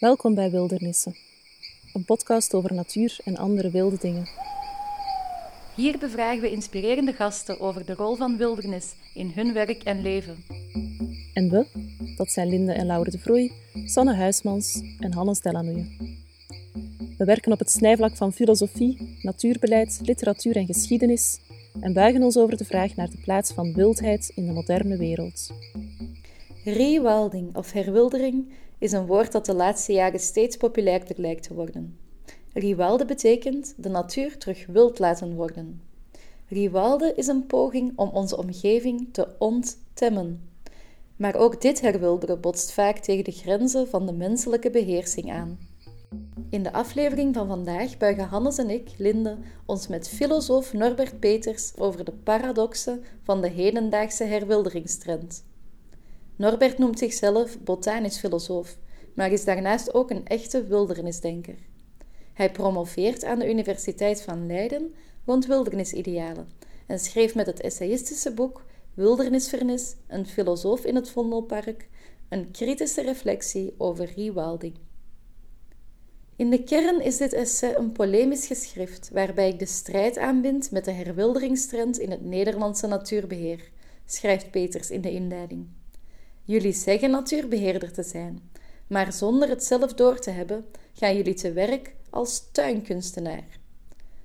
Welkom 0.00 0.34
bij 0.34 0.50
Wildernissen, 0.50 1.16
een 1.92 2.04
podcast 2.04 2.54
over 2.54 2.74
natuur 2.74 3.18
en 3.24 3.36
andere 3.36 3.70
wilde 3.70 3.96
dingen. 4.00 4.28
Hier 5.74 5.98
bevragen 5.98 6.40
we 6.40 6.50
inspirerende 6.50 7.12
gasten 7.12 7.60
over 7.60 7.86
de 7.86 7.94
rol 7.94 8.14
van 8.14 8.36
wildernis 8.36 8.94
in 9.14 9.32
hun 9.34 9.52
werk 9.52 9.82
en 9.82 10.02
leven. 10.02 10.36
En 11.34 11.50
we, 11.50 11.66
dat 12.16 12.30
zijn 12.30 12.48
Linde 12.48 12.72
en 12.72 12.86
Laure 12.86 13.10
de 13.10 13.18
Vroei, 13.18 13.52
Sanne 13.84 14.14
Huismans 14.14 14.82
en 15.00 15.12
Hannes 15.12 15.40
Delanoye. 15.40 15.86
We 17.18 17.24
werken 17.24 17.52
op 17.52 17.58
het 17.58 17.70
snijvlak 17.70 18.16
van 18.16 18.32
filosofie, 18.32 19.18
natuurbeleid, 19.22 20.00
literatuur 20.02 20.56
en 20.56 20.66
geschiedenis 20.66 21.38
en 21.80 21.92
buigen 21.92 22.22
ons 22.22 22.36
over 22.36 22.56
de 22.56 22.64
vraag 22.64 22.96
naar 22.96 23.10
de 23.10 23.20
plaats 23.24 23.52
van 23.52 23.74
wildheid 23.74 24.32
in 24.34 24.46
de 24.46 24.52
moderne 24.52 24.96
wereld. 24.96 25.50
Rewilding 26.64 27.56
of 27.56 27.72
herwildering 27.72 28.46
is 28.78 28.92
een 28.92 29.06
woord 29.06 29.32
dat 29.32 29.46
de 29.46 29.54
laatste 29.54 29.92
jaren 29.92 30.20
steeds 30.20 30.56
populairder 30.56 31.20
lijkt 31.20 31.42
te 31.42 31.54
worden. 31.54 31.98
Rewilden 32.52 33.06
betekent 33.06 33.74
de 33.76 33.88
natuur 33.88 34.38
terug 34.38 34.66
wild 34.66 34.98
laten 34.98 35.34
worden. 35.34 35.82
Rewilden 36.48 37.16
is 37.16 37.26
een 37.26 37.46
poging 37.46 37.92
om 37.96 38.08
onze 38.08 38.36
omgeving 38.36 39.08
te 39.12 39.28
onttemmen. 39.38 40.50
Maar 41.16 41.34
ook 41.34 41.60
dit 41.60 41.80
herwilderen 41.80 42.40
botst 42.40 42.72
vaak 42.72 42.98
tegen 42.98 43.24
de 43.24 43.32
grenzen 43.32 43.88
van 43.88 44.06
de 44.06 44.12
menselijke 44.12 44.70
beheersing 44.70 45.32
aan. 45.32 45.58
In 46.50 46.62
de 46.62 46.72
aflevering 46.72 47.34
van 47.34 47.46
vandaag 47.46 47.96
buigen 47.96 48.24
Hannes 48.24 48.58
en 48.58 48.70
ik, 48.70 48.90
Linde, 48.96 49.36
ons 49.66 49.86
met 49.86 50.08
filosoof 50.08 50.72
Norbert 50.72 51.20
Peters 51.20 51.72
over 51.76 52.04
de 52.04 52.12
paradoxen 52.12 53.04
van 53.22 53.40
de 53.40 53.48
hedendaagse 53.48 54.24
herwilderingstrend. 54.24 55.44
Norbert 56.36 56.78
noemt 56.78 56.98
zichzelf 56.98 57.58
botanisch 57.60 58.18
filosoof, 58.18 58.76
maar 59.14 59.30
is 59.30 59.44
daarnaast 59.44 59.94
ook 59.94 60.10
een 60.10 60.26
echte 60.26 60.66
wildernisdenker. 60.66 61.56
Hij 62.32 62.50
promoveert 62.50 63.24
aan 63.24 63.38
de 63.38 63.50
Universiteit 63.50 64.22
van 64.22 64.46
Leiden 64.46 64.94
rond 65.24 65.46
wildernisidealen 65.46 66.48
en 66.86 66.98
schreef 66.98 67.34
met 67.34 67.46
het 67.46 67.60
essayistische 67.60 68.32
boek 68.32 68.64
Wildernisvernis, 68.94 69.94
een 70.06 70.26
filosoof 70.26 70.84
in 70.84 70.94
het 70.94 71.10
Vondelpark, 71.10 71.88
een 72.28 72.50
kritische 72.50 73.02
reflectie 73.02 73.74
over 73.78 74.12
rewilding. 74.16 74.74
In 76.36 76.50
de 76.50 76.64
kern 76.64 77.00
is 77.00 77.16
dit 77.16 77.32
essay 77.32 77.74
een 77.74 77.92
polemisch 77.92 78.46
geschrift 78.46 79.10
waarbij 79.12 79.48
ik 79.48 79.58
de 79.58 79.66
strijd 79.66 80.18
aanbind 80.18 80.70
met 80.70 80.84
de 80.84 80.90
herwilderingstrend 80.90 81.98
in 81.98 82.10
het 82.10 82.24
Nederlandse 82.24 82.86
natuurbeheer, 82.86 83.70
schrijft 84.06 84.50
Peters 84.50 84.90
in 84.90 85.00
de 85.00 85.10
inleiding. 85.10 85.68
Jullie 86.46 86.72
zeggen 86.72 87.10
natuurbeheerder 87.10 87.92
te 87.92 88.02
zijn, 88.02 88.50
maar 88.86 89.12
zonder 89.12 89.48
het 89.48 89.64
zelf 89.64 89.94
door 89.94 90.18
te 90.18 90.30
hebben, 90.30 90.64
gaan 90.92 91.16
jullie 91.16 91.34
te 91.34 91.52
werk 91.52 91.94
als 92.10 92.50
tuinkunstenaar. 92.52 93.44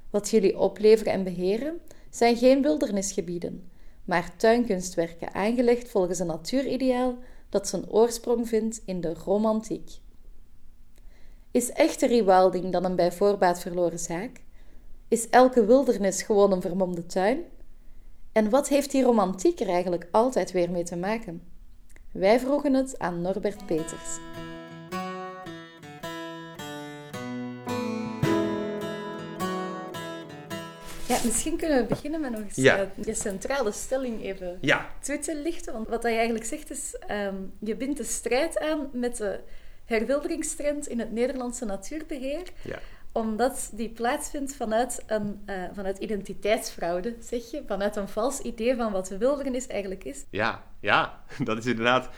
Wat 0.09 0.29
jullie 0.29 0.59
opleveren 0.59 1.13
en 1.13 1.23
beheren 1.23 1.79
zijn 2.09 2.37
geen 2.37 2.61
wildernisgebieden, 2.61 3.69
maar 4.05 4.35
tuinkunstwerken 4.37 5.33
aangelegd 5.33 5.89
volgens 5.89 6.19
een 6.19 6.27
natuurideaal 6.27 7.17
dat 7.49 7.67
zijn 7.67 7.89
oorsprong 7.89 8.47
vindt 8.47 8.81
in 8.85 9.01
de 9.01 9.13
romantiek. 9.13 9.89
Is 11.51 11.71
echte 11.71 12.07
rewilding 12.07 12.71
dan 12.71 12.85
een 12.85 12.95
bij 12.95 13.11
voorbaat 13.11 13.59
verloren 13.59 13.99
zaak? 13.99 14.41
Is 15.07 15.29
elke 15.29 15.65
wildernis 15.65 16.23
gewoon 16.23 16.51
een 16.51 16.61
vermomde 16.61 17.05
tuin? 17.05 17.43
En 18.31 18.49
wat 18.49 18.67
heeft 18.67 18.91
die 18.91 19.03
romantiek 19.03 19.59
er 19.59 19.69
eigenlijk 19.69 20.07
altijd 20.11 20.51
weer 20.51 20.71
mee 20.71 20.83
te 20.83 20.95
maken? 20.95 21.50
Wij 22.11 22.39
vroegen 22.39 22.73
het 22.73 22.99
aan 22.99 23.21
Norbert 23.21 23.65
Peters. 23.65 24.17
Ja, 31.07 31.17
misschien 31.25 31.57
kunnen 31.57 31.77
we 31.81 31.85
beginnen 31.85 32.21
met 32.21 32.31
nog 32.31 32.41
eens 32.41 32.55
Ja. 32.55 32.77
eh, 32.77 33.05
je 33.05 33.13
centrale 33.13 33.71
stelling 33.71 34.23
even 34.23 34.57
Ja, 34.61 34.89
toe 34.99 35.19
te 35.19 35.35
lichten. 35.35 35.73
Want 35.73 35.87
wat 35.87 36.03
hij 36.03 36.15
eigenlijk 36.15 36.45
zegt 36.45 36.71
is, 36.71 36.95
ehm, 37.07 37.35
je 37.59 37.75
bindt 37.75 37.97
de 37.97 38.03
strijd 38.03 38.59
aan 38.59 38.89
met 38.93 39.17
de 39.17 39.39
herwilderingstrend 39.85 40.87
in 40.87 40.99
het 40.99 41.11
Nederlandse 41.11 41.65
natuurbeheer 41.65 42.47
ja. 42.61 42.79
Omdat 43.11 43.71
die 43.73 43.89
plaatsvindt 43.89 44.55
vanuit, 44.55 45.03
een, 45.07 45.41
eh, 45.45 45.63
vanuit 45.73 45.97
identiteitsfraude, 45.97 47.15
zeg 47.19 47.51
je. 47.51 47.63
Vanuit 47.67 47.95
een 47.95 48.07
vals 48.07 48.39
idee 48.39 48.75
van 48.75 48.91
wat 48.91 49.09
wildernis 49.09 49.67
eigenlijk 49.67 50.03
is. 50.03 50.25
Ja, 50.29 50.63
ja, 50.79 51.23
dat 51.43 51.57
is 51.57 51.65
inderdaad 51.65 52.09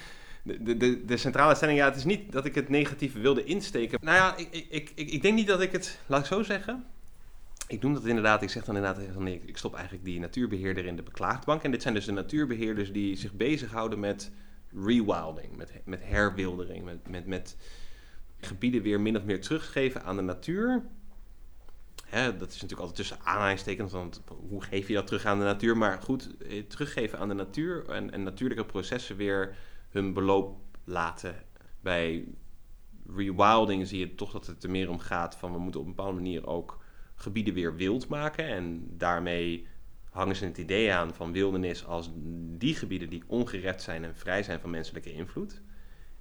de, 0.43 0.77
de, 0.77 1.05
de 1.05 1.17
centrale 1.17 1.55
stelling. 1.55 1.77
Ja, 1.77 1.85
het 1.85 1.95
is 1.95 2.05
niet 2.05 2.31
dat 2.31 2.45
ik 2.45 2.55
het 2.55 2.69
negatieve 2.69 3.19
wilde 3.19 3.43
insteken. 3.43 3.99
Nou 4.01 4.17
ja, 4.17 4.37
ik, 4.37 4.67
ik, 4.69 4.91
ik, 4.95 5.09
ik 5.09 5.21
denk 5.21 5.35
niet 5.35 5.47
dat 5.47 5.61
ik 5.61 5.71
het, 5.71 5.99
laat 6.05 6.19
ik 6.19 6.25
zo 6.25 6.43
zeggen. 6.43 6.85
Ik 7.67 7.81
noem 7.81 7.93
dat 7.93 8.05
inderdaad, 8.05 8.41
ik 8.41 8.49
zeg 8.49 8.65
dan 8.65 8.75
inderdaad 8.75 9.17
nee, 9.19 9.41
ik 9.45 9.57
stop 9.57 9.73
eigenlijk 9.73 10.05
die 10.05 10.19
natuurbeheerder 10.19 10.85
in 10.85 10.95
de 10.95 11.03
beklaagdbank. 11.03 11.63
En 11.63 11.71
dit 11.71 11.81
zijn 11.81 11.93
dus 11.93 12.05
de 12.05 12.11
natuurbeheerders 12.11 12.91
die 12.91 13.15
zich 13.15 13.33
bezighouden 13.33 13.99
met 13.99 14.31
rewilding, 14.85 15.55
met, 15.55 15.71
met 15.85 15.99
herwildering, 16.03 16.85
met, 16.85 17.07
met, 17.09 17.25
met 17.27 17.55
gebieden 18.43 18.81
weer 18.81 19.01
min 19.01 19.17
of 19.17 19.23
meer 19.23 19.41
teruggeven 19.41 20.03
aan 20.03 20.15
de 20.15 20.21
natuur. 20.21 20.83
Hè, 22.05 22.35
dat 22.37 22.47
is 22.47 22.53
natuurlijk 22.53 22.79
altijd 22.79 22.95
tussen 22.95 23.25
aanhalingstekens, 23.25 23.91
want 23.91 24.21
hoe 24.49 24.63
geef 24.63 24.87
je 24.87 24.93
dat 24.93 25.07
terug 25.07 25.25
aan 25.25 25.39
de 25.39 25.45
natuur? 25.45 25.77
Maar 25.77 26.01
goed, 26.01 26.37
eh, 26.37 26.63
teruggeven 26.63 27.19
aan 27.19 27.27
de 27.27 27.33
natuur 27.33 27.89
en, 27.89 28.11
en 28.11 28.23
natuurlijke 28.23 28.65
processen 28.65 29.15
weer 29.15 29.55
hun 29.89 30.13
beloop 30.13 30.57
laten. 30.83 31.35
Bij 31.81 32.25
rewilding 33.15 33.87
zie 33.87 33.99
je 33.99 34.15
toch 34.15 34.31
dat 34.31 34.47
het 34.47 34.63
er 34.63 34.69
meer 34.69 34.89
om 34.89 34.99
gaat 34.99 35.35
van 35.35 35.51
we 35.51 35.59
moeten 35.59 35.79
op 35.81 35.85
een 35.85 35.95
bepaalde 35.95 36.21
manier 36.21 36.47
ook 36.47 36.83
gebieden 37.15 37.53
weer 37.53 37.75
wild 37.75 38.07
maken. 38.07 38.47
En 38.47 38.87
daarmee 38.97 39.67
hangen 40.09 40.35
ze 40.35 40.45
het 40.45 40.57
idee 40.57 40.93
aan 40.93 41.13
van 41.13 41.31
wildernis 41.31 41.85
als 41.85 42.11
die 42.57 42.75
gebieden 42.75 43.09
die 43.09 43.23
ongerept 43.27 43.81
zijn 43.81 44.03
en 44.03 44.15
vrij 44.15 44.43
zijn 44.43 44.59
van 44.59 44.69
menselijke 44.69 45.13
invloed. 45.13 45.61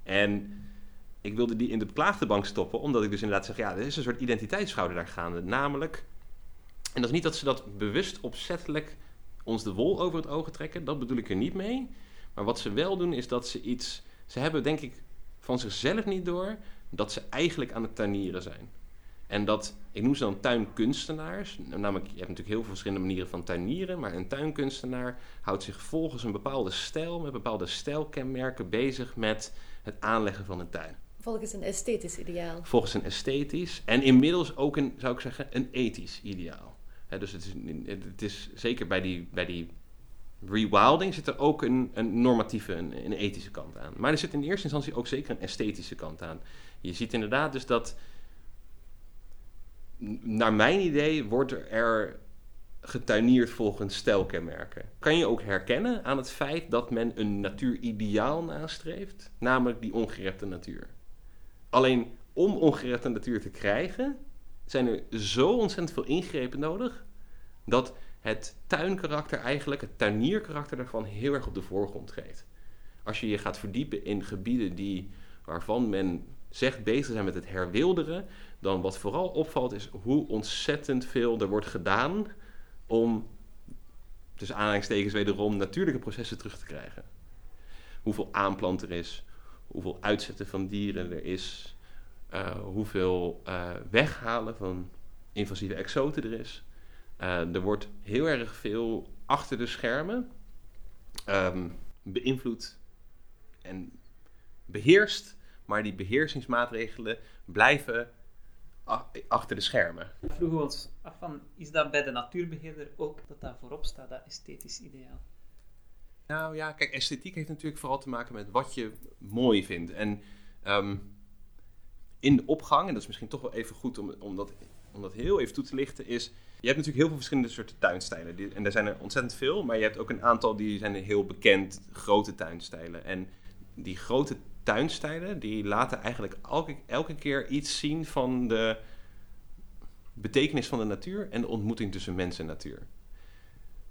En 0.02 0.62
ik 1.22 1.36
wilde 1.36 1.56
die 1.56 1.68
in 1.68 1.78
de 1.78 1.86
beklaagde 1.86 2.26
bank 2.26 2.46
stoppen, 2.46 2.80
omdat 2.80 3.02
ik 3.02 3.10
dus 3.10 3.22
inderdaad 3.22 3.46
zeg, 3.46 3.56
ja, 3.56 3.72
er 3.72 3.86
is 3.86 3.96
een 3.96 4.02
soort 4.02 4.20
identiteitsschouder 4.20 4.96
daar 4.96 5.08
gaande. 5.08 5.42
Namelijk, 5.42 6.04
en 6.82 7.00
dat 7.00 7.04
is 7.04 7.10
niet 7.10 7.22
dat 7.22 7.36
ze 7.36 7.44
dat 7.44 7.78
bewust 7.78 8.20
opzettelijk 8.20 8.96
ons 9.44 9.62
de 9.62 9.72
wol 9.72 10.00
over 10.00 10.18
het 10.18 10.28
ogen 10.28 10.52
trekken, 10.52 10.84
dat 10.84 10.98
bedoel 10.98 11.16
ik 11.16 11.30
er 11.30 11.36
niet 11.36 11.54
mee. 11.54 11.90
Maar 12.34 12.44
wat 12.44 12.60
ze 12.60 12.72
wel 12.72 12.96
doen, 12.96 13.12
is 13.12 13.28
dat 13.28 13.48
ze 13.48 13.60
iets, 13.60 14.02
ze 14.26 14.38
hebben 14.38 14.62
denk 14.62 14.80
ik 14.80 15.02
van 15.38 15.58
zichzelf 15.58 16.04
niet 16.04 16.24
door, 16.24 16.56
dat 16.90 17.12
ze 17.12 17.22
eigenlijk 17.30 17.72
aan 17.72 17.82
het 17.82 17.96
tuinieren 17.96 18.42
zijn. 18.42 18.70
En 19.26 19.44
dat, 19.44 19.76
ik 19.92 20.02
noem 20.02 20.14
ze 20.14 20.24
dan 20.24 20.40
tuinkunstenaars. 20.40 21.58
Namelijk, 21.58 22.06
je 22.06 22.16
hebt 22.16 22.28
natuurlijk 22.28 22.48
heel 22.48 22.60
veel 22.60 22.68
verschillende 22.68 23.04
manieren 23.04 23.28
van 23.28 23.44
tuinieren. 23.44 23.98
Maar 24.00 24.14
een 24.14 24.28
tuinkunstenaar 24.28 25.18
houdt 25.40 25.62
zich 25.62 25.82
volgens 25.82 26.24
een 26.24 26.32
bepaalde 26.32 26.70
stijl, 26.70 27.20
met 27.20 27.32
bepaalde 27.32 27.66
stijlkenmerken 27.66 28.68
bezig 28.68 29.16
met 29.16 29.52
het 29.82 29.94
aanleggen 30.00 30.44
van 30.44 30.60
een 30.60 30.70
tuin. 30.70 30.96
Volgens 31.22 31.52
een 31.52 31.62
esthetisch 31.62 32.18
ideaal. 32.18 32.60
Volgens 32.62 32.94
een 32.94 33.04
esthetisch 33.04 33.82
en 33.84 34.02
inmiddels 34.02 34.56
ook 34.56 34.76
een, 34.76 34.94
zou 34.98 35.14
ik 35.14 35.20
zeggen, 35.20 35.46
een 35.50 35.68
ethisch 35.72 36.20
ideaal. 36.22 36.76
Dus 37.18 37.32
het 37.32 37.44
is, 37.44 37.52
het 37.86 38.22
is 38.22 38.50
zeker 38.54 38.86
bij 38.86 39.00
die, 39.00 39.28
bij 39.32 39.44
die 39.44 39.68
rewilding 40.46 41.14
zit 41.14 41.26
er 41.26 41.38
ook 41.38 41.62
een, 41.62 41.90
een 41.94 42.20
normatieve, 42.20 42.74
een, 42.74 43.04
een 43.04 43.12
ethische 43.12 43.50
kant 43.50 43.76
aan. 43.76 43.92
Maar 43.96 44.12
er 44.12 44.18
zit 44.18 44.32
in 44.32 44.42
eerste 44.42 44.62
instantie 44.62 44.94
ook 44.94 45.06
zeker 45.06 45.30
een 45.30 45.40
esthetische 45.40 45.94
kant 45.94 46.22
aan. 46.22 46.40
Je 46.80 46.92
ziet 46.92 47.12
inderdaad 47.12 47.52
dus 47.52 47.66
dat 47.66 47.96
naar 50.20 50.52
mijn 50.52 50.80
idee 50.80 51.24
wordt 51.24 51.52
er 51.70 52.20
getuineerd 52.80 53.50
volgens 53.50 53.96
stijlkenmerken. 53.96 54.84
Kan 54.98 55.18
je 55.18 55.26
ook 55.26 55.42
herkennen 55.42 56.04
aan 56.04 56.16
het 56.16 56.30
feit 56.30 56.70
dat 56.70 56.90
men 56.90 57.12
een 57.14 57.40
natuurideaal 57.40 58.42
nastreeft, 58.42 59.30
namelijk 59.38 59.80
die 59.80 59.94
ongerepte 59.94 60.46
natuur. 60.46 60.88
Alleen 61.72 62.18
om 62.32 62.56
ongerepte 62.56 63.08
natuur 63.08 63.40
te 63.40 63.50
krijgen, 63.50 64.18
zijn 64.64 64.86
er 64.86 65.18
zo 65.18 65.52
ontzettend 65.52 65.92
veel 65.92 66.04
ingrepen 66.04 66.58
nodig 66.58 67.04
dat 67.64 67.94
het 68.20 68.56
tuinkarakter 68.66 69.38
eigenlijk, 69.38 69.80
het 69.80 69.98
tuinierkarakter 69.98 70.76
daarvan 70.76 71.04
heel 71.04 71.32
erg 71.32 71.46
op 71.46 71.54
de 71.54 71.62
voorgrond 71.62 72.06
treedt. 72.06 72.46
Als 73.02 73.20
je 73.20 73.28
je 73.28 73.38
gaat 73.38 73.58
verdiepen 73.58 74.04
in 74.04 74.24
gebieden 74.24 74.74
die, 74.74 75.10
waarvan 75.44 75.88
men 75.88 76.24
zegt 76.50 76.84
bezig 76.84 77.12
zijn 77.12 77.24
met 77.24 77.34
het 77.34 77.48
herwilderen, 77.48 78.26
dan 78.58 78.80
wat 78.80 78.98
vooral 78.98 79.28
opvalt 79.28 79.72
is 79.72 79.88
hoe 80.02 80.28
ontzettend 80.28 81.04
veel 81.04 81.40
er 81.40 81.48
wordt 81.48 81.66
gedaan 81.66 82.26
om, 82.86 83.26
tussen 84.34 84.56
aanhalingstekens 84.56 85.12
wederom, 85.12 85.56
natuurlijke 85.56 86.00
processen 86.00 86.38
terug 86.38 86.58
te 86.58 86.66
krijgen. 86.66 87.04
Hoeveel 88.02 88.28
aanplant 88.32 88.82
er 88.82 88.90
is, 88.90 89.24
hoeveel 89.72 89.98
uitzetten 90.00 90.46
van 90.46 90.66
dieren 90.66 91.12
er 91.12 91.24
is, 91.24 91.76
uh, 92.34 92.50
hoeveel 92.50 93.42
uh, 93.48 93.70
weghalen 93.90 94.56
van 94.56 94.90
invasieve 95.32 95.74
exoten 95.74 96.22
er 96.22 96.40
is. 96.40 96.64
Uh, 97.20 97.54
er 97.54 97.60
wordt 97.60 97.88
heel 98.00 98.26
erg 98.26 98.54
veel 98.54 99.08
achter 99.26 99.58
de 99.58 99.66
schermen 99.66 100.30
um, 101.28 101.78
beïnvloed 102.02 102.78
en 103.62 103.92
beheerst 104.64 105.36
maar 105.64 105.82
die 105.82 105.94
beheersingsmaatregelen 105.94 107.18
blijven 107.44 108.10
achter 109.28 109.56
de 109.56 109.62
schermen. 109.62 110.10
Vroegen 110.20 110.56
we 110.56 110.62
ons 110.62 110.88
af 111.02 111.18
van, 111.18 111.40
is 111.54 111.70
dat 111.70 111.90
bij 111.90 112.02
de 112.02 112.10
natuurbeheerder 112.10 112.88
ook 112.96 113.20
dat 113.28 113.40
dat 113.40 113.56
voorop 113.60 113.84
staat, 113.84 114.08
dat 114.08 114.22
esthetisch 114.26 114.80
ideaal? 114.80 115.20
Nou 116.26 116.56
ja, 116.56 116.72
kijk, 116.72 116.92
esthetiek 116.92 117.34
heeft 117.34 117.48
natuurlijk 117.48 117.78
vooral 117.78 117.98
te 117.98 118.08
maken 118.08 118.34
met 118.34 118.50
wat 118.50 118.74
je 118.74 118.92
mooi 119.18 119.64
vindt. 119.64 119.92
En 119.92 120.22
ehm, 120.62 120.96
in 122.20 122.36
de 122.36 122.42
opgang, 122.46 122.86
en 122.88 122.92
dat 122.92 123.02
is 123.02 123.08
misschien 123.08 123.28
toch 123.28 123.40
wel 123.40 123.54
even 123.54 123.76
goed 123.76 123.98
om, 123.98 124.14
om, 124.18 124.36
dat, 124.36 124.52
om 124.92 125.02
dat 125.02 125.12
heel 125.12 125.40
even 125.40 125.54
toe 125.54 125.64
te 125.64 125.74
lichten, 125.74 126.06
is... 126.06 126.32
Je 126.60 126.68
hebt 126.68 126.78
natuurlijk 126.78 126.96
heel 126.96 127.06
veel 127.06 127.16
verschillende 127.16 127.48
soorten 127.48 127.78
tuinstijlen. 127.78 128.54
En 128.54 128.64
er 128.64 128.72
zijn 128.72 128.86
er 128.86 128.96
ontzettend 128.98 129.34
veel, 129.34 129.64
maar 129.64 129.76
je 129.76 129.82
hebt 129.82 129.98
ook 129.98 130.10
een 130.10 130.22
aantal 130.22 130.56
die 130.56 130.78
zijn 130.78 130.94
heel 130.94 131.24
bekend, 131.24 131.80
grote 131.92 132.34
tuinstijlen. 132.34 133.04
En 133.04 133.28
die 133.74 133.96
grote 133.96 134.36
tuinstijlen, 134.62 135.38
die 135.38 135.64
laten 135.64 136.02
eigenlijk 136.02 136.36
elke, 136.48 136.76
elke 136.86 137.14
keer 137.14 137.48
iets 137.48 137.78
zien 137.78 138.06
van 138.06 138.48
de 138.48 138.78
betekenis 140.12 140.66
van 140.66 140.78
de 140.78 140.84
natuur 140.84 141.28
en 141.30 141.40
de 141.40 141.48
ontmoeting 141.48 141.92
tussen 141.92 142.14
mens 142.14 142.38
en 142.38 142.46
natuur. 142.46 142.86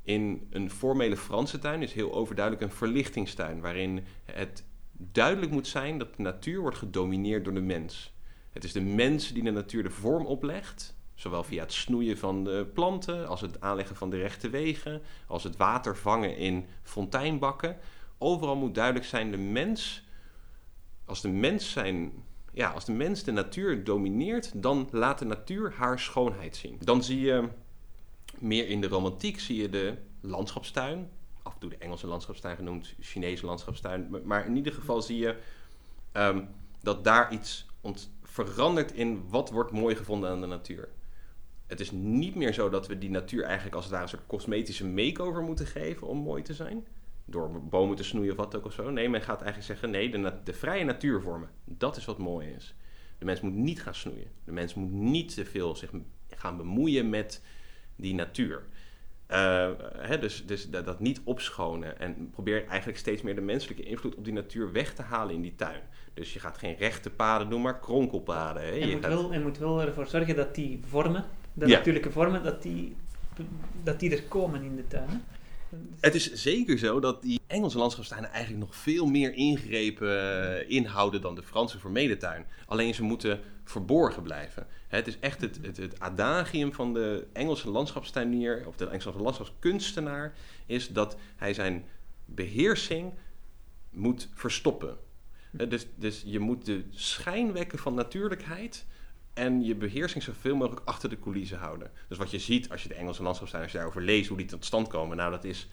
In 0.04 0.48
een 0.50 0.70
formele 0.70 1.18
Franse 1.18 1.60
tuin 1.60 1.82
is 1.82 1.94
heel 1.94 2.14
overduidelijk 2.14 2.66
een 2.66 2.78
verlichtingstuin, 2.78 3.62
waarin 3.62 4.04
het 4.26 4.64
duidelijk 4.92 5.52
moet 5.52 5.68
zijn 5.68 5.98
dat 5.98 6.16
de 6.16 6.22
natuur 6.22 6.62
wordt 6.62 6.78
gedomineerd 6.78 7.44
door 7.44 7.54
de 7.54 7.62
mens. 7.62 8.14
Het 8.52 8.64
is 8.64 8.72
de 8.72 8.82
mens 8.82 9.34
die 9.34 9.44
de 9.44 9.52
natuur 9.52 9.84
de 9.84 9.90
vorm 9.90 10.26
oplegt, 10.26 10.96
zowel 11.16 11.44
via 11.44 11.62
het 11.62 11.74
snoeien 11.74 12.18
van 12.18 12.44
de 12.44 12.70
planten, 12.74 13.28
als 13.28 13.42
het 13.42 13.62
aanleggen 13.62 13.96
van 13.96 14.10
de 14.10 14.18
rechte 14.18 14.50
wegen, 14.50 15.02
als 15.28 15.44
het 15.44 15.58
water 15.58 15.98
vangen 15.98 16.38
in 16.38 16.66
fonteinbakken. 16.84 17.78
Overal 18.18 18.56
moet 18.56 18.76
duidelijk 18.76 19.06
zijn, 19.06 19.32
de 19.32 19.38
mens, 19.38 20.04
als 21.06 21.22
de 21.22 21.30
mens 21.30 21.72
zijn 21.72 22.12
ja, 22.54 22.70
als 22.70 22.86
de 22.86 22.92
mens 22.92 23.24
de 23.24 23.32
natuur 23.32 23.84
domineert, 23.84 24.62
dan 24.62 24.88
laat 24.92 25.20
de 25.20 25.26
natuur 25.26 25.74
haar 25.74 26.00
schoonheid 26.00 26.56
zien. 26.56 26.78
Dan 26.80 27.04
zie 27.04 27.20
je 27.20 27.48
meer 28.42 28.68
in 28.68 28.82
de 28.82 28.88
romantiek 28.88 29.40
zie 29.40 29.62
je 29.62 29.70
de 29.70 29.98
landschapstuin. 30.22 31.10
Af 31.44 31.54
en 31.54 31.60
toe 31.60 31.70
de 31.70 31.78
Engelse 31.78 32.08
landschapstuin 32.08 32.56
genoemd, 32.56 32.94
Chinese 33.00 33.46
landschapstuin. 33.46 34.16
Maar 34.24 34.46
in 34.46 34.56
ieder 34.56 34.74
geval 34.74 35.02
zie 35.02 35.18
je 35.18 35.38
ehm, 36.12 36.44
dat 36.82 37.04
daar 37.04 37.34
iets 37.34 37.66
verandert 38.24 38.92
in 38.92 39.30
wat 39.30 39.50
wordt 39.50 39.72
mooi 39.72 39.96
gevonden 39.96 40.30
aan 40.30 40.42
de 40.42 40.48
natuur. 40.48 40.90
Het 41.68 41.80
is 41.80 41.92
niet 41.92 42.36
meer 42.36 42.54
zo 42.54 42.70
dat 42.70 42.88
we 42.88 42.98
die 42.98 43.10
natuur 43.10 43.44
eigenlijk 43.44 43.76
als 43.76 43.84
het 43.84 43.94
ware 43.94 44.04
een 44.04 44.10
soort 44.10 44.28
cosmetische 44.28 44.88
make-over 44.88 45.42
moeten 45.42 45.66
geven 45.66 46.08
om 46.08 46.18
mooi 46.18 46.42
te 46.42 46.54
zijn. 46.54 46.88
Door 47.26 47.64
bomen 47.64 47.96
te 47.96 48.04
snoeien 48.04 48.32
of 48.32 48.38
wat 48.38 48.56
ook 48.56 48.66
of 48.66 48.74
zo. 48.74 48.90
Nee, 48.90 49.10
men 49.10 49.22
gaat 49.22 49.42
eigenlijk 49.42 49.66
zeggen: 49.66 49.90
nee, 49.90 50.10
de, 50.10 50.34
de 50.44 50.54
vrije 50.54 50.84
natuurvormen, 50.84 51.50
dat 51.66 51.98
is 51.98 52.06
wat 52.06 52.18
mooi 52.18 52.48
is. 52.48 52.76
De 53.18 53.26
mens 53.26 53.42
moet 53.42 53.54
niet 53.54 53.82
gaan 53.82 53.96
snoeien. 53.96 54.32
De 54.44 54.52
mens 54.52 54.74
moet 54.74 54.92
niet 54.92 55.34
te 55.34 55.46
veel 55.46 55.76
zich 55.76 55.92
gaan 56.30 56.58
bemoeien 56.58 57.10
met 57.10 57.42
die 58.02 58.14
natuur. 58.14 58.64
Uh, 59.32 59.70
hè, 59.98 60.20
dus 60.20 60.46
dus 60.46 60.70
dat, 60.70 60.86
dat, 60.86 61.00
niet 61.00 61.22
opschonen. 61.24 62.00
En 62.00 62.30
probeer 62.32 62.68
eigenlijk 62.68 63.00
steeds 63.00 63.22
meer 63.22 63.36
de 63.36 63.42
menselijke 63.42 63.84
invloed 63.84 64.16
op 64.16 64.24
die 64.24 64.34
natuur 64.34 64.72
weg 64.72 64.94
te 64.94 65.02
halen 65.02 65.36
in 65.36 65.42
die 65.42 65.56
tuin. 65.56 65.82
Dus 66.14 66.34
je 66.34 66.40
gaat 66.40 66.58
geen 66.58 66.76
rechte 66.76 67.10
paden 67.10 67.50
doen, 67.50 67.62
maar 67.62 67.80
kronkelpaden. 67.80 68.64
Hè. 68.64 68.70
En, 68.70 68.88
je 68.88 68.96
moet 68.96 69.06
gaat... 69.06 69.14
wel, 69.14 69.34
en 69.34 69.42
moet 69.42 69.58
wel 69.58 69.82
ervoor 69.82 70.08
zorgen 70.08 70.36
dat 70.36 70.56
die 70.56 70.80
vormen, 70.88 71.26
de 71.54 71.68
natuurlijke 71.68 72.12
vormen, 72.12 72.44
dat 72.44 72.62
die, 72.62 72.96
dat 73.84 74.00
die 74.00 74.12
er 74.12 74.24
komen 74.24 74.64
in 74.64 74.76
de 74.76 74.88
tuin. 74.88 75.24
Het 76.00 76.16
is 76.16 76.34
zeker 76.34 76.78
zo 76.78 77.00
dat 77.00 77.22
die 77.22 77.42
Engelse 77.48 77.78
landschapstuinen 77.78 78.32
eigenlijk 78.32 78.66
nog 78.66 78.76
veel 78.76 79.06
meer 79.06 79.34
ingrepen 79.34 80.10
eh, 80.60 80.70
inhouden 80.70 81.22
dan 81.22 81.36
de 81.36 81.44
Franse 81.44 81.80
formelentuin. 81.80 82.46
Alleen 82.66 82.94
ze 82.94 83.04
moeten 83.04 83.40
verborgen 83.64 84.24
blijven. 84.24 84.68
Het 84.88 85.08
is 85.08 85.20
echt 85.20 85.42
het, 85.42 85.60
het, 85.62 85.78
het 85.78 86.00
adagium 86.00 86.74
van 86.74 86.94
de 86.94 87.28
Engelse 87.34 87.70
landschapstuinier, 87.70 88.64
of 88.68 88.76
de 88.76 88.86
Engelse 88.86 89.12
landschapskunstenaar, 89.12 90.34
is 90.66 90.88
dat 90.88 91.18
hij 91.36 91.54
zijn 91.54 91.86
beheersing 92.26 93.14
moet 93.90 94.30
verstoppen. 94.34 94.98
Dus, 95.52 95.88
dus 95.96 96.24
je 96.26 96.40
moet 96.40 96.66
de 96.66 96.84
schijn 96.90 97.52
wekken 97.54 97.80
van 97.80 97.94
natuurlijkheid 97.94 98.86
en 99.34 99.64
je 99.64 99.76
beheersing 99.76 100.24
zoveel 100.24 100.56
mogelijk 100.56 100.88
achter 100.88 101.10
de 101.10 101.20
coulissen 101.20 101.58
houden. 101.58 101.92
Dus 102.08 102.18
wat 102.18 102.32
je 102.32 102.40
ziet 102.40 102.70
als 102.70 102.84
je 102.84 102.88
de 102.88 102.96
Engelse 102.96 103.24
landschapstuin, 103.24 103.64
als 103.64 103.72
je 103.72 103.78
daarover 103.78 104.02
leest 104.02 104.28
hoe 104.28 104.38
die 104.38 104.46
tot 104.46 104.66
stand 104.66 104.88
komen, 104.88 105.18
nou 105.18 105.32
dat 105.32 105.44
is 105.44 105.68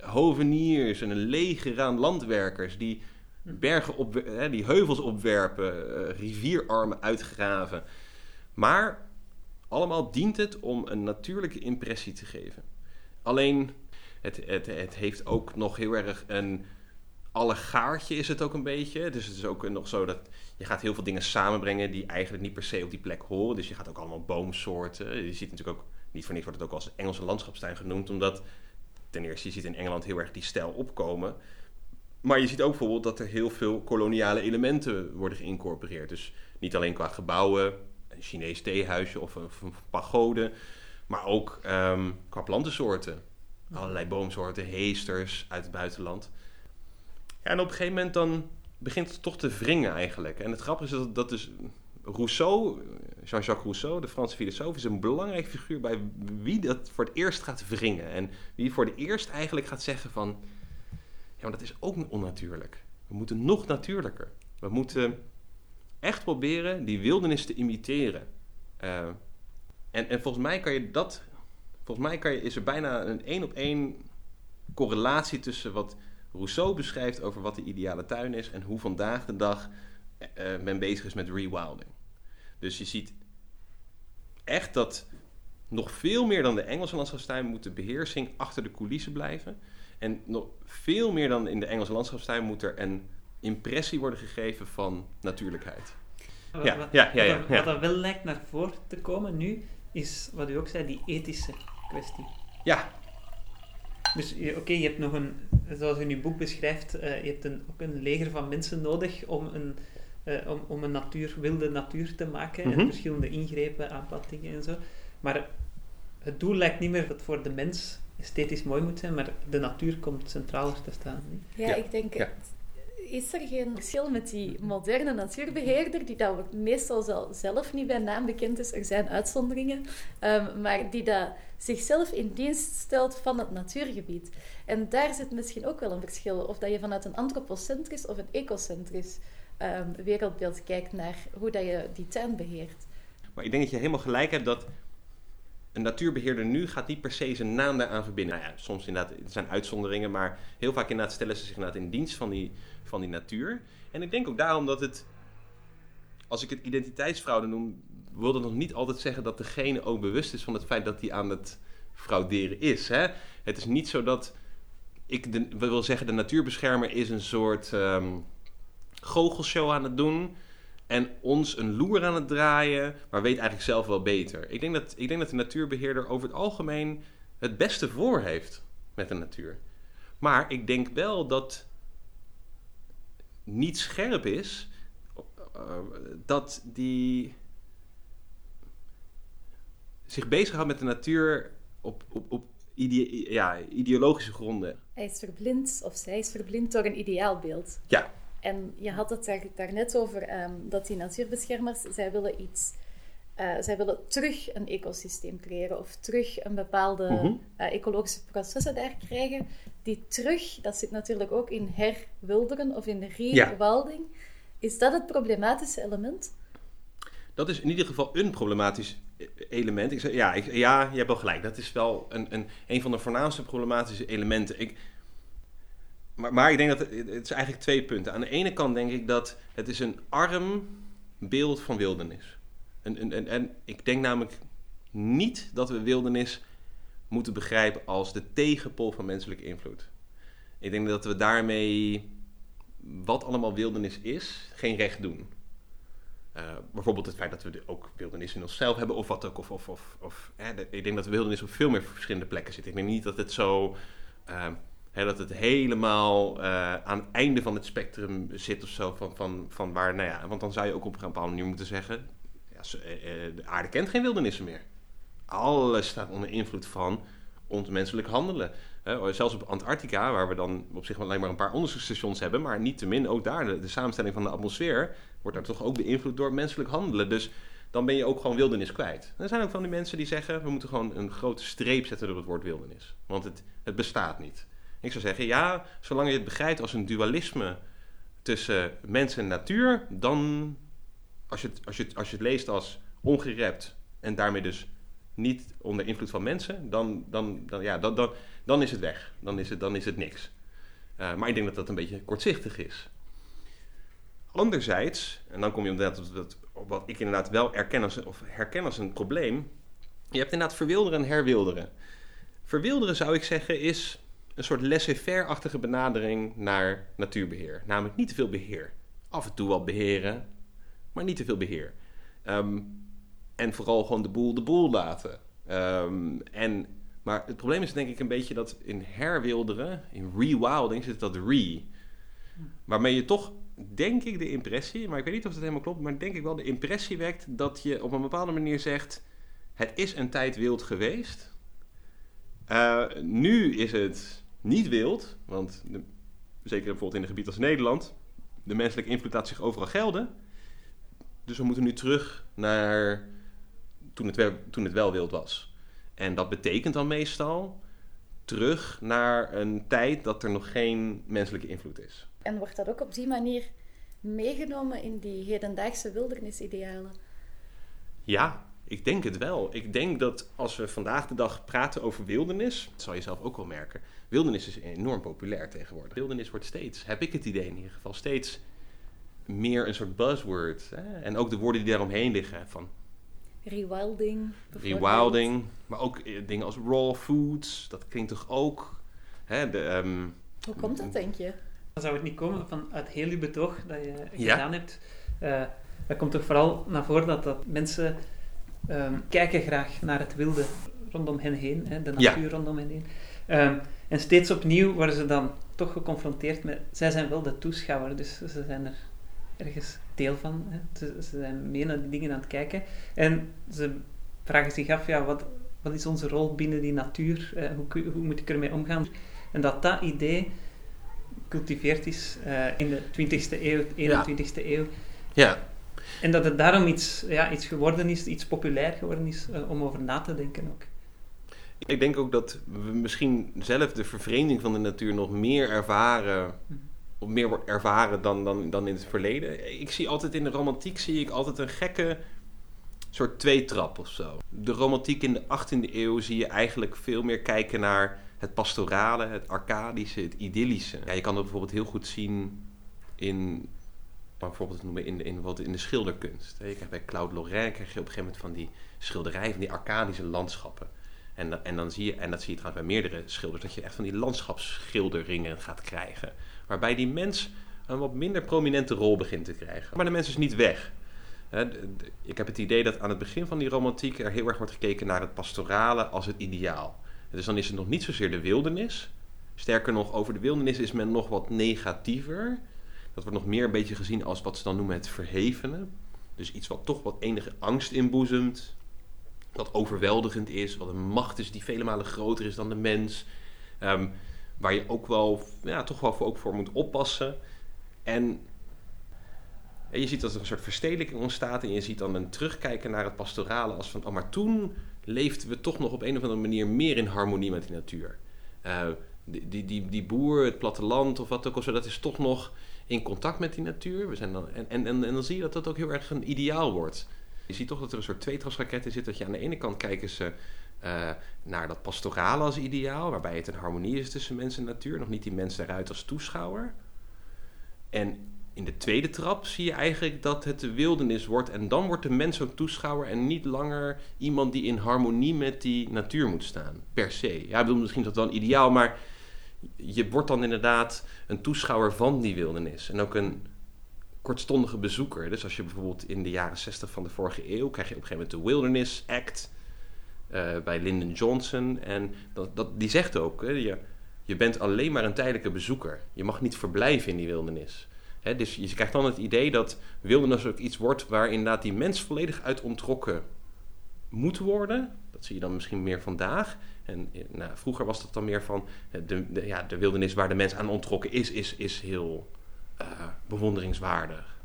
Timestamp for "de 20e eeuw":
422.68-423.62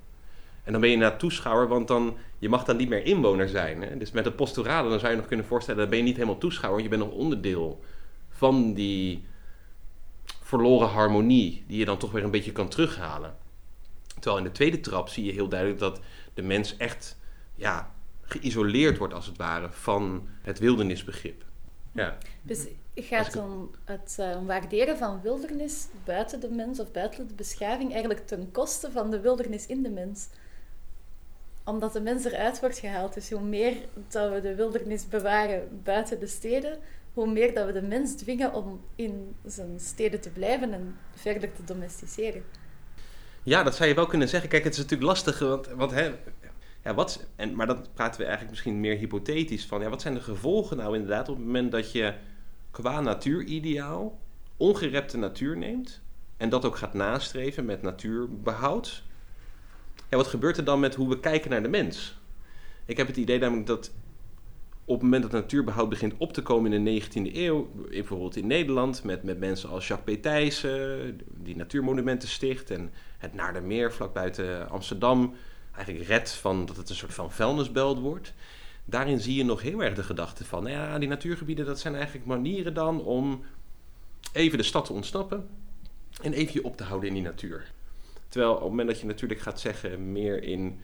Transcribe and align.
En 0.63 0.71
dan 0.71 0.81
ben 0.81 0.89
je 0.89 0.97
naar 0.97 1.17
toeschouwer, 1.17 1.67
want 1.67 1.87
dan, 1.87 2.17
je 2.39 2.49
mag 2.49 2.63
dan 2.63 2.77
niet 2.77 2.89
meer 2.89 3.05
inwoner 3.05 3.49
zijn. 3.49 3.81
Hè? 3.81 3.97
Dus 3.97 4.11
met 4.11 4.25
het 4.25 4.35
posturale 4.35 4.89
dan 4.89 4.99
zou 4.99 5.11
je 5.11 5.17
nog 5.17 5.27
kunnen 5.27 5.45
voorstellen, 5.45 5.79
dan 5.79 5.89
ben 5.89 5.97
je 5.97 6.03
niet 6.03 6.15
helemaal 6.15 6.37
toeschouwer, 6.37 6.83
je 6.83 6.89
bent 6.89 7.01
nog 7.01 7.11
onderdeel 7.11 7.83
van 8.29 8.73
die 8.73 9.25
verloren 10.25 10.87
harmonie, 10.87 11.63
die 11.67 11.77
je 11.77 11.85
dan 11.85 11.97
toch 11.97 12.11
weer 12.11 12.23
een 12.23 12.31
beetje 12.31 12.51
kan 12.51 12.69
terughalen. 12.69 13.35
Terwijl 14.13 14.37
in 14.37 14.43
de 14.43 14.51
tweede 14.51 14.79
trap 14.79 15.09
zie 15.09 15.25
je 15.25 15.31
heel 15.31 15.47
duidelijk 15.47 15.79
dat 15.79 15.99
de 16.33 16.41
mens 16.41 16.77
echt 16.77 17.17
ja, 17.55 17.91
geïsoleerd 18.21 18.97
wordt, 18.97 19.13
als 19.13 19.25
het 19.25 19.37
ware, 19.37 19.71
van 19.71 20.27
het 20.41 20.59
wildernisbegrip. 20.59 21.43
Ja. 21.93 22.17
Dus 22.41 22.67
gaat 22.95 23.35
om 23.35 23.71
het 23.83 24.17
uh, 24.19 24.45
waarderen 24.45 24.97
van 24.97 25.21
wildernis 25.21 25.87
buiten 26.05 26.39
de 26.39 26.49
mens 26.49 26.79
of 26.79 26.91
buiten 26.91 27.27
de 27.27 27.33
beschaving 27.33 27.91
eigenlijk 27.91 28.27
ten 28.27 28.51
koste 28.51 28.91
van 28.91 29.11
de 29.11 29.19
wildernis 29.19 29.65
in 29.65 29.83
de 29.83 29.89
mens. 29.89 30.27
Omdat 31.65 31.93
de 31.93 32.01
mens 32.01 32.23
eruit 32.25 32.59
wordt 32.59 32.77
gehaald. 32.77 33.13
Dus 33.13 33.29
hoe 33.29 33.41
meer 33.41 33.75
dat 34.07 34.31
we 34.31 34.41
de 34.41 34.55
wildernis 34.55 35.07
bewaren 35.07 35.81
buiten 35.83 36.19
de 36.19 36.27
steden, 36.27 36.77
hoe 37.13 37.27
meer 37.27 37.53
dat 37.53 37.65
we 37.65 37.71
de 37.71 37.81
mens 37.81 38.15
dwingen 38.15 38.53
om 38.53 38.81
in 38.95 39.35
zijn 39.45 39.79
steden 39.79 40.21
te 40.21 40.29
blijven 40.29 40.73
en 40.73 40.97
verder 41.15 41.53
te 41.53 41.63
domesticeren. 41.63 42.43
Ja, 43.43 43.63
dat 43.63 43.75
zou 43.75 43.89
je 43.89 43.95
wel 43.95 44.05
kunnen 44.05 44.29
zeggen. 44.29 44.49
Kijk, 44.49 44.63
het 44.63 44.73
is 44.73 44.79
natuurlijk 44.79 45.09
lastig, 45.09 45.39
want, 45.39 45.67
want 45.67 45.91
hè, 45.91 46.13
ja, 46.83 46.93
wat, 46.93 47.27
en, 47.35 47.55
maar 47.55 47.67
dan 47.67 47.85
praten 47.93 48.19
we 48.19 48.25
eigenlijk 48.25 48.49
misschien 48.49 48.79
meer 48.79 48.97
hypothetisch 48.97 49.65
van, 49.65 49.81
ja, 49.81 49.89
wat 49.89 50.01
zijn 50.01 50.13
de 50.13 50.21
gevolgen 50.21 50.77
nou 50.77 50.93
inderdaad 50.93 51.29
op 51.29 51.35
het 51.35 51.45
moment 51.45 51.71
dat 51.71 51.91
je 51.91 52.13
qua 52.71 53.01
natuurideaal 53.01 54.19
ongerepte 54.57 55.17
natuur 55.17 55.57
neemt 55.57 56.01
en 56.37 56.49
dat 56.49 56.65
ook 56.65 56.77
gaat 56.77 56.93
nastreven 56.93 57.65
met 57.65 57.81
natuurbehoud? 57.81 59.03
Ja, 60.09 60.17
wat 60.17 60.27
gebeurt 60.27 60.57
er 60.57 60.63
dan 60.63 60.79
met 60.79 60.95
hoe 60.95 61.09
we 61.09 61.19
kijken 61.19 61.49
naar 61.49 61.63
de 61.63 61.69
mens? 61.69 62.17
Ik 62.85 62.97
heb 62.97 63.07
het 63.07 63.17
idee 63.17 63.39
namelijk 63.39 63.67
dat 63.67 63.91
op 64.85 64.93
het 64.93 65.03
moment 65.03 65.21
dat 65.21 65.31
natuurbehoud 65.31 65.89
begint 65.89 66.13
op 66.17 66.33
te 66.33 66.41
komen 66.41 66.73
in 66.73 66.83
de 66.83 67.01
19e 67.01 67.35
eeuw, 67.35 67.69
bijvoorbeeld 67.89 68.35
in 68.35 68.47
Nederland, 68.47 69.03
met, 69.03 69.23
met 69.23 69.39
mensen 69.39 69.69
als 69.69 69.87
Jacques 69.87 70.17
P. 70.17 70.21
Thijssen, 70.21 71.19
die 71.27 71.55
natuurmonumenten 71.55 72.29
sticht, 72.29 72.71
en 72.71 72.91
het 73.17 73.33
Naardermeer 73.33 73.93
vlak 73.93 74.13
buiten 74.13 74.69
Amsterdam, 74.69 75.33
eigenlijk 75.75 76.07
redt 76.07 76.31
van 76.31 76.65
dat 76.65 76.77
het 76.77 76.89
een 76.89 76.95
soort 76.95 77.13
van 77.13 77.31
vuilnisbelt 77.31 77.99
wordt. 77.99 78.33
Daarin 78.85 79.19
zie 79.19 79.35
je 79.35 79.43
nog 79.43 79.61
heel 79.61 79.83
erg 79.83 79.95
de 79.95 80.03
gedachte 80.03 80.45
van, 80.45 80.65
ja, 80.65 80.99
die 80.99 81.09
natuurgebieden, 81.09 81.65
dat 81.65 81.79
zijn 81.79 81.95
eigenlijk 81.95 82.25
manieren 82.25 82.73
dan 82.73 83.03
om 83.03 83.43
even 84.33 84.57
de 84.57 84.63
stad 84.63 84.85
te 84.85 84.93
ontsnappen 84.93 85.47
en 86.21 86.33
even 86.33 86.53
je 86.53 86.63
op 86.63 86.77
te 86.77 86.83
houden 86.83 87.07
in 87.07 87.15
die 87.15 87.23
natuur. 87.23 87.71
Terwijl 88.27 88.53
op 88.53 88.59
het 88.59 88.69
moment 88.69 88.87
dat 88.87 88.99
je 88.99 89.05
natuurlijk 89.05 89.39
gaat 89.39 89.59
zeggen, 89.59 90.11
meer 90.11 90.43
in, 90.43 90.79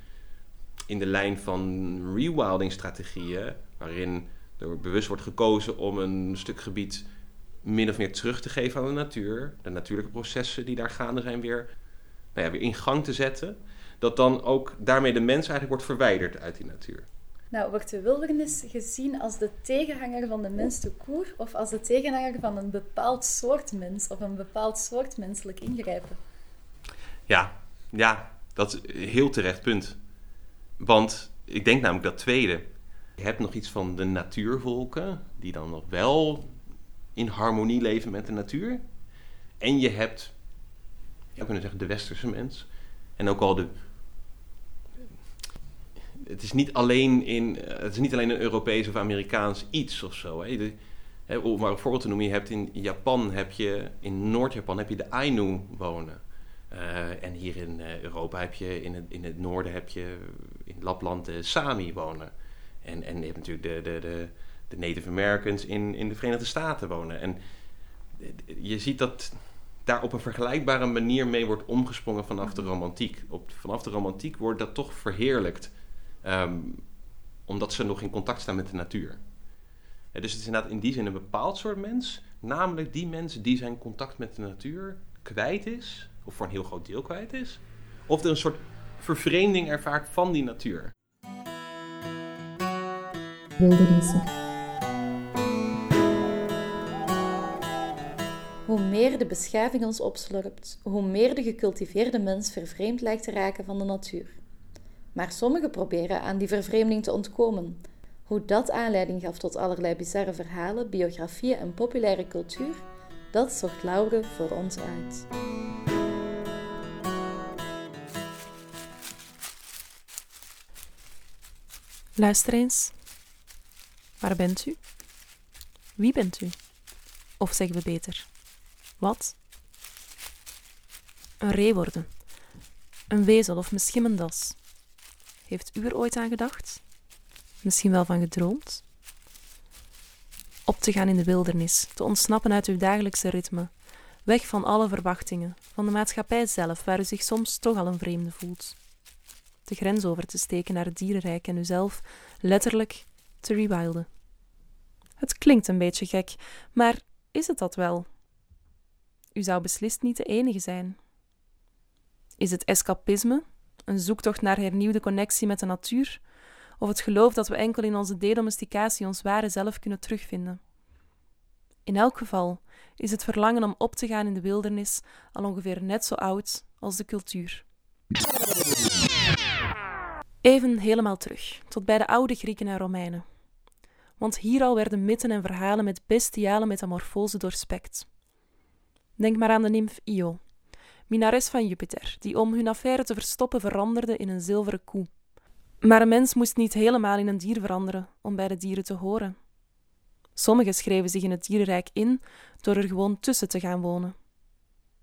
in 0.86 1.00
de 1.00 1.06
lijn 1.06 1.40
van 1.40 2.02
rewilding 2.16 2.72
strategieën, 2.72 3.54
waarin 3.78 4.28
er 4.58 4.80
bewust 4.80 5.08
wordt 5.08 5.24
gekozen 5.24 5.78
om 5.78 5.98
een 5.98 6.38
stuk 6.38 6.62
gebied 6.62 7.06
min 7.62 7.90
of 7.90 7.98
meer 7.98 8.14
terug 8.14 8.42
te 8.42 8.50
geven 8.50 8.82
aan 8.82 8.88
de 8.88 8.94
natuur, 8.94 9.54
de 9.62 9.70
natuurlijke 9.70 10.12
processen 10.12 10.66
die 10.66 10.76
daar 10.76 10.90
gaande 10.90 11.22
zijn 11.22 11.42
weer, 11.42 11.70
nou 12.34 12.46
ja, 12.46 12.52
weer 12.52 12.62
in 12.62 12.74
gang 12.74 13.04
te 13.04 13.14
zetten 13.14 13.58
dat 14.00 14.16
dan 14.16 14.44
ook 14.44 14.76
daarmee 14.78 15.14
de 15.14 15.20
mens 15.20 15.48
eigenlijk 15.48 15.70
wordt 15.70 15.84
verwijderd 15.84 16.40
uit 16.40 16.58
die 16.58 16.66
natuur. 16.66 17.04
Nou, 17.50 17.70
wordt 17.70 17.90
de 17.90 18.02
wildernis 18.02 18.64
gezien 18.68 19.22
als 19.22 19.38
de 19.38 19.50
tegenhanger 19.62 20.28
van 20.28 20.42
de 20.42 20.50
mens 20.50 20.80
te 20.80 20.92
koer 20.92 21.34
of 21.38 21.56
als 21.56 21.70
de 21.70 21.82
tegenhanger 21.82 22.40
van 22.40 22.58
een 22.58 22.70
bepaald 22.70 23.26
soort 23.26 23.72
mens 23.72 24.08
of 24.08 24.20
een 24.20 24.36
bepaald 24.36 24.78
soort 24.78 25.18
menselijk 25.18 25.60
ingrijpen? 25.60 26.18
Ja, 27.26 27.62
ja, 27.90 28.32
dat 28.54 28.74
is 28.74 28.94
een 28.94 29.08
heel 29.08 29.30
terecht 29.30 29.62
punt. 29.62 29.98
Want 30.78 31.32
ik 31.46 31.66
denk 31.66 31.82
namelijk 31.82 32.06
dat 32.06 32.18
tweede. 32.18 32.62
Je 33.16 33.24
hebt 33.24 33.40
nog 33.40 33.54
iets 33.54 33.70
van 33.70 33.96
de 33.96 34.06
natuurvolken, 34.06 35.24
die 35.40 35.52
dan 35.52 35.70
nog 35.70 35.84
wel 35.90 36.50
in 37.14 37.28
harmonie 37.28 37.82
leven 37.82 38.12
met 38.12 38.26
de 38.26 38.32
natuur. 38.32 38.80
En 39.58 39.80
je 39.80 39.90
hebt, 39.90 40.34
je 41.18 41.34
zou 41.34 41.46
kunnen 41.46 41.62
zeggen, 41.62 41.80
de 41.80 41.86
westerse 41.86 42.28
mens. 42.28 42.68
En 43.16 43.30
ook 43.30 43.40
al 43.40 43.56
de 43.56 43.68
het 46.30 46.42
is 46.42 46.52
niet 46.52 46.74
alleen 46.74 47.24
in, 47.24 47.62
eh, 47.62 47.80
het 47.80 47.92
is 47.92 48.00
niet 48.00 48.14
alleen 48.14 48.30
een 48.30 48.40
Europees 48.40 48.88
of 48.88 48.96
Amerikaans 48.96 49.66
iets 49.70 50.04
of 50.04 50.14
zo. 50.14 50.44
Hè. 50.44 50.74
hè, 51.26 51.38
om 51.38 51.60
maar 51.60 51.72
een 51.72 51.78
voorbeeld 51.78 52.02
te 52.02 52.08
noemen, 52.08 52.26
je 52.26 52.32
hebt 52.32 52.50
in 52.50 52.70
Japan 52.74 53.32
heb 53.32 53.52
je, 53.52 53.90
in 54.00 54.32
Noord-Japan 54.32 54.78
heb 54.78 54.90
je 54.90 54.96
de 54.96 55.10
Ainu 55.10 55.60
wonen. 55.78 56.22
Uh, 56.74 57.24
en 57.24 57.34
hier 57.34 57.58
in 57.58 57.80
uh, 57.80 58.02
Europa 58.02 58.40
heb 58.40 58.54
je, 58.54 58.82
in 58.82 58.94
het, 58.94 59.04
in 59.08 59.24
het 59.24 59.40
noorden 59.40 59.72
heb 59.72 59.90
je, 59.90 60.18
in 60.64 60.76
Lapland 60.80 61.26
de 61.26 61.44
Sami 61.44 61.94
wonen. 61.94 62.32
En, 62.82 63.04
en 63.04 63.20
je 63.20 63.26
hebt 63.26 63.38
natuurlijk 63.38 63.64
de, 63.64 63.92
de, 63.92 64.00
de, 64.00 64.28
de 64.68 64.78
Native 64.78 65.10
Americans 65.10 65.66
in, 65.66 65.96
in 65.96 66.10
de 66.10 66.16
Verenigde 66.16 66.46
Staten 66.46 66.88
wonen. 66.88 67.22
En 67.22 67.38
je 68.60 68.80
ziet 68.80 68.98
dat 68.98 69.34
daar 69.84 70.04
op 70.04 70.14
een 70.14 70.20
vergelijkbare 70.20 70.86
manier 70.86 71.28
mee 71.28 71.46
wordt 71.46 71.66
omgesprongen 71.66 72.26
vanaf 72.26 72.54
de 72.54 72.62
romantiek. 72.62 73.24
Op, 73.30 73.52
vanaf 73.60 73.84
de 73.84 73.90
romantiek 73.90 74.38
wordt 74.38 74.60
dat 74.60 74.74
toch 74.74 74.94
verheerlijkt. 74.94 75.72
Ehm, 76.22 76.60
omdat 77.46 77.74
ze 77.74 77.84
nog 77.84 78.02
in 78.02 78.10
contact 78.10 78.42
staan 78.42 78.56
met 78.56 78.68
de 78.68 78.76
natuur. 78.76 79.18
dus 80.12 80.32
het 80.32 80.42
is 80.42 80.46
inderdaad 80.46 80.72
in 80.72 80.80
die 80.80 80.94
zin 80.94 81.06
een 81.06 81.14
bepaald 81.14 81.58
soort 81.58 81.78
mens. 81.78 82.24
Namelijk 82.40 82.94
die 82.94 83.08
mens 83.08 83.42
die 83.42 83.58
zijn 83.58 83.78
contact 83.78 84.18
met 84.18 84.36
de 84.36 84.42
natuur 84.42 84.98
kwijt 85.22 85.66
is. 85.66 86.10
Of 86.24 86.34
voor 86.34 86.46
een 86.46 86.52
heel 86.52 86.64
groot 86.64 86.86
deel 86.86 87.02
kwijt 87.02 87.34
is. 87.34 87.60
Of 88.06 88.24
er 88.24 88.30
een 88.30 88.38
soort 88.38 88.58
vervreemding 88.98 89.70
ervaart 89.70 90.10
van 90.10 90.32
die 90.32 90.44
natuur. 90.44 90.92
Hoe 98.66 98.80
meer 98.80 99.18
de 99.18 99.26
beschaving 99.26 99.86
ons 99.86 100.02
opslurpt, 100.02 100.80
hoe 100.84 101.02
meer 101.02 101.36
de 101.36 101.44
gecultiveerde 101.44 102.20
mens 102.20 102.52
vervreemd 102.52 103.02
lijkt 103.02 103.24
te 103.24 103.32
raken 103.32 103.66
van 103.66 103.78
de 103.78 103.84
natuur. 103.84 104.39
Maar 105.20 105.32
sommigen 105.32 105.70
proberen 105.70 106.22
aan 106.22 106.38
die 106.38 106.48
vervreemding 106.48 107.04
te 107.04 107.12
ontkomen. 107.12 107.82
Hoe 108.24 108.46
dat 108.46 108.72
aanleiding 108.72 109.22
gaf 109.22 109.38
tot 109.38 109.56
allerlei 109.56 109.96
bizarre 109.96 110.34
verhalen, 110.34 110.90
biografieën 110.90 111.58
en 111.58 111.74
populaire 111.74 112.28
cultuur, 112.28 112.76
dat 113.32 113.52
zocht 113.52 113.84
Laure 113.84 114.24
voor 114.24 114.50
ons 114.50 114.78
uit. 114.78 115.28
Luister 122.16 122.54
eens. 122.54 122.92
Waar 124.20 124.36
bent 124.36 124.66
u? 124.66 124.76
Wie 125.96 126.14
bent 126.14 126.42
u? 126.42 126.50
Of 127.38 127.54
zeggen 127.54 127.76
we 127.76 127.82
beter, 127.84 128.28
wat? 128.98 129.36
Een 131.38 131.52
ree 131.52 131.74
worden. 131.74 132.08
Een 133.08 133.26
wezel 133.26 133.58
of 133.58 133.72
misschien 133.72 134.06
een 134.06 134.16
das. 134.16 134.58
Heeft 135.50 135.76
u 135.78 135.86
er 135.86 135.96
ooit 135.96 136.16
aan 136.16 136.30
gedacht? 136.30 136.82
Misschien 137.62 137.92
wel 137.92 138.06
van 138.06 138.20
gedroomd? 138.20 138.84
Op 140.66 140.80
te 140.80 140.92
gaan 140.92 141.08
in 141.08 141.16
de 141.16 141.24
wildernis, 141.24 141.88
te 141.94 142.04
ontsnappen 142.04 142.54
uit 142.54 142.68
uw 142.68 142.78
dagelijkse 142.78 143.30
ritme, 143.30 143.70
weg 144.24 144.48
van 144.48 144.64
alle 144.64 144.88
verwachtingen, 144.88 145.56
van 145.74 145.86
de 145.86 145.92
maatschappij 145.92 146.46
zelf, 146.46 146.84
waar 146.84 147.00
u 147.00 147.04
zich 147.04 147.22
soms 147.22 147.58
toch 147.58 147.78
al 147.78 147.88
een 147.88 147.98
vreemde 147.98 148.32
voelt. 148.32 148.76
De 149.64 149.76
grens 149.76 150.06
over 150.06 150.26
te 150.26 150.38
steken 150.38 150.74
naar 150.74 150.86
het 150.86 150.98
dierenrijk 150.98 151.48
en 151.48 151.58
uzelf 151.58 152.02
letterlijk 152.40 153.06
te 153.40 153.54
rewilden. 153.54 154.08
Het 155.16 155.38
klinkt 155.38 155.68
een 155.68 155.78
beetje 155.78 156.06
gek, 156.06 156.36
maar 156.74 157.00
is 157.32 157.48
het 157.48 157.58
dat 157.58 157.76
wel? 157.76 158.06
U 159.34 159.44
zou 159.44 159.62
beslist 159.62 160.02
niet 160.02 160.18
de 160.18 160.24
enige 160.24 160.60
zijn. 160.60 160.98
Is 162.38 162.52
het 162.52 162.64
escapisme, 162.64 163.44
een 163.90 164.00
zoektocht 164.00 164.42
naar 164.42 164.58
hernieuwde 164.58 165.00
connectie 165.00 165.48
met 165.48 165.60
de 165.60 165.66
natuur, 165.66 166.22
of 166.80 166.88
het 166.88 167.02
geloof 167.02 167.34
dat 167.34 167.48
we 167.48 167.56
enkel 167.56 167.84
in 167.84 167.96
onze 167.96 168.18
dedomesticatie 168.18 169.08
ons 169.08 169.22
ware 169.22 169.50
zelf 169.50 169.80
kunnen 169.80 170.00
terugvinden? 170.00 170.62
In 171.84 171.96
elk 171.96 172.18
geval 172.18 172.62
is 172.96 173.12
het 173.12 173.24
verlangen 173.24 173.64
om 173.64 173.76
op 173.78 173.96
te 173.96 174.08
gaan 174.08 174.28
in 174.28 174.34
de 174.34 174.42
wildernis 174.42 175.02
al 175.32 175.44
ongeveer 175.44 175.84
net 175.84 176.06
zo 176.06 176.16
oud 176.16 176.66
als 176.80 176.96
de 176.96 177.06
cultuur. 177.06 177.66
Even 180.42 180.78
helemaal 180.78 181.18
terug, 181.18 181.62
tot 181.68 181.86
bij 181.86 181.98
de 181.98 182.08
oude 182.08 182.36
Grieken 182.36 182.68
en 182.68 182.78
Romeinen. 182.78 183.26
Want 184.18 184.38
hier 184.38 184.64
al 184.64 184.76
werden 184.76 185.06
mythen 185.06 185.32
en 185.32 185.42
verhalen 185.42 185.86
met 185.86 186.02
bestiale 186.08 186.66
metamorfose 186.66 187.38
doorspekt. 187.38 188.08
Denk 189.16 189.38
maar 189.38 189.50
aan 189.50 189.62
de 189.62 189.70
nimf 189.70 190.00
Io, 190.04 190.40
minares 191.10 191.48
van 191.48 191.68
Jupiter, 191.68 192.16
die 192.20 192.40
om 192.40 192.54
hun 192.54 192.68
affaire 192.68 193.04
te 193.04 193.14
verstoppen 193.14 193.60
veranderde 193.60 194.18
in 194.18 194.30
een 194.30 194.42
zilveren 194.42 194.84
koe. 194.84 195.08
Maar 195.80 196.02
een 196.02 196.08
mens 196.08 196.34
moest 196.34 196.58
niet 196.58 196.74
helemaal 196.74 197.18
in 197.18 197.28
een 197.28 197.38
dier 197.38 197.60
veranderen 197.60 198.08
om 198.22 198.36
bij 198.36 198.48
de 198.48 198.58
dieren 198.58 198.84
te 198.84 198.94
horen. 198.94 199.38
Sommigen 200.34 200.74
schreven 200.74 201.10
zich 201.10 201.24
in 201.24 201.32
het 201.32 201.46
dierenrijk 201.46 201.90
in 201.94 202.22
door 202.62 202.76
er 202.76 202.88
gewoon 202.88 203.20
tussen 203.20 203.48
te 203.48 203.60
gaan 203.60 203.82
wonen. 203.82 204.16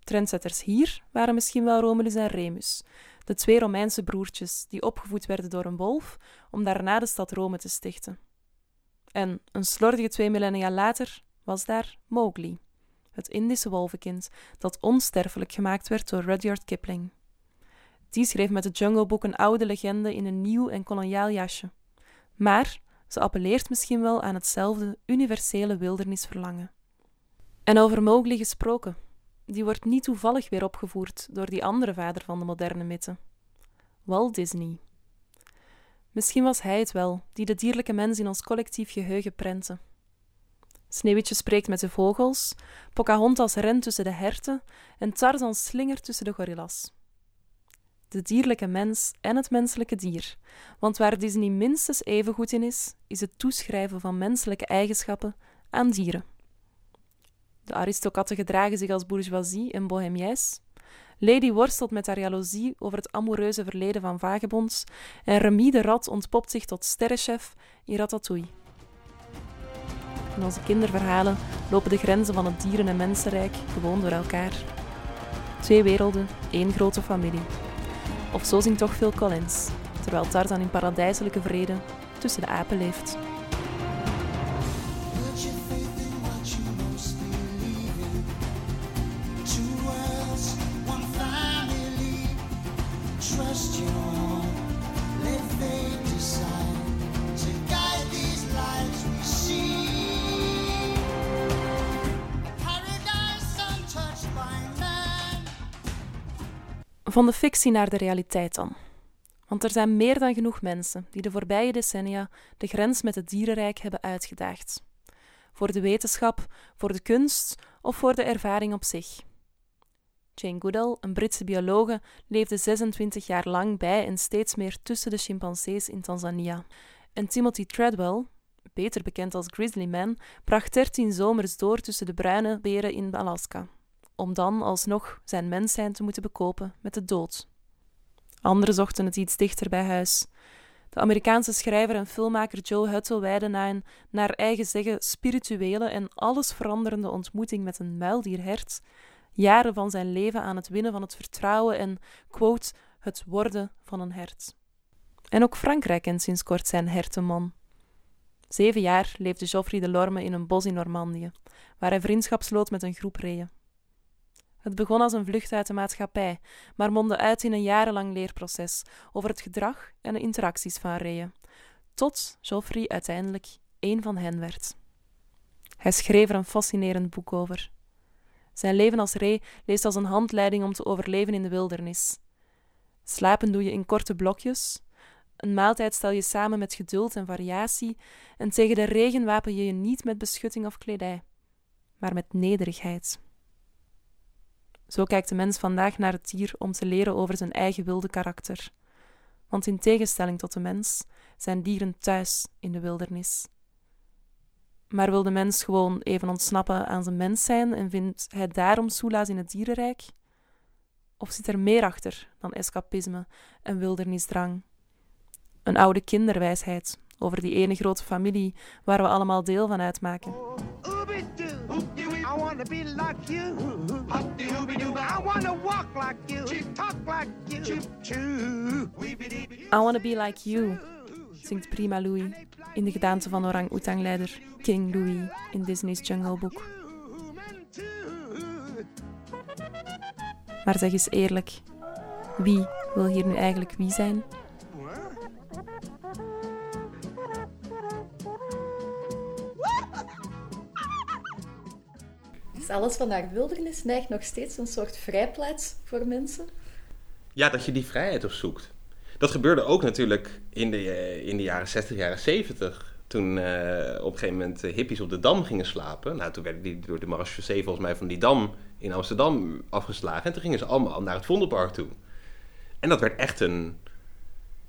Trendsetters 0.05 0.63
hier 0.63 1.03
waren 1.13 1.35
misschien 1.35 1.65
wel 1.65 1.81
Romulus 1.81 2.15
en 2.15 2.27
Remus, 2.27 2.83
de 3.25 3.35
twee 3.35 3.59
Romeinse 3.59 4.03
broertjes 4.03 4.67
die 4.69 4.83
opgevoed 4.83 5.27
werden 5.27 5.51
door 5.51 5.65
een 5.65 5.77
wolf 5.77 6.17
om 6.51 6.65
daarna 6.65 6.99
de 6.99 7.07
stad 7.07 7.33
Rome 7.33 7.59
te 7.59 7.69
stichten. 7.69 8.19
En 9.13 9.41
een 9.53 9.65
slordige 9.65 10.09
twee 10.09 10.31
millennia 10.31 10.71
later 10.71 11.23
was 11.45 11.65
daar 11.65 11.99
Mowgli, 12.07 12.59
het 13.17 13.29
Indische 13.29 13.69
wolvenkind 13.69 14.29
dat 14.59 14.81
onsterfelijk 14.81 15.53
gemaakt 15.53 15.89
werd 15.89 16.09
door 16.09 16.23
Rudyard 16.23 16.65
Kipling. 16.65 17.11
Die 18.11 18.25
schreef 18.25 18.51
met 18.51 18.65
het 18.65 18.79
Jungle 18.79 19.07
Book 19.07 19.25
een 19.25 19.35
oude 19.35 19.67
legende 19.67 20.15
in 20.15 20.27
een 20.27 20.41
nieuw 20.41 20.69
en 20.69 20.83
koloniaal 20.83 21.31
jasje. 21.31 21.71
Maar 22.35 22.81
ze 23.09 23.21
appelleert 23.21 23.69
misschien 23.69 24.01
wel 24.01 24.23
aan 24.23 24.35
hetzelfde 24.35 24.99
universele 25.07 25.77
wildernisverlangen. 25.77 26.71
En 27.65 27.79
over 27.79 28.03
Mowgli 28.03 28.37
gesproken, 28.37 28.97
die 29.45 29.65
wordt 29.65 29.85
niet 29.85 30.03
toevallig 30.03 30.49
weer 30.49 30.65
opgevoerd 30.65 31.29
door 31.31 31.47
die 31.47 31.65
andere 31.65 31.95
vader 31.95 32.25
van 32.25 32.39
de 32.39 32.45
moderne 32.45 32.85
mythe, 32.85 33.17
Walt 34.05 34.35
Disney. 34.35 34.79
Misschien 36.13 36.45
was 36.45 36.63
hij 36.63 36.79
het 36.79 36.93
wel 36.93 37.25
die 37.33 37.45
de 37.45 37.55
dierlijke 37.55 37.93
mens 37.93 38.19
in 38.19 38.27
ons 38.27 38.43
collectief 38.43 38.93
geheugen 38.93 39.35
prentte. 39.35 39.79
Sneeuwwitje 40.97 41.35
spreekt 41.35 41.69
met 41.69 41.81
de 41.81 41.89
vogels, 41.89 42.55
Pocahontas 42.93 43.55
rent 43.55 43.83
tussen 43.83 44.05
de 44.05 44.11
herten 44.11 44.63
en 44.99 45.13
Tarzan 45.13 45.55
slingert 45.55 46.05
tussen 46.05 46.25
de 46.25 46.33
gorillas. 46.33 46.95
De 48.09 48.23
dierlijke 48.23 48.67
mens 48.67 49.13
en 49.21 49.37
het 49.37 49.51
menselijke 49.51 49.97
dier, 49.97 50.37
want 50.79 50.97
waar 50.97 51.19
Disney 51.19 51.49
minstens 51.49 52.05
even 52.05 52.35
goed 52.35 52.53
in 52.53 52.63
is, 52.63 52.95
is 53.07 53.21
het 53.21 53.39
toeschrijven 53.39 54.01
van 54.01 54.19
menselijke 54.19 54.67
eigenschappen 54.67 55.37
aan 55.71 55.91
dieren. 55.91 56.25
De 57.65 57.75
aristocatten 57.75 58.37
gedragen 58.37 58.79
zich 58.79 58.91
als 58.91 59.07
bourgeoisie 59.07 59.73
en 59.73 59.87
bohemiès. 59.87 60.61
Lady 61.19 61.53
worstelt 61.53 61.91
met 61.91 62.07
haar 62.07 62.19
jaloezie 62.19 62.75
over 62.79 62.99
het 62.99 63.13
amoureuze 63.13 63.65
verleden 63.65 64.03
van 64.03 64.19
vagebonds 64.19 64.85
en 65.25 65.39
Remy 65.39 65.71
de 65.71 65.83
rat 65.83 66.09
ontpopt 66.09 66.51
zich 66.51 66.65
tot 66.65 66.85
sterrenchef 66.85 67.55
in 67.85 67.97
Ratatouille. 67.97 68.66
In 70.37 70.45
onze 70.45 70.61
kinderverhalen 70.61 71.37
lopen 71.71 71.91
de 71.91 71.97
grenzen 71.97 72.35
van 72.35 72.45
het 72.45 72.61
dieren- 72.61 72.89
en 72.89 72.97
mensenrijk 72.97 73.55
gewoon 73.73 74.01
door 74.01 74.11
elkaar. 74.11 74.53
Twee 75.61 75.83
werelden, 75.83 76.29
één 76.51 76.73
grote 76.73 77.03
familie. 77.03 77.41
Of 78.33 78.45
zo 78.45 78.61
zingt 78.61 78.79
toch 78.79 78.95
Phil 78.95 79.13
Collins, 79.13 79.69
terwijl 80.01 80.29
Tarzan 80.29 80.61
in 80.61 80.71
paradijselijke 80.71 81.41
vrede 81.41 81.75
tussen 82.19 82.41
de 82.41 82.49
apen 82.49 82.79
leeft. 82.79 83.17
Van 107.17 107.27
de 107.27 107.33
fictie 107.33 107.73
naar 107.73 107.89
de 107.89 107.97
realiteit 107.97 108.55
dan. 108.55 108.73
Want 109.49 109.65
er 109.65 109.71
zijn 109.71 109.97
meer 109.97 110.19
dan 110.19 110.35
genoeg 110.35 110.63
mensen 110.63 111.07
die 111.11 111.23
de 111.23 111.31
voorbije 111.31 111.73
decennia 111.73 112.31
de 112.57 112.67
grens 112.67 113.03
met 113.03 113.15
het 113.15 113.29
dierenrijk 113.29 113.79
hebben 113.79 114.03
uitgedaagd. 114.03 114.83
Voor 115.53 115.73
de 115.73 115.81
wetenschap, 115.81 116.47
voor 116.77 116.93
de 116.93 117.01
kunst 117.01 117.55
of 117.81 117.97
voor 117.97 118.15
de 118.15 118.23
ervaring 118.23 118.73
op 118.73 118.85
zich. 118.85 119.21
Jane 120.35 120.61
Goodall, 120.61 120.97
een 121.01 121.13
Britse 121.13 121.45
biologe, 121.45 122.01
leefde 122.27 122.57
26 122.57 123.27
jaar 123.27 123.49
lang 123.49 123.79
bij 123.79 124.07
en 124.07 124.19
steeds 124.19 124.55
meer 124.55 124.77
tussen 124.83 125.11
de 125.11 125.19
chimpansees 125.19 125.89
in 125.89 126.01
Tanzania. 126.01 126.65
En 127.13 127.27
Timothy 127.27 127.67
Treadwell, 127.67 128.25
beter 128.73 129.03
bekend 129.03 129.35
als 129.35 129.47
Grizzly 129.51 129.87
Man, 129.87 130.19
bracht 130.45 130.73
13 130.73 131.13
zomers 131.13 131.57
door 131.57 131.79
tussen 131.79 132.07
de 132.07 132.15
bruine 132.15 132.61
beren 132.61 132.93
in 132.93 133.15
Alaska 133.15 133.69
om 134.17 134.35
dan 134.35 134.63
alsnog 134.63 135.21
zijn 135.25 135.49
mens 135.49 135.73
zijn 135.73 135.93
te 135.93 136.03
moeten 136.03 136.23
bekopen 136.23 136.75
met 136.81 136.95
de 136.95 137.05
dood. 137.05 137.49
Anderen 138.41 138.75
zochten 138.75 139.05
het 139.05 139.17
iets 139.17 139.37
dichter 139.37 139.69
bij 139.69 139.85
huis. 139.85 140.27
De 140.89 141.01
Amerikaanse 141.01 141.53
schrijver 141.53 141.97
en 141.97 142.07
filmmaker 142.07 142.59
Joe 142.59 142.89
Huttel 142.89 143.21
wijde 143.21 143.49
na 143.49 143.69
een, 143.69 143.85
naar 144.11 144.31
eigen 144.31 144.65
zeggen, 144.65 145.03
spirituele 145.03 145.89
en 145.89 146.09
alles 146.15 146.53
veranderende 146.53 147.11
ontmoeting 147.11 147.65
met 147.65 147.79
een 147.79 147.97
muildierhert, 147.97 148.81
jaren 149.33 149.75
van 149.75 149.91
zijn 149.91 150.13
leven 150.13 150.43
aan 150.43 150.57
het 150.57 150.69
winnen 150.69 150.93
van 150.93 151.03
het 151.03 151.15
vertrouwen 151.15 151.79
en, 151.79 151.99
quote, 152.29 152.73
het 152.99 153.23
worden 153.27 153.73
van 153.85 154.01
een 154.01 154.13
hert. 154.13 154.55
En 155.29 155.43
ook 155.43 155.57
Frankrijk 155.57 156.03
kent 156.03 156.23
sinds 156.23 156.43
kort 156.43 156.67
zijn 156.67 156.89
hertenman. 156.89 157.53
Zeven 158.49 158.81
jaar 158.81 159.15
leefde 159.19 159.47
Geoffrey 159.47 159.81
de 159.81 159.89
Lorme 159.89 160.25
in 160.25 160.33
een 160.33 160.47
bos 160.47 160.65
in 160.65 160.75
Normandië, 160.75 161.31
waar 161.79 161.91
hij 161.91 162.01
vriendschap 162.01 162.43
sloot 162.43 162.71
met 162.71 162.83
een 162.83 162.95
groep 162.95 163.17
reeën. 163.17 163.51
Het 164.67 164.75
begon 164.75 165.01
als 165.01 165.13
een 165.13 165.25
vlucht 165.25 165.53
uit 165.53 165.67
de 165.67 165.73
maatschappij, 165.73 166.41
maar 166.77 166.93
mondde 166.93 167.17
uit 167.17 167.45
in 167.45 167.53
een 167.53 167.63
jarenlang 167.63 168.13
leerproces 168.13 168.83
over 169.13 169.31
het 169.31 169.41
gedrag 169.41 169.91
en 170.01 170.15
de 170.15 170.21
interacties 170.21 170.77
van 170.77 170.97
reeën, 170.97 171.33
tot 171.95 172.39
Geoffrey 172.41 172.89
uiteindelijk 172.89 173.47
één 173.79 174.03
van 174.03 174.17
hen 174.17 174.41
werd. 174.41 174.77
Hij 175.77 175.93
schreef 175.93 176.29
er 176.29 176.35
een 176.35 176.45
fascinerend 176.45 177.11
boek 177.11 177.33
over. 177.33 177.71
Zijn 178.53 178.75
leven 178.75 178.99
als 178.99 179.13
ree 179.13 179.43
leest 179.65 179.85
als 179.85 179.95
een 179.95 180.05
handleiding 180.05 180.65
om 180.65 180.73
te 180.73 180.85
overleven 180.85 181.35
in 181.35 181.43
de 181.43 181.49
wildernis. 181.49 182.19
Slapen 183.05 183.53
doe 183.53 183.65
je 183.65 183.73
in 183.73 183.87
korte 183.87 184.15
blokjes. 184.15 184.83
Een 185.37 185.55
maaltijd 185.55 185.95
stel 185.95 186.11
je 186.11 186.23
samen 186.23 186.59
met 186.59 186.75
geduld 186.75 187.17
en 187.17 187.27
variatie. 187.27 187.97
En 188.37 188.51
tegen 188.51 188.75
de 188.75 188.85
regen 188.85 189.25
wapen 189.25 189.55
je 189.55 189.67
je 189.67 189.73
niet 189.73 190.05
met 190.05 190.19
beschutting 190.19 190.67
of 190.67 190.79
kledij, 190.79 191.23
maar 191.97 192.15
met 192.15 192.33
nederigheid. 192.33 193.25
Zo 194.89 195.05
kijkt 195.05 195.29
de 195.29 195.35
mens 195.35 195.59
vandaag 195.59 195.99
naar 195.99 196.13
het 196.13 196.31
dier 196.31 196.55
om 196.59 196.73
te 196.73 196.87
leren 196.87 197.15
over 197.15 197.37
zijn 197.37 197.53
eigen 197.53 197.85
wilde 197.85 198.09
karakter. 198.09 198.71
Want 199.49 199.67
in 199.67 199.79
tegenstelling 199.79 200.39
tot 200.39 200.53
de 200.53 200.61
mens 200.61 201.05
zijn 201.37 201.63
dieren 201.63 201.99
thuis 201.99 202.47
in 202.61 202.73
de 202.73 202.81
wildernis. 202.81 203.47
Maar 204.89 205.11
wil 205.11 205.23
de 205.23 205.31
mens 205.31 205.65
gewoon 205.65 206.01
even 206.01 206.29
ontsnappen 206.29 206.87
aan 206.87 207.03
zijn 207.03 207.17
mens 207.17 207.45
zijn 207.45 207.75
en 207.75 207.91
vindt 207.91 208.27
hij 208.29 208.49
daarom 208.49 208.89
soelaas 208.89 209.29
in 209.29 209.37
het 209.37 209.51
dierenrijk? 209.51 210.03
Of 211.17 211.31
zit 211.31 211.49
er 211.49 211.59
meer 211.59 211.83
achter 211.83 212.29
dan 212.39 212.53
escapisme 212.53 213.27
en 213.63 213.79
wildernisdrang? 213.79 214.63
Een 215.63 215.77
oude 215.77 216.01
kinderwijsheid 216.01 216.99
over 217.19 217.41
die 217.41 217.55
ene 217.55 217.75
grote 217.75 218.05
familie 218.05 218.55
waar 218.85 219.03
we 219.03 219.09
allemaal 219.09 219.45
deel 219.45 219.69
van 219.69 219.81
uitmaken. 219.81 220.35
I 222.57 222.59
wanna 222.59 222.71
be 222.71 222.85
like 222.85 223.29
you. 223.29 223.55
I 224.97 225.19
wanna 225.23 225.53
walk 225.53 225.95
like 225.95 226.17
you. 226.27 226.43
Talk 226.73 226.97
like 227.07 227.29
you. 227.51 228.89
I 229.71 229.79
wanna 229.79 230.01
be 230.01 230.17
like 230.17 230.47
you, 230.47 230.79
zingt 231.43 231.69
Prima 231.69 232.01
Louis 232.01 232.33
in 232.75 232.85
de 232.85 232.91
gedaante 232.91 233.29
van 233.29 233.45
orang-oetang-leider 233.45 234.41
King 234.63 234.95
Louis 234.95 235.29
in 235.53 235.65
Disney's 235.65 236.01
Jungle 236.03 236.39
Book. 236.39 236.63
Maar 240.65 240.79
zeg 240.79 240.93
eens 240.93 241.11
eerlijk, 241.11 241.61
wie 242.37 242.67
wil 242.95 243.07
hier 243.07 243.27
nu 243.27 243.35
eigenlijk 243.35 243.75
wie 243.79 243.91
zijn? 243.91 244.23
Is 252.67 252.73
alles 252.73 252.97
vanuit 252.97 253.33
wildernis 253.33 253.85
neigt 253.85 254.09
nog 254.09 254.23
steeds 254.23 254.59
een 254.59 254.67
soort 254.67 254.97
vrijplaats 254.97 255.75
voor 255.85 256.07
mensen? 256.07 256.49
Ja, 257.33 257.49
dat 257.49 257.65
je 257.65 257.73
die 257.73 257.87
vrijheid 257.87 258.25
opzoekt. 258.25 258.73
Dat 259.19 259.31
gebeurde 259.31 259.63
ook 259.63 259.83
natuurlijk 259.83 260.41
in 260.51 260.71
de, 260.71 260.91
eh, 260.91 261.27
in 261.27 261.37
de 261.37 261.43
jaren 261.43 261.69
60, 261.69 261.97
jaren 261.97 262.19
70. 262.19 262.97
Toen 263.07 263.37
uh, 263.37 263.45
op 264.01 264.13
een 264.13 264.19
gegeven 264.19 264.37
moment 264.37 264.61
hippies 264.61 265.01
op 265.01 265.11
de 265.11 265.19
Dam 265.19 265.45
gingen 265.45 265.67
slapen. 265.67 266.17
Nou, 266.17 266.33
toen 266.33 266.43
werden 266.43 266.63
die 266.63 266.79
door 266.79 267.01
de 267.01 267.07
marechaussee 267.07 267.63
volgens 267.63 267.85
mij 267.85 267.97
van 267.97 268.07
die 268.07 268.19
Dam 268.19 268.55
in 268.79 268.93
Amsterdam 268.93 269.63
afgeslagen. 269.69 270.25
En 270.25 270.33
toen 270.33 270.43
gingen 270.43 270.59
ze 270.59 270.65
allemaal 270.65 271.03
naar 271.03 271.15
het 271.15 271.27
Vondelpark 271.27 271.73
toe. 271.73 271.89
En 272.81 272.89
dat 272.89 273.01
werd 273.01 273.19
echt 273.19 273.41
een, 273.41 273.79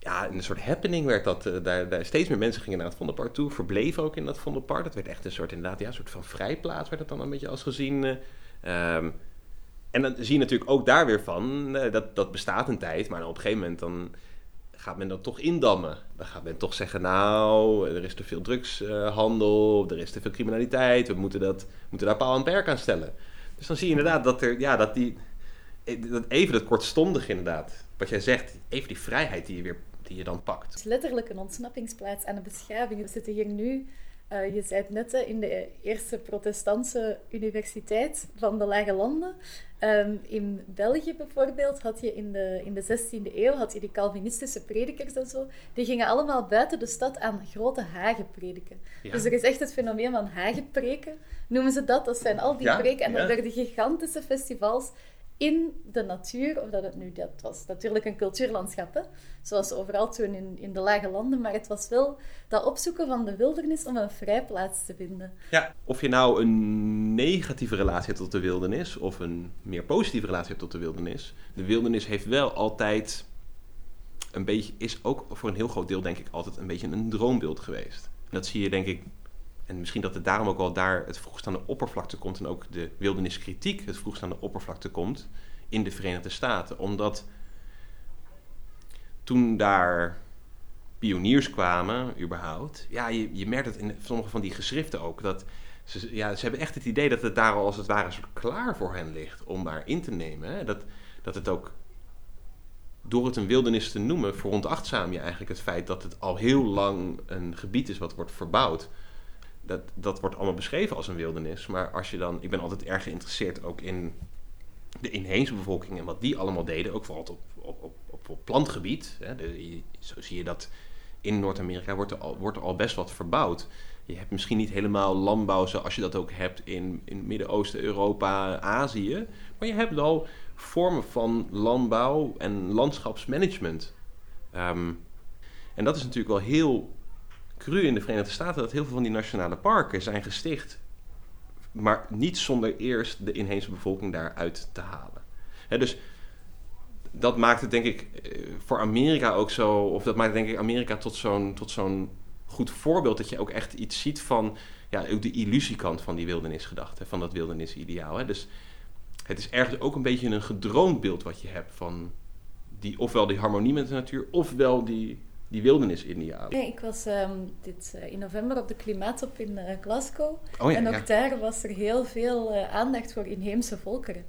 ja, 0.08 0.30
een 0.30 0.44
soort 0.44 0.62
happening. 0.62 1.06
Werd 1.06 1.24
dat, 1.24 1.46
uh, 1.46 1.54
daar, 1.64 1.90
daar, 1.90 2.06
steeds 2.06 2.30
meer 2.30 2.38
mensen 2.38 2.62
gingen 2.62 2.78
naar 2.78 2.88
het 2.88 2.98
Vondelpark 2.98 3.34
toe. 3.34 3.52
Verbleven 3.52 4.04
ook 4.04 4.16
in 4.16 4.26
dat 4.26 4.38
Vondelpark. 4.38 4.84
Dat 4.84 4.96
werd 4.96 5.08
echt 5.08 5.26
een 5.26 5.32
soort, 5.32 5.52
inderdaad, 5.52 5.80
ja, 5.80 5.88
een 5.88 5.94
soort 5.94 6.10
van 6.10 6.24
vrijplaats 6.24 6.90
werd 6.90 7.02
het 7.02 7.10
dan 7.10 7.22
een 7.22 7.30
beetje 7.30 7.48
als 7.48 7.64
gezien. 7.64 8.04
Uh, 8.04 8.96
um, 8.96 9.14
en 9.92 10.02
dan 10.02 10.16
zie 10.20 10.34
je 10.34 10.40
natuurlijk 10.40 10.70
ook 10.70 10.86
daar 10.86 11.06
weer 11.06 11.22
van, 11.22 11.76
uh, 11.76 11.92
dat, 11.92 12.16
dat 12.16 12.32
bestaat 12.32 12.70
een 12.70 12.78
tijd. 12.78 13.10
Maar 13.10 13.22
op 13.24 13.36
een 13.36 13.42
gegeven 13.42 13.60
moment 13.60 13.80
dan 13.80 14.16
gaat 14.72 14.98
men 14.98 15.08
dat 15.08 15.24
toch 15.24 15.40
indammen. 15.40 15.98
Dan 16.16 16.26
gaat 16.26 16.44
men 16.44 16.58
toch 16.58 16.74
zeggen, 16.74 17.02
nou, 17.02 17.90
er 17.90 18.04
is 18.04 18.14
te 18.14 18.24
veel 18.24 18.42
drugshandel, 18.42 19.86
er 19.90 19.98
is 19.98 20.12
te 20.12 20.22
veel 20.22 20.32
criminaliteit, 20.32 21.08
we 21.08 21.14
moeten, 21.14 21.40
dat, 21.40 21.66
moeten 21.90 22.08
daar 22.08 22.18
paal 22.18 22.36
en 22.36 22.44
perk 22.44 22.68
aan 22.68 22.78
stellen. 22.78 23.14
Dus 23.56 23.68
dan 23.68 23.78
zie 23.78 23.88
je 23.88 23.96
inderdaad 23.96 24.24
dat 24.24 24.42
er, 24.42 24.60
ja, 24.60 24.76
dat 24.76 24.94
die, 24.94 25.18
dat 26.10 26.24
even 26.28 26.54
dat 26.54 26.64
kortstondig 26.64 27.30
inderdaad, 27.30 27.86
wat 27.98 28.10
jij 28.10 28.20
zegt, 28.20 28.58
even 28.70 28.88
die 28.88 29.00
vrijheid 29.00 29.46
die 29.46 29.56
je 29.58 29.64
weer, 29.64 29.78
die 30.08 30.18
je 30.18 30.24
dan 30.24 30.44
pakt. 30.44 30.66
Het 30.66 30.76
is 30.76 30.84
letterlijk 30.84 31.30
een 31.30 31.40
ontsnappingsplaats 31.40 32.26
aan 32.26 32.36
de 32.36 32.42
beschaving. 32.42 33.02
We 33.02 33.08
zitten 33.08 33.34
hier 33.34 33.46
nu, 33.46 33.88
uh, 34.34 34.56
je 34.56 34.62
zei 34.62 34.82
het 34.82 34.90
net, 34.90 35.14
in 35.14 35.40
de 35.40 35.68
eerste 35.82 36.18
protestantse 36.18 37.18
universiteit 37.30 38.28
van 38.36 38.60
de 38.60 38.66
Lage 38.66 38.94
Landen. 38.94 39.36
Um, 39.80 40.20
in 40.28 40.64
België 40.66 41.16
bijvoorbeeld 41.16 41.82
had 41.82 42.02
je 42.02 42.16
in 42.16 42.32
de, 42.32 42.62
in 42.64 42.74
de 42.74 42.84
16e 42.84 43.36
eeuw 43.36 43.54
had 43.54 43.74
je 43.74 43.80
die 43.80 43.92
Calvinistische 43.92 44.66
predikers 44.66 45.14
en 45.14 45.26
zo. 45.26 45.46
Die 45.74 45.86
gingen 45.86 46.08
allemaal 46.08 46.46
buiten 46.46 46.80
de 46.80 46.86
stad 46.86 47.20
aan 47.20 47.46
grote 47.52 47.82
hagen 47.82 48.32
prediken. 48.32 48.80
Ja. 49.04 49.12
Dus 49.12 49.26
er 49.26 49.34
is 49.34 49.42
echt 49.42 49.60
het 49.60 49.74
fenomeen 49.74 50.12
van 50.12 50.26
hagenpreken, 50.26 51.18
noemen 51.48 51.72
ze 51.72 51.84
dat. 51.84 52.06
Dat 52.06 52.18
zijn 52.18 52.40
al 52.40 52.58
die 52.58 52.68
Ja, 52.68 52.78
preken. 52.78 53.06
En 53.06 53.12
ja. 53.12 53.18
dat 53.18 53.28
werden 53.28 53.52
gigantische 53.52 54.22
festivals 54.22 54.92
in 55.38 55.82
de 55.92 56.04
natuur. 56.04 56.62
Of 56.62 56.70
dat 56.70 56.84
het 56.84 56.96
nu, 56.96 57.12
dat 57.12 57.42
was 57.42 57.66
natuurlijk 57.68 58.06
een 58.06 58.16
cultuurlandschap, 58.16 58.94
hè? 58.94 59.02
zoals 59.42 59.74
overal 59.74 60.12
toen 60.12 60.34
in, 60.34 60.58
in 60.60 60.74
de 60.74 60.80
lage 60.80 61.10
landen. 61.10 61.42
Maar 61.42 61.54
het 61.54 61.68
was 61.68 61.90
wel 61.90 62.18
dat 62.48 62.66
opzoeken 62.66 63.08
van 63.08 63.26
de 63.26 63.36
wildernis 63.36 63.86
om 63.86 63.98
een 63.98 64.12
vrijplaats 64.12 64.86
te 64.86 64.96
vinden. 64.96 65.34
Ja, 65.52 65.76
of 65.84 66.02
je 66.02 66.08
nou 66.08 66.42
een 66.42 67.16
negatieve 67.16 67.76
relatie 67.76 68.06
hebt 68.06 68.18
tot 68.18 68.32
de 68.32 68.40
wildernis 68.40 68.98
of 68.98 69.20
een 69.20 69.52
meer 69.62 69.84
positieve 69.84 70.26
relatie 70.26 70.48
hebt 70.48 70.60
tot 70.60 70.72
de 70.72 70.78
wildernis. 70.78 71.34
De 71.54 71.66
wildernis 71.66 72.08
heeft 72.08 72.26
wel 72.26 72.52
altijd 72.52 73.26
een 74.32 74.46
beetje, 74.46 74.74
is 74.78 75.00
ook 75.04 75.26
voor 75.30 75.50
een 75.50 75.56
heel 75.56 75.68
groot 75.68 75.88
deel 75.88 76.02
denk 76.02 76.18
ik 76.18 76.28
altijd 76.32 76.58
een 76.58 76.68
beetje 76.68 76.88
een 76.88 77.10
droombeeld 77.10 77.60
geweest. 77.60 78.10
Dat 78.30 78.46
zie 78.46 78.62
je 78.62 78.70
denk 78.70 78.86
ik, 78.86 79.04
en 79.68 79.80
misschien 79.80 80.02
dat 80.02 80.14
het 80.14 80.26
daarom 80.26 80.48
ook 80.48 80.58
wel 80.58 80.74
daar 80.74 81.06
het 81.06 81.18
vroegst 81.18 81.48
aan 81.48 81.54
de 81.54 81.66
oppervlakte 81.66 82.18
komt 82.18 82.40
en 82.40 82.48
ook 82.48 82.66
de 82.70 82.92
wilderniskritiek 82.98 83.86
het 83.86 83.98
vroegst 83.98 84.24
aan 84.24 84.30
de 84.30 84.42
oppervlakte 84.42 84.90
komt 84.90 85.30
in 85.70 85.84
de 85.84 85.92
Verenigde 85.92 86.30
Staten. 86.30 86.80
Omdat 86.80 87.26
toen 89.24 89.58
daar 89.58 90.18
pioniers 91.00 91.50
kwamen, 91.50 92.22
überhaupt. 92.22 92.88
Ja, 92.90 93.08
je, 93.08 93.48
merkt 93.48 93.66
het 93.66 93.78
in 93.78 93.96
sommige 94.04 94.30
van 94.30 94.42
die 94.42 94.52
geschriften 94.52 95.02
ook. 95.02 95.22
Dat 95.22 95.46
ze, 95.84 96.16
ja, 96.16 96.36
ze 96.36 96.42
hebben 96.42 96.60
echt 96.60 96.76
het 96.76 96.86
idee 96.86 97.10
dat 97.10 97.22
het 97.22 97.36
daar 97.36 97.54
al 97.54 97.66
als 97.66 97.78
het 97.78 97.88
ware 97.88 98.12
klaar 98.34 98.78
voor 98.78 98.96
hen 98.96 99.14
ligt 99.14 99.44
om 99.44 99.64
daar 99.64 99.88
in 99.88 100.02
te 100.02 100.12
nemen. 100.12 100.52
Hè? 100.52 100.64
Dat, 100.64 100.84
dat 101.22 101.36
het 101.36 101.48
ook, 101.48 101.72
door 103.02 103.26
het 103.26 103.36
een 103.36 103.48
wildernis 103.48 103.92
te 103.92 104.00
noemen, 104.00 104.36
veronachtzaam 104.36 105.12
je 105.12 105.20
eigenlijk 105.20 105.50
het 105.50 105.62
feit 105.62 105.88
dat 105.88 106.04
het 106.04 106.20
al 106.20 106.36
heel 106.36 106.64
lang 106.64 107.20
een 107.26 107.58
gebied 107.58 107.90
is 107.90 107.98
wat 107.98 108.16
wordt 108.16 108.32
verbouwd. 108.32 108.90
Dat, 109.68 109.82
dat 109.94 110.20
wordt 110.20 110.36
allemaal 110.36 110.54
beschreven 110.54 110.96
als 110.96 111.08
een 111.08 111.16
wildernis. 111.16 111.68
Maar 111.68 111.92
als 111.92 112.12
je 112.12 112.18
dan, 112.18 112.38
ik 112.42 112.50
ben 112.50 112.60
altijd 112.60 112.84
erg 112.84 113.04
geïnteresseerd 113.04 113.64
ook 113.64 113.82
in 113.82 114.14
de 115.02 115.10
inheemse 115.10 115.54
bevolking 115.54 116.00
en 116.00 116.06
wat 116.06 116.22
die 116.22 116.38
allemaal 116.38 116.66
deden, 116.66 116.94
ook 116.94 117.06
vooral 117.06 117.24
op, 117.24 117.40
op, 117.56 117.84
op, 118.08 118.30
op, 118.30 118.40
plantgebied. 118.44 119.18
Hè. 119.20 119.36
Zo 120.00 120.22
zie 120.22 120.38
je 120.38 120.44
dat 120.44 120.70
in 121.22 121.40
Noord-Amerika 121.40 121.96
wordt 121.96 122.12
er, 122.12 122.18
al, 122.18 122.38
wordt 122.38 122.58
er 122.58 122.64
al 122.64 122.76
best 122.76 122.96
wat 122.96 123.12
verbouwd. 123.12 123.68
Je 124.06 124.18
hebt 124.18 124.32
misschien 124.32 124.58
niet 124.58 124.70
helemaal 124.70 125.16
landbouw 125.16 125.66
zoals 125.66 125.96
je 125.96 126.02
dat 126.02 126.16
ook 126.16 126.32
hebt 126.32 126.62
in, 126.66 127.02
in 127.06 127.28
Midden-Oosten, 127.28 127.80
Europa, 127.80 128.60
Azië. 128.60 129.28
Maar 129.58 129.68
je 129.68 129.74
hebt 129.74 129.94
wel 129.94 130.28
vormen 130.56 131.04
van 131.04 131.48
landbouw 131.52 132.34
en 132.38 132.72
landschapsmanagement. 132.72 133.96
Um, 134.56 135.00
en 135.74 135.84
dat 135.84 135.96
is 135.96 136.04
natuurlijk 136.04 136.30
wel 136.30 136.50
heel 136.50 136.97
cru 137.58 137.82
in 137.82 137.94
de 137.94 138.02
Verenigde 138.02 138.32
Staten, 138.32 138.62
dat 138.62 138.72
heel 138.72 138.84
veel 138.84 138.94
van 138.94 139.04
die 139.04 139.12
nationale 139.12 139.58
parken 139.58 140.02
zijn 140.02 140.24
gesticht 140.24 140.80
maar 141.78 142.06
niet 142.10 142.38
zonder 142.38 142.78
eerst 142.78 143.26
de 143.26 143.32
inheemse 143.32 143.70
bevolking 143.70 144.14
daaruit 144.14 144.70
te 144.72 144.82
halen. 144.82 145.22
Dus 145.70 145.98
dat 147.12 147.38
maakt 147.38 147.62
het 147.62 147.72
denk 147.72 147.86
ik 147.86 148.08
voor 148.66 148.80
Amerika 148.80 149.32
ook 149.32 149.52
zo, 149.52 149.80
of 149.80 150.04
dat 150.04 150.16
maakt 150.16 150.34
denk 150.34 150.48
ik 150.48 150.58
Amerika 150.58 150.98
tot 150.98 151.16
zo'n, 151.70 152.10
goed 152.46 152.70
voorbeeld 152.70 153.18
dat 153.18 153.30
je 153.30 153.40
ook 153.40 153.50
echt 153.50 153.74
iets 153.74 154.02
ziet 154.02 154.22
van 154.22 154.58
ja, 154.90 155.06
ook 155.12 155.22
de 155.22 155.32
illusiekant 155.32 156.02
van 156.02 156.16
die 156.16 156.26
wildernisgedachte, 156.26 157.06
van 157.06 157.20
dat 157.20 157.34
wildernisideaal. 157.34 158.26
Dus 158.26 158.48
het 159.24 159.40
is 159.40 159.50
ergens 159.50 159.80
ook 159.80 159.96
een 159.96 160.02
beetje 160.02 160.28
een 160.28 160.42
gedroomd 160.42 161.02
beeld 161.02 161.24
wat 161.24 161.42
je 161.42 161.48
hebt 161.48 161.72
van 161.76 162.12
die, 162.80 163.00
ofwel 163.00 163.28
die 163.28 163.40
harmonie 163.40 163.74
met 163.74 163.88
de 163.88 163.94
natuur, 163.94 164.26
ofwel 164.32 164.86
die, 164.86 165.22
die 165.48 165.62
wildernisidealen. 165.62 166.50
Nee, 166.50 166.68
ik 166.68 166.80
was 166.80 167.06
um, 167.06 167.52
dit, 167.62 167.94
uh, 167.96 168.12
in 168.12 168.20
november 168.20 168.58
op 168.58 168.68
de 168.68 168.76
Klimaatop 168.76 169.40
in 169.40 169.52
uh, 169.52 169.64
Glasgow. 169.82 170.38
Oh, 170.60 170.72
ja, 170.72 170.78
en 170.78 170.88
ook 170.88 170.94
ja. 170.94 171.06
daar 171.06 171.40
was 171.40 171.64
er 171.64 171.70
heel 171.70 172.06
veel 172.06 172.54
uh, 172.54 172.76
aandacht 172.76 173.14
voor 173.14 173.26
inheemse 173.26 173.78
volkeren. 173.78 174.26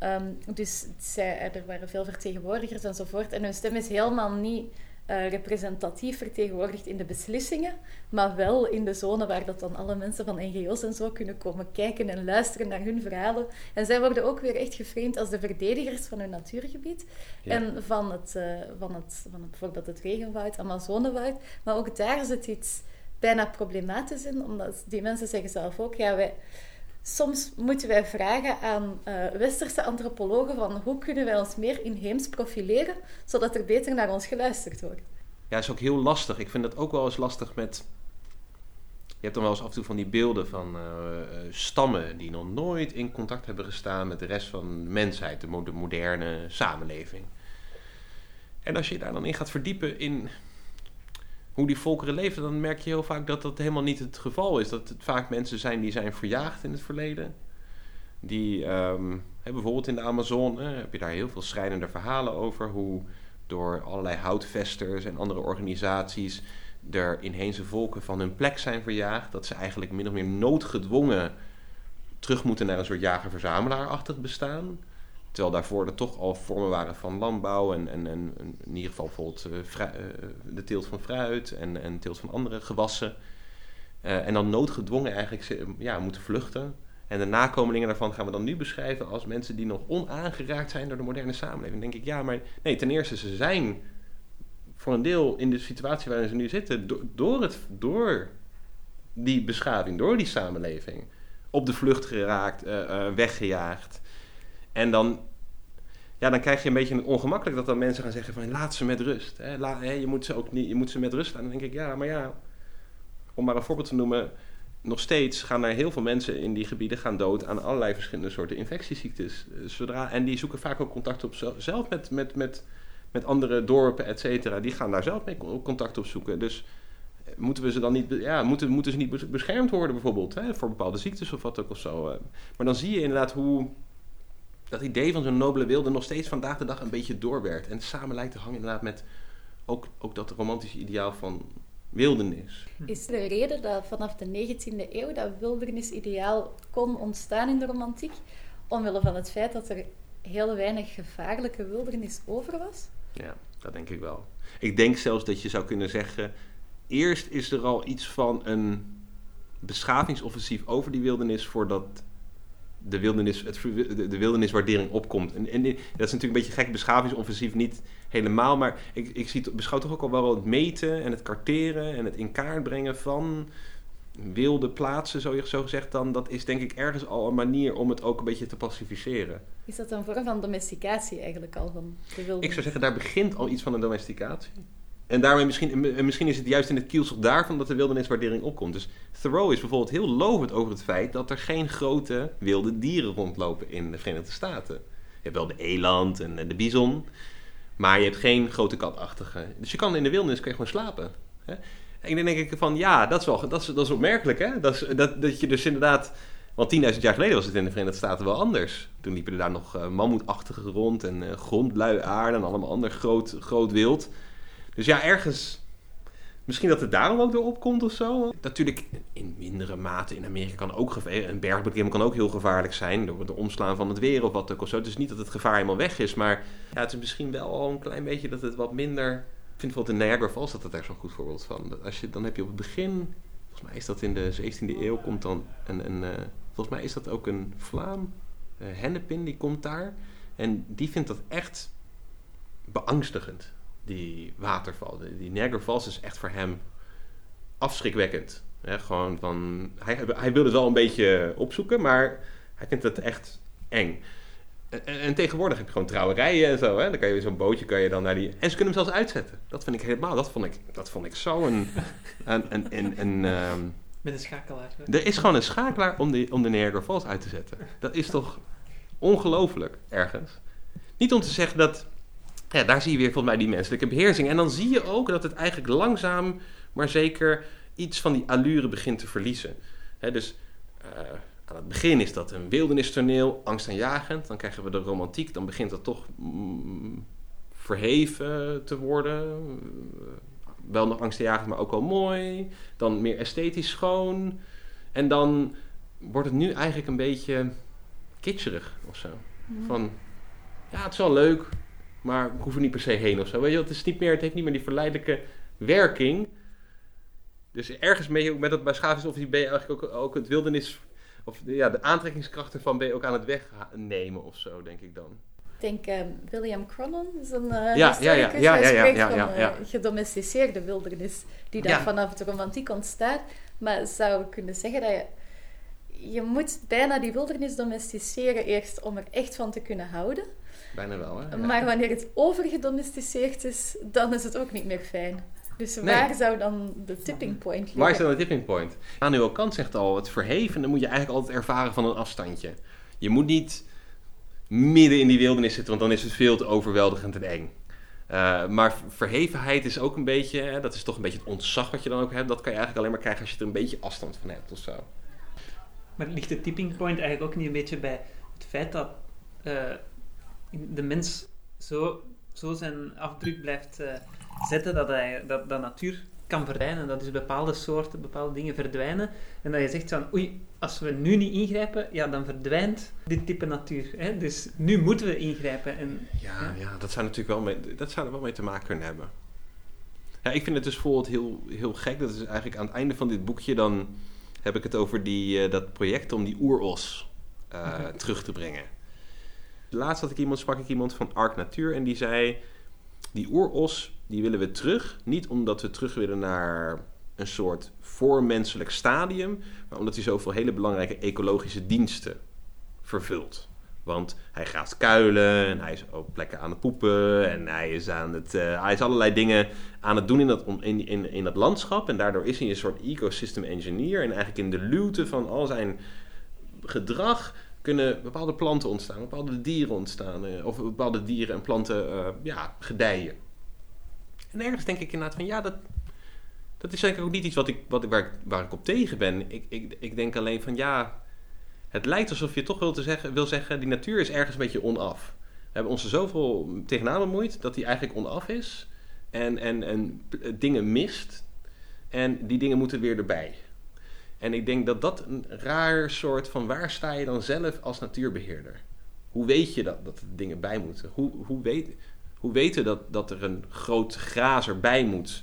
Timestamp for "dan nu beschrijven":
88.32-89.08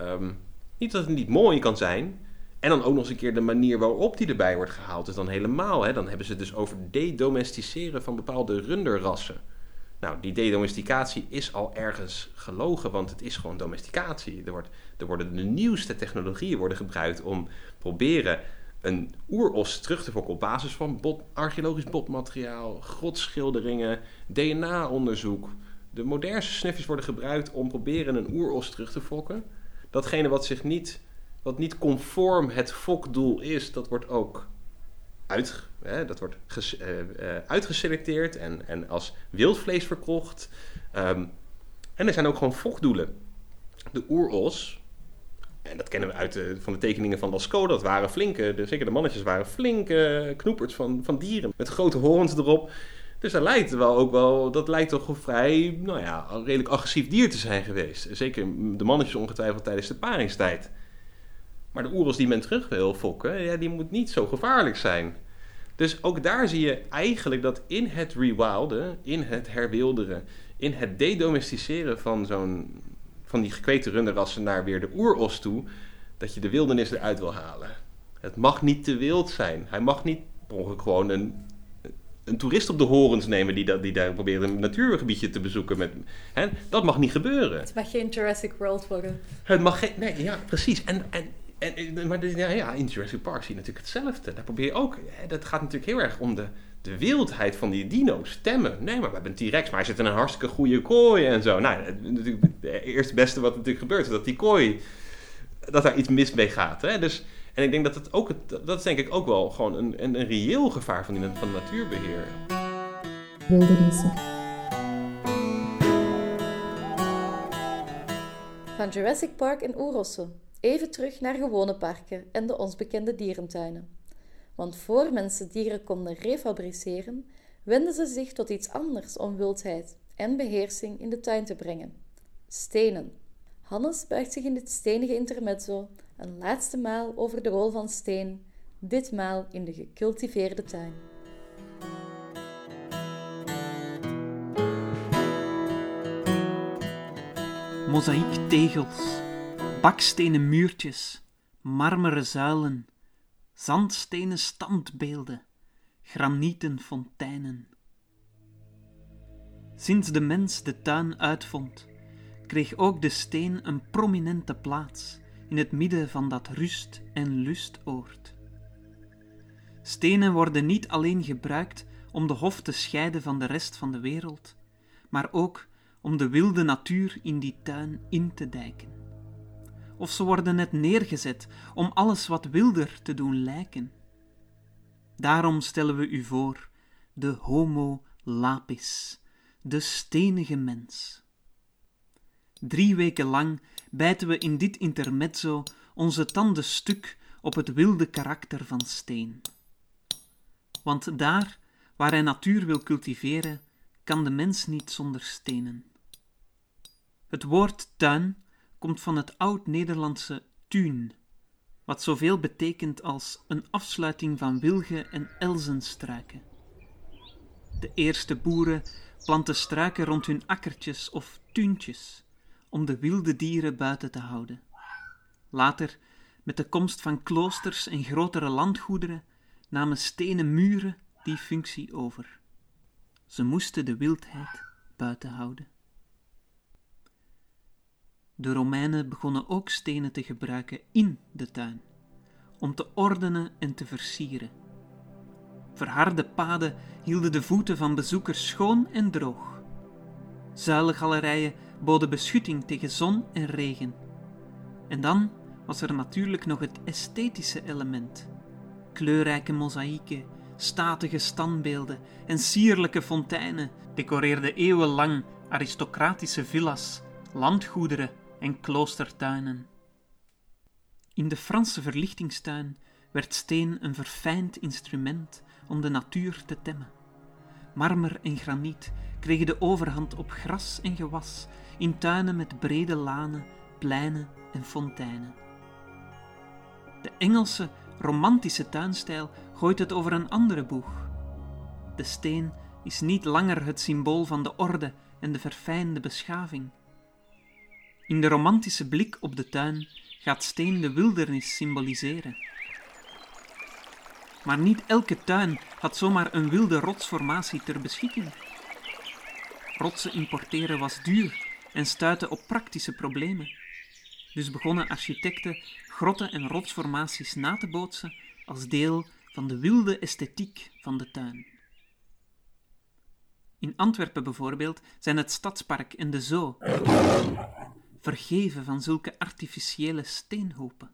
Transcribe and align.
Um, 0.00 0.38
niet 0.78 0.92
dat 0.92 1.06
het 1.06 1.14
niet 1.14 1.28
mooi 1.28 1.58
kan 1.58 1.76
zijn. 1.76 2.20
En 2.60 2.68
dan 2.68 2.82
ook 2.82 2.94
nog 2.94 3.02
eens 3.02 3.08
een 3.08 3.16
keer 3.16 3.34
de 3.34 3.40
manier 3.40 3.78
waarop 3.78 4.16
die 4.16 4.26
erbij 4.26 4.56
wordt 4.56 4.70
gehaald 4.70 5.08
is 5.08 5.14
dan 5.14 5.28
helemaal. 5.28 5.82
Hè? 5.82 5.92
Dan 5.92 6.08
hebben 6.08 6.26
ze 6.26 6.32
het 6.32 6.40
dus 6.40 6.54
over 6.54 6.76
dedomesticeren 6.90 8.02
van 8.02 8.16
bepaalde 8.16 8.60
runderrassen. 8.60 9.40
Nou, 10.04 10.20
die 10.20 10.32
dedomesticatie 10.32 11.26
is 11.28 11.52
al 11.52 11.74
ergens 11.74 12.30
gelogen, 12.34 12.90
want 12.90 13.10
het 13.10 13.22
is 13.22 13.36
gewoon 13.36 13.56
domesticatie. 13.56 14.42
Er, 14.44 14.50
wordt, 14.50 14.68
er 14.96 15.06
worden 15.06 15.36
de 15.36 15.42
nieuwste 15.42 15.96
technologieën 15.96 16.58
worden 16.58 16.76
gebruikt 16.76 17.22
om 17.22 17.48
proberen 17.78 18.40
een 18.80 19.14
oeros 19.30 19.80
terug 19.80 20.04
te 20.04 20.10
fokken 20.10 20.34
op 20.34 20.40
basis 20.40 20.72
van 20.72 21.00
bot, 21.00 21.22
archeologisch 21.32 21.84
botmateriaal, 21.84 22.80
grotschilderingen, 22.80 24.00
DNA-onderzoek. 24.26 25.48
De 25.90 26.04
modernste 26.04 26.52
snufjes 26.52 26.86
worden 26.86 27.04
gebruikt 27.04 27.50
om 27.50 27.68
proberen 27.68 28.14
een 28.14 28.32
oeros 28.32 28.70
terug 28.70 28.92
te 28.92 29.00
fokken 29.00 29.44
datgene 29.90 30.28
wat 30.28 30.44
zich 30.44 30.64
niet, 30.64 31.00
wat 31.42 31.58
niet 31.58 31.78
conform 31.78 32.48
het 32.48 32.72
fokdoel 32.72 33.40
is, 33.40 33.72
dat 33.72 33.88
wordt 33.88 34.08
ook 34.08 34.46
uit, 35.26 35.68
dat 36.06 36.18
wordt 36.18 36.36
uh, 36.56 36.88
uh, 36.98 37.36
uitgeselecteerd 37.46 38.36
en, 38.36 38.68
en 38.68 38.88
als 38.88 39.14
wildvlees 39.30 39.84
verkocht. 39.84 40.48
Um, 40.96 41.30
en 41.94 42.06
er 42.06 42.12
zijn 42.12 42.26
ook 42.26 42.36
gewoon 42.36 42.54
fokdoelen. 42.54 43.16
De 43.92 44.04
oeros, 44.08 44.82
en 45.62 45.76
dat 45.76 45.88
kennen 45.88 46.08
we 46.08 46.14
uit 46.14 46.40
van 46.58 46.72
de 46.72 46.78
tekeningen 46.78 47.18
van 47.18 47.30
Lascaux, 47.30 47.68
dat 47.68 47.82
waren 47.82 48.10
flinke, 48.10 48.54
de, 48.54 48.66
zeker 48.66 48.84
de 48.84 48.90
mannetjes 48.90 49.22
waren 49.22 49.46
flinke 49.46 50.34
knoeperts 50.36 50.74
van, 50.74 51.00
van 51.04 51.18
dieren 51.18 51.52
met 51.56 51.68
grote 51.68 51.98
horens 51.98 52.36
erop. 52.36 52.70
Dus 53.18 53.32
dat 53.32 53.42
lijkt 53.42 53.70
wel 53.70 53.96
ook 53.96 54.10
wel, 54.10 54.50
dat 54.50 54.68
lijkt 54.68 54.90
toch 54.90 55.08
een 55.08 55.16
vrij, 55.16 55.78
nou 55.82 56.00
ja, 56.00 56.26
een 56.30 56.44
redelijk 56.44 56.68
agressief 56.68 57.08
dier 57.08 57.30
te 57.30 57.36
zijn 57.36 57.64
geweest. 57.64 58.08
Zeker 58.12 58.44
de 58.76 58.84
mannetjes 58.84 59.16
ongetwijfeld 59.16 59.64
tijdens 59.64 59.86
de 59.86 59.94
paringstijd. 59.94 60.70
Maar 61.72 61.82
de 61.82 61.92
oerels 61.92 62.16
die 62.16 62.28
men 62.28 62.40
terug 62.40 62.68
wil 62.68 62.94
fokken, 62.94 63.42
ja, 63.42 63.56
die 63.56 63.68
moet 63.68 63.90
niet 63.90 64.10
zo 64.10 64.26
gevaarlijk 64.26 64.76
zijn. 64.76 65.16
Dus 65.76 66.02
ook 66.02 66.22
daar 66.22 66.48
zie 66.48 66.60
je 66.60 66.82
eigenlijk 66.88 67.42
dat 67.42 67.62
in 67.66 67.86
het 67.86 68.14
rewilden, 68.14 68.98
in 69.02 69.22
het 69.22 69.52
herwilderen, 69.52 70.24
in 70.56 70.72
het 70.72 70.98
dedomesticeren 70.98 72.00
van, 72.00 72.26
zo'n, 72.26 72.82
van 73.24 73.40
die 73.40 73.50
gekweekte 73.50 73.90
runderrassen 73.90 74.42
naar 74.42 74.64
weer 74.64 74.80
de 74.80 74.90
oeros 74.94 75.38
toe, 75.38 75.64
dat 76.16 76.34
je 76.34 76.40
de 76.40 76.50
wildernis 76.50 76.90
eruit 76.90 77.18
wil 77.18 77.34
halen. 77.34 77.70
Het 78.20 78.36
mag 78.36 78.62
niet 78.62 78.84
te 78.84 78.96
wild 78.96 79.30
zijn. 79.30 79.66
Hij 79.68 79.80
mag 79.80 80.04
niet 80.04 80.20
gewoon 80.76 81.08
een 81.08 81.44
een 82.24 82.36
toerist 82.36 82.70
op 82.70 82.78
de 82.78 82.84
horens 82.84 83.26
nemen 83.26 83.54
die, 83.54 83.64
dat, 83.64 83.82
die 83.82 83.92
daar 83.92 84.12
probeert 84.12 84.42
een 84.42 84.58
natuurgebiedje 84.58 85.30
te 85.30 85.40
bezoeken. 85.40 85.78
Met, 85.78 85.92
hè? 86.32 86.48
Dat 86.68 86.84
mag 86.84 86.98
niet 86.98 87.10
gebeuren. 87.10 87.60
Het 87.60 87.74
mag 87.74 87.90
geen 87.90 88.08
Jurassic 88.08 88.52
World 88.58 88.86
worden. 88.86 89.20
Het 89.42 89.60
mag 89.60 89.78
geen, 89.78 89.92
nee, 89.96 90.22
ja, 90.22 90.38
precies. 90.46 90.84
En, 90.84 91.04
en, 91.10 91.26
en, 91.72 92.06
maar 92.06 92.26
ja, 92.26 92.48
ja, 92.48 92.72
in 92.72 92.86
Jurassic 92.86 93.22
Park 93.22 93.42
zie 93.42 93.54
je 93.54 93.60
natuurlijk 93.60 93.86
hetzelfde. 93.86 94.32
Daar 94.32 94.44
probeer 94.44 94.66
je 94.66 94.72
ook, 94.72 94.98
hè, 95.06 95.26
dat 95.26 95.44
gaat 95.44 95.60
natuurlijk 95.60 95.90
heel 95.90 96.00
erg 96.00 96.18
om 96.18 96.34
de, 96.34 96.46
de 96.82 96.98
wildheid 96.98 97.56
van 97.56 97.70
die 97.70 97.86
dino's. 97.86 98.38
Temmen. 98.42 98.76
Nee, 98.80 99.00
maar 99.00 99.08
we 99.08 99.14
hebben 99.14 99.34
een 99.38 99.48
T-Rex, 99.48 99.70
maar 99.70 99.80
hij 99.80 99.88
zit 99.88 99.98
in 99.98 100.04
een 100.04 100.12
hartstikke 100.12 100.54
goede 100.54 100.82
kooi 100.82 101.26
en 101.26 101.42
zo. 101.42 101.60
Nou, 101.60 101.92
natuurlijk, 102.02 102.42
het 102.60 102.82
eerste 102.82 103.14
beste 103.14 103.40
wat 103.40 103.50
natuurlijk 103.50 103.78
gebeurt 103.78 104.04
is 104.04 104.12
dat 104.12 104.24
die 104.24 104.36
kooi, 104.36 104.80
dat 105.70 105.82
daar 105.82 105.96
iets 105.96 106.08
mis 106.08 106.32
mee 106.32 106.48
gaat. 106.48 106.82
Hè? 106.82 106.98
Dus 106.98 107.24
en 107.54 107.62
ik 107.62 107.70
denk 107.70 107.84
dat 107.84 107.94
het 107.94 108.12
ook, 108.12 108.30
dat 108.64 108.78
is 108.78 108.82
denk 108.82 108.98
ik 108.98 109.14
ook 109.14 109.26
wel 109.26 109.50
gewoon 109.50 109.74
een, 109.74 110.04
een, 110.04 110.20
een 110.20 110.26
reëel 110.26 110.70
gevaar 110.70 111.04
van, 111.04 111.14
die, 111.14 111.22
van 111.34 111.52
natuurbeheer. 111.52 112.24
Wildernissen. 113.48 114.12
Van 118.76 118.88
Jurassic 118.88 119.36
Park 119.36 119.60
en 119.60 119.80
Oerossen, 119.80 120.32
even 120.64 120.90
terug 120.90 121.20
naar 121.20 121.34
gewone 121.34 121.76
parken 121.76 122.24
en 122.32 122.46
de 122.46 122.58
ons 122.58 122.76
bekende 122.76 123.14
dierentuinen. 123.14 123.88
Want 124.54 124.76
voor 124.76 125.12
mensen 125.12 125.48
dieren 125.48 125.84
konden 125.84 126.14
refabriceren, 126.14 127.26
wenden 127.62 127.92
ze 127.92 128.06
zich 128.06 128.32
tot 128.32 128.48
iets 128.48 128.68
anders 128.68 129.16
om 129.16 129.36
wildheid 129.36 129.96
en 130.14 130.36
beheersing 130.36 131.00
in 131.00 131.10
de 131.10 131.20
tuin 131.20 131.44
te 131.44 131.54
brengen: 131.54 131.92
stenen. 132.48 133.12
Hannes 133.60 134.06
buigt 134.06 134.32
zich 134.32 134.44
in 134.44 134.54
dit 134.54 134.70
stenige 134.70 135.14
intermezzo 135.14 135.88
een 136.16 136.38
laatste 136.38 136.76
maal 136.76 137.12
over 137.16 137.42
de 137.42 137.48
rol 137.48 137.70
van 137.70 137.88
steen, 137.88 138.44
ditmaal 138.78 139.46
in 139.50 139.64
de 139.64 139.72
gecultiveerde 139.72 140.62
tuin. 140.62 140.92
Mozaïektegels, 147.88 149.22
bakstenen 149.84 150.48
muurtjes, 150.48 151.22
marmeren 151.60 152.26
zuilen, 152.26 152.86
zandstenen 153.52 154.38
standbeelden, 154.38 155.42
granieten 156.02 156.80
fonteinen. 156.80 157.68
Sinds 159.76 160.12
de 160.12 160.20
mens 160.20 160.62
de 160.62 160.82
tuin 160.82 161.18
uitvond, 161.20 161.86
kreeg 162.46 162.76
ook 162.76 163.02
de 163.02 163.08
steen 163.08 163.68
een 163.68 163.90
prominente 163.90 164.54
plaats 164.54 165.20
in 165.48 165.56
het 165.56 165.72
midden 165.72 166.08
van 166.08 166.28
dat 166.28 166.48
rust- 166.48 167.02
en 167.12 167.34
lustoord. 167.34 168.34
Stenen 169.82 170.32
worden 170.32 170.66
niet 170.66 170.88
alleen 170.88 171.24
gebruikt 171.24 171.86
om 172.12 172.26
de 172.26 172.34
hof 172.34 172.60
te 172.60 172.72
scheiden 172.72 173.22
van 173.22 173.38
de 173.38 173.46
rest 173.46 173.76
van 173.76 173.92
de 173.92 174.00
wereld, 174.00 174.56
maar 175.08 175.28
ook 175.30 175.66
om 176.00 176.16
de 176.16 176.28
wilde 176.28 176.62
natuur 176.62 177.18
in 177.22 177.38
die 177.38 177.56
tuin 177.62 178.00
in 178.08 178.34
te 178.34 178.48
dijken. 178.48 179.03
Of 180.04 180.10
ze 180.10 180.22
worden 180.22 180.54
net 180.54 180.72
neergezet 180.72 181.46
om 181.74 181.90
alles 181.94 182.26
wat 182.26 182.44
wilder 182.44 183.02
te 183.02 183.14
doen 183.14 183.42
lijken. 183.42 183.92
Daarom 185.16 185.60
stellen 185.60 185.96
we 185.96 186.08
u 186.08 186.24
voor 186.24 186.68
de 187.12 187.28
Homo 187.28 188.02
lapis, 188.22 189.20
de 189.60 189.80
stenige 189.80 190.56
mens. 190.56 191.22
Drie 192.52 192.96
weken 192.96 193.26
lang 193.26 193.60
bijten 193.90 194.28
we 194.28 194.38
in 194.38 194.56
dit 194.56 194.76
intermezzo 194.76 195.62
onze 195.94 196.24
tanden 196.24 196.64
stuk 196.64 197.18
op 197.40 197.54
het 197.54 197.72
wilde 197.72 198.06
karakter 198.06 198.64
van 198.64 198.80
steen. 198.80 199.40
Want 200.82 201.18
daar 201.18 201.58
waar 201.96 202.10
hij 202.10 202.22
natuur 202.22 202.66
wil 202.66 202.82
cultiveren, 202.82 203.60
kan 204.02 204.24
de 204.24 204.30
mens 204.30 204.66
niet 204.66 204.90
zonder 204.90 205.20
stenen. 205.20 205.84
Het 207.26 207.42
woord 207.42 207.92
tuin 207.96 208.43
komt 208.84 209.00
van 209.00 209.16
het 209.16 209.38
oud-Nederlandse 209.38 210.42
tuin, 210.68 211.12
wat 211.84 212.02
zoveel 212.02 212.38
betekent 212.38 213.02
als 213.02 213.44
een 213.48 213.66
afsluiting 213.70 214.38
van 214.38 214.60
wilgen 214.60 215.12
en 215.12 215.30
elzenstruiken. 215.38 216.42
De 217.80 217.90
eerste 217.94 218.36
boeren 218.36 218.82
planten 219.24 219.56
struiken 219.56 220.04
rond 220.04 220.26
hun 220.26 220.42
akkertjes 220.46 221.10
of 221.10 221.40
tuintjes 221.52 222.24
om 222.68 222.84
de 222.84 222.98
wilde 222.98 223.36
dieren 223.36 223.76
buiten 223.76 224.10
te 224.10 224.18
houden. 224.18 224.62
Later, 225.50 225.98
met 226.42 226.56
de 226.56 226.68
komst 226.68 227.00
van 227.00 227.22
kloosters 227.22 227.86
en 227.86 228.04
grotere 228.04 228.48
landgoederen, 228.48 229.24
namen 229.68 229.98
stenen 229.98 230.54
muren 230.54 230.96
die 231.22 231.36
functie 231.36 231.94
over. 231.94 232.38
Ze 233.26 233.44
moesten 233.44 233.84
de 233.84 233.96
wildheid 233.96 234.62
buiten 234.96 235.30
houden. 235.30 235.73
De 238.36 238.52
Romeinen 238.52 239.08
begonnen 239.08 239.48
ook 239.48 239.68
stenen 239.68 240.12
te 240.12 240.22
gebruiken 240.22 240.80
in 240.92 241.18
de 241.32 241.50
tuin, 241.50 241.80
om 242.58 242.74
te 242.74 242.86
ordenen 242.94 243.50
en 243.58 243.74
te 243.74 243.86
versieren. 243.86 244.50
Verharde 245.74 246.24
paden 246.24 246.74
hielden 247.02 247.32
de 247.32 247.42
voeten 247.42 247.76
van 247.76 247.94
bezoekers 247.94 248.48
schoon 248.48 248.88
en 248.92 249.10
droog. 249.10 249.62
Zuilengalerijen 250.52 251.52
boden 251.80 252.10
beschutting 252.10 252.64
tegen 252.64 252.90
zon 252.90 253.24
en 253.32 253.46
regen. 253.46 253.94
En 254.88 255.00
dan 255.00 255.30
was 255.66 255.80
er 255.80 255.94
natuurlijk 255.94 256.46
nog 256.46 256.58
het 256.58 256.78
esthetische 256.84 257.64
element. 257.64 258.28
Kleurrijke 258.92 259.52
mozaïeken, 259.52 260.24
statige 260.56 261.18
standbeelden 261.18 261.98
en 262.26 262.38
sierlijke 262.38 263.02
fonteinen 263.02 263.70
decoreerden 263.94 264.54
eeuwenlang 264.54 265.24
aristocratische 265.48 266.44
villa's, 266.44 267.02
landgoederen 267.32 268.10
en 268.44 268.60
kloostertuinen. 268.60 269.66
In 271.14 271.28
de 271.28 271.36
Franse 271.36 271.82
verlichtingstuin 271.82 272.76
werd 273.10 273.34
steen 273.34 273.78
een 273.80 273.94
verfijnd 273.94 274.56
instrument 274.56 275.42
om 275.68 275.80
de 275.80 275.88
natuur 275.88 276.42
te 276.46 276.62
temmen. 276.62 276.90
Marmer 277.74 278.20
en 278.22 278.36
graniet 278.36 278.92
kregen 279.20 279.46
de 279.46 279.60
overhand 279.60 280.14
op 280.14 280.30
gras 280.30 280.80
en 280.82 280.96
gewas 280.96 281.46
in 281.78 281.98
tuinen 281.98 282.36
met 282.36 282.58
brede 282.58 282.96
lanen, 282.96 283.44
pleinen 283.78 284.28
en 284.52 284.64
fonteinen. 284.64 285.34
De 287.02 287.10
Engelse 287.18 287.68
romantische 287.98 288.68
tuinstijl 288.68 289.30
gooit 289.54 289.78
het 289.78 289.92
over 289.92 290.12
een 290.12 290.30
andere 290.30 290.64
boeg. 290.64 291.08
De 291.96 292.04
steen 292.04 292.52
is 292.82 293.00
niet 293.00 293.24
langer 293.24 293.64
het 293.64 293.80
symbool 293.80 294.24
van 294.24 294.42
de 294.42 294.56
orde 294.56 294.92
en 295.20 295.32
de 295.32 295.38
verfijnde 295.38 296.00
beschaving. 296.00 296.70
In 298.06 298.20
de 298.20 298.28
romantische 298.28 298.88
blik 298.88 299.16
op 299.20 299.36
de 299.36 299.48
tuin 299.48 299.88
gaat 300.18 300.42
steen 300.42 300.80
de 300.80 300.92
wildernis 300.92 301.56
symboliseren. 301.56 302.36
Maar 304.44 304.58
niet 304.58 304.86
elke 304.86 305.24
tuin 305.24 305.60
had 305.78 305.96
zomaar 305.96 306.34
een 306.34 306.48
wilde 306.50 306.80
rotsformatie 306.80 307.62
ter 307.62 307.80
beschikking. 307.80 308.32
Rotsen 309.76 310.12
importeren 310.12 310.78
was 310.78 311.02
duur 311.02 311.46
en 311.72 311.86
stuitte 311.86 312.30
op 312.30 312.40
praktische 312.46 312.92
problemen. 312.92 313.50
Dus 314.34 314.50
begonnen 314.50 314.88
architecten 314.88 315.58
grotten 315.88 316.30
en 316.30 316.48
rotsformaties 316.48 317.34
na 317.34 317.56
te 317.56 317.68
bootsen 317.68 318.14
als 318.44 318.68
deel 318.68 319.06
van 319.32 319.48
de 319.48 319.58
wilde 319.58 319.98
esthetiek 319.98 320.70
van 320.80 320.98
de 320.98 321.10
tuin. 321.10 321.46
In 323.58 323.72
Antwerpen 323.76 324.24
bijvoorbeeld 324.24 324.80
zijn 324.98 325.16
het 325.16 325.30
Stadspark 325.30 325.92
en 325.92 326.10
de 326.10 326.20
Zoo 326.20 326.58
vergeven 328.04 328.64
van 328.64 328.82
zulke 328.82 329.18
artificiële 329.18 330.02
steenhopen. 330.02 330.90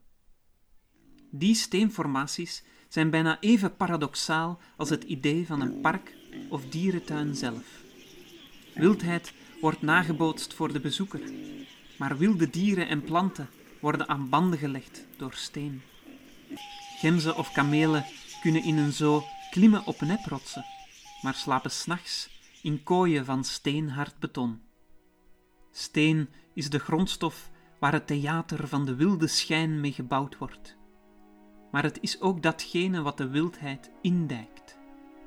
Die 1.31 1.55
steenformaties 1.55 2.63
zijn 2.87 3.09
bijna 3.09 3.39
even 3.39 3.75
paradoxaal 3.75 4.59
als 4.77 4.89
het 4.89 5.03
idee 5.03 5.45
van 5.45 5.61
een 5.61 5.81
park 5.81 6.15
of 6.49 6.65
dierentuin 6.69 7.35
zelf. 7.35 7.65
Wildheid 8.73 9.33
wordt 9.61 9.81
nagebootst 9.81 10.53
voor 10.53 10.73
de 10.73 10.79
bezoeker, 10.79 11.21
maar 11.97 12.17
wilde 12.17 12.49
dieren 12.49 12.87
en 12.87 13.03
planten 13.03 13.49
worden 13.79 14.09
aan 14.09 14.29
banden 14.29 14.59
gelegd 14.59 15.05
door 15.17 15.33
steen. 15.33 15.81
Gemzen 16.99 17.37
of 17.37 17.51
kamelen 17.51 18.05
kunnen 18.41 18.63
in 18.63 18.77
een 18.77 18.93
zoo 18.93 19.23
klimmen 19.49 19.85
op 19.85 20.01
neprotsen, 20.01 20.65
maar 21.21 21.33
slapen 21.33 21.71
s'nachts 21.71 22.29
in 22.61 22.83
kooien 22.83 23.25
van 23.25 23.43
steenhard 23.43 24.19
beton. 24.19 24.61
Steen 25.71 26.29
is 26.53 26.69
de 26.69 26.79
grondstof 26.79 27.51
waar 27.79 27.93
het 27.93 28.07
theater 28.07 28.67
van 28.67 28.85
de 28.85 28.95
wilde 28.95 29.27
schijn 29.27 29.79
mee 29.79 29.91
gebouwd 29.91 30.37
wordt. 30.37 30.77
Maar 31.71 31.83
het 31.83 31.97
is 32.01 32.21
ook 32.21 32.41
datgene 32.41 33.01
wat 33.01 33.17
de 33.17 33.27
wildheid 33.27 33.91
indijkt. 34.01 34.77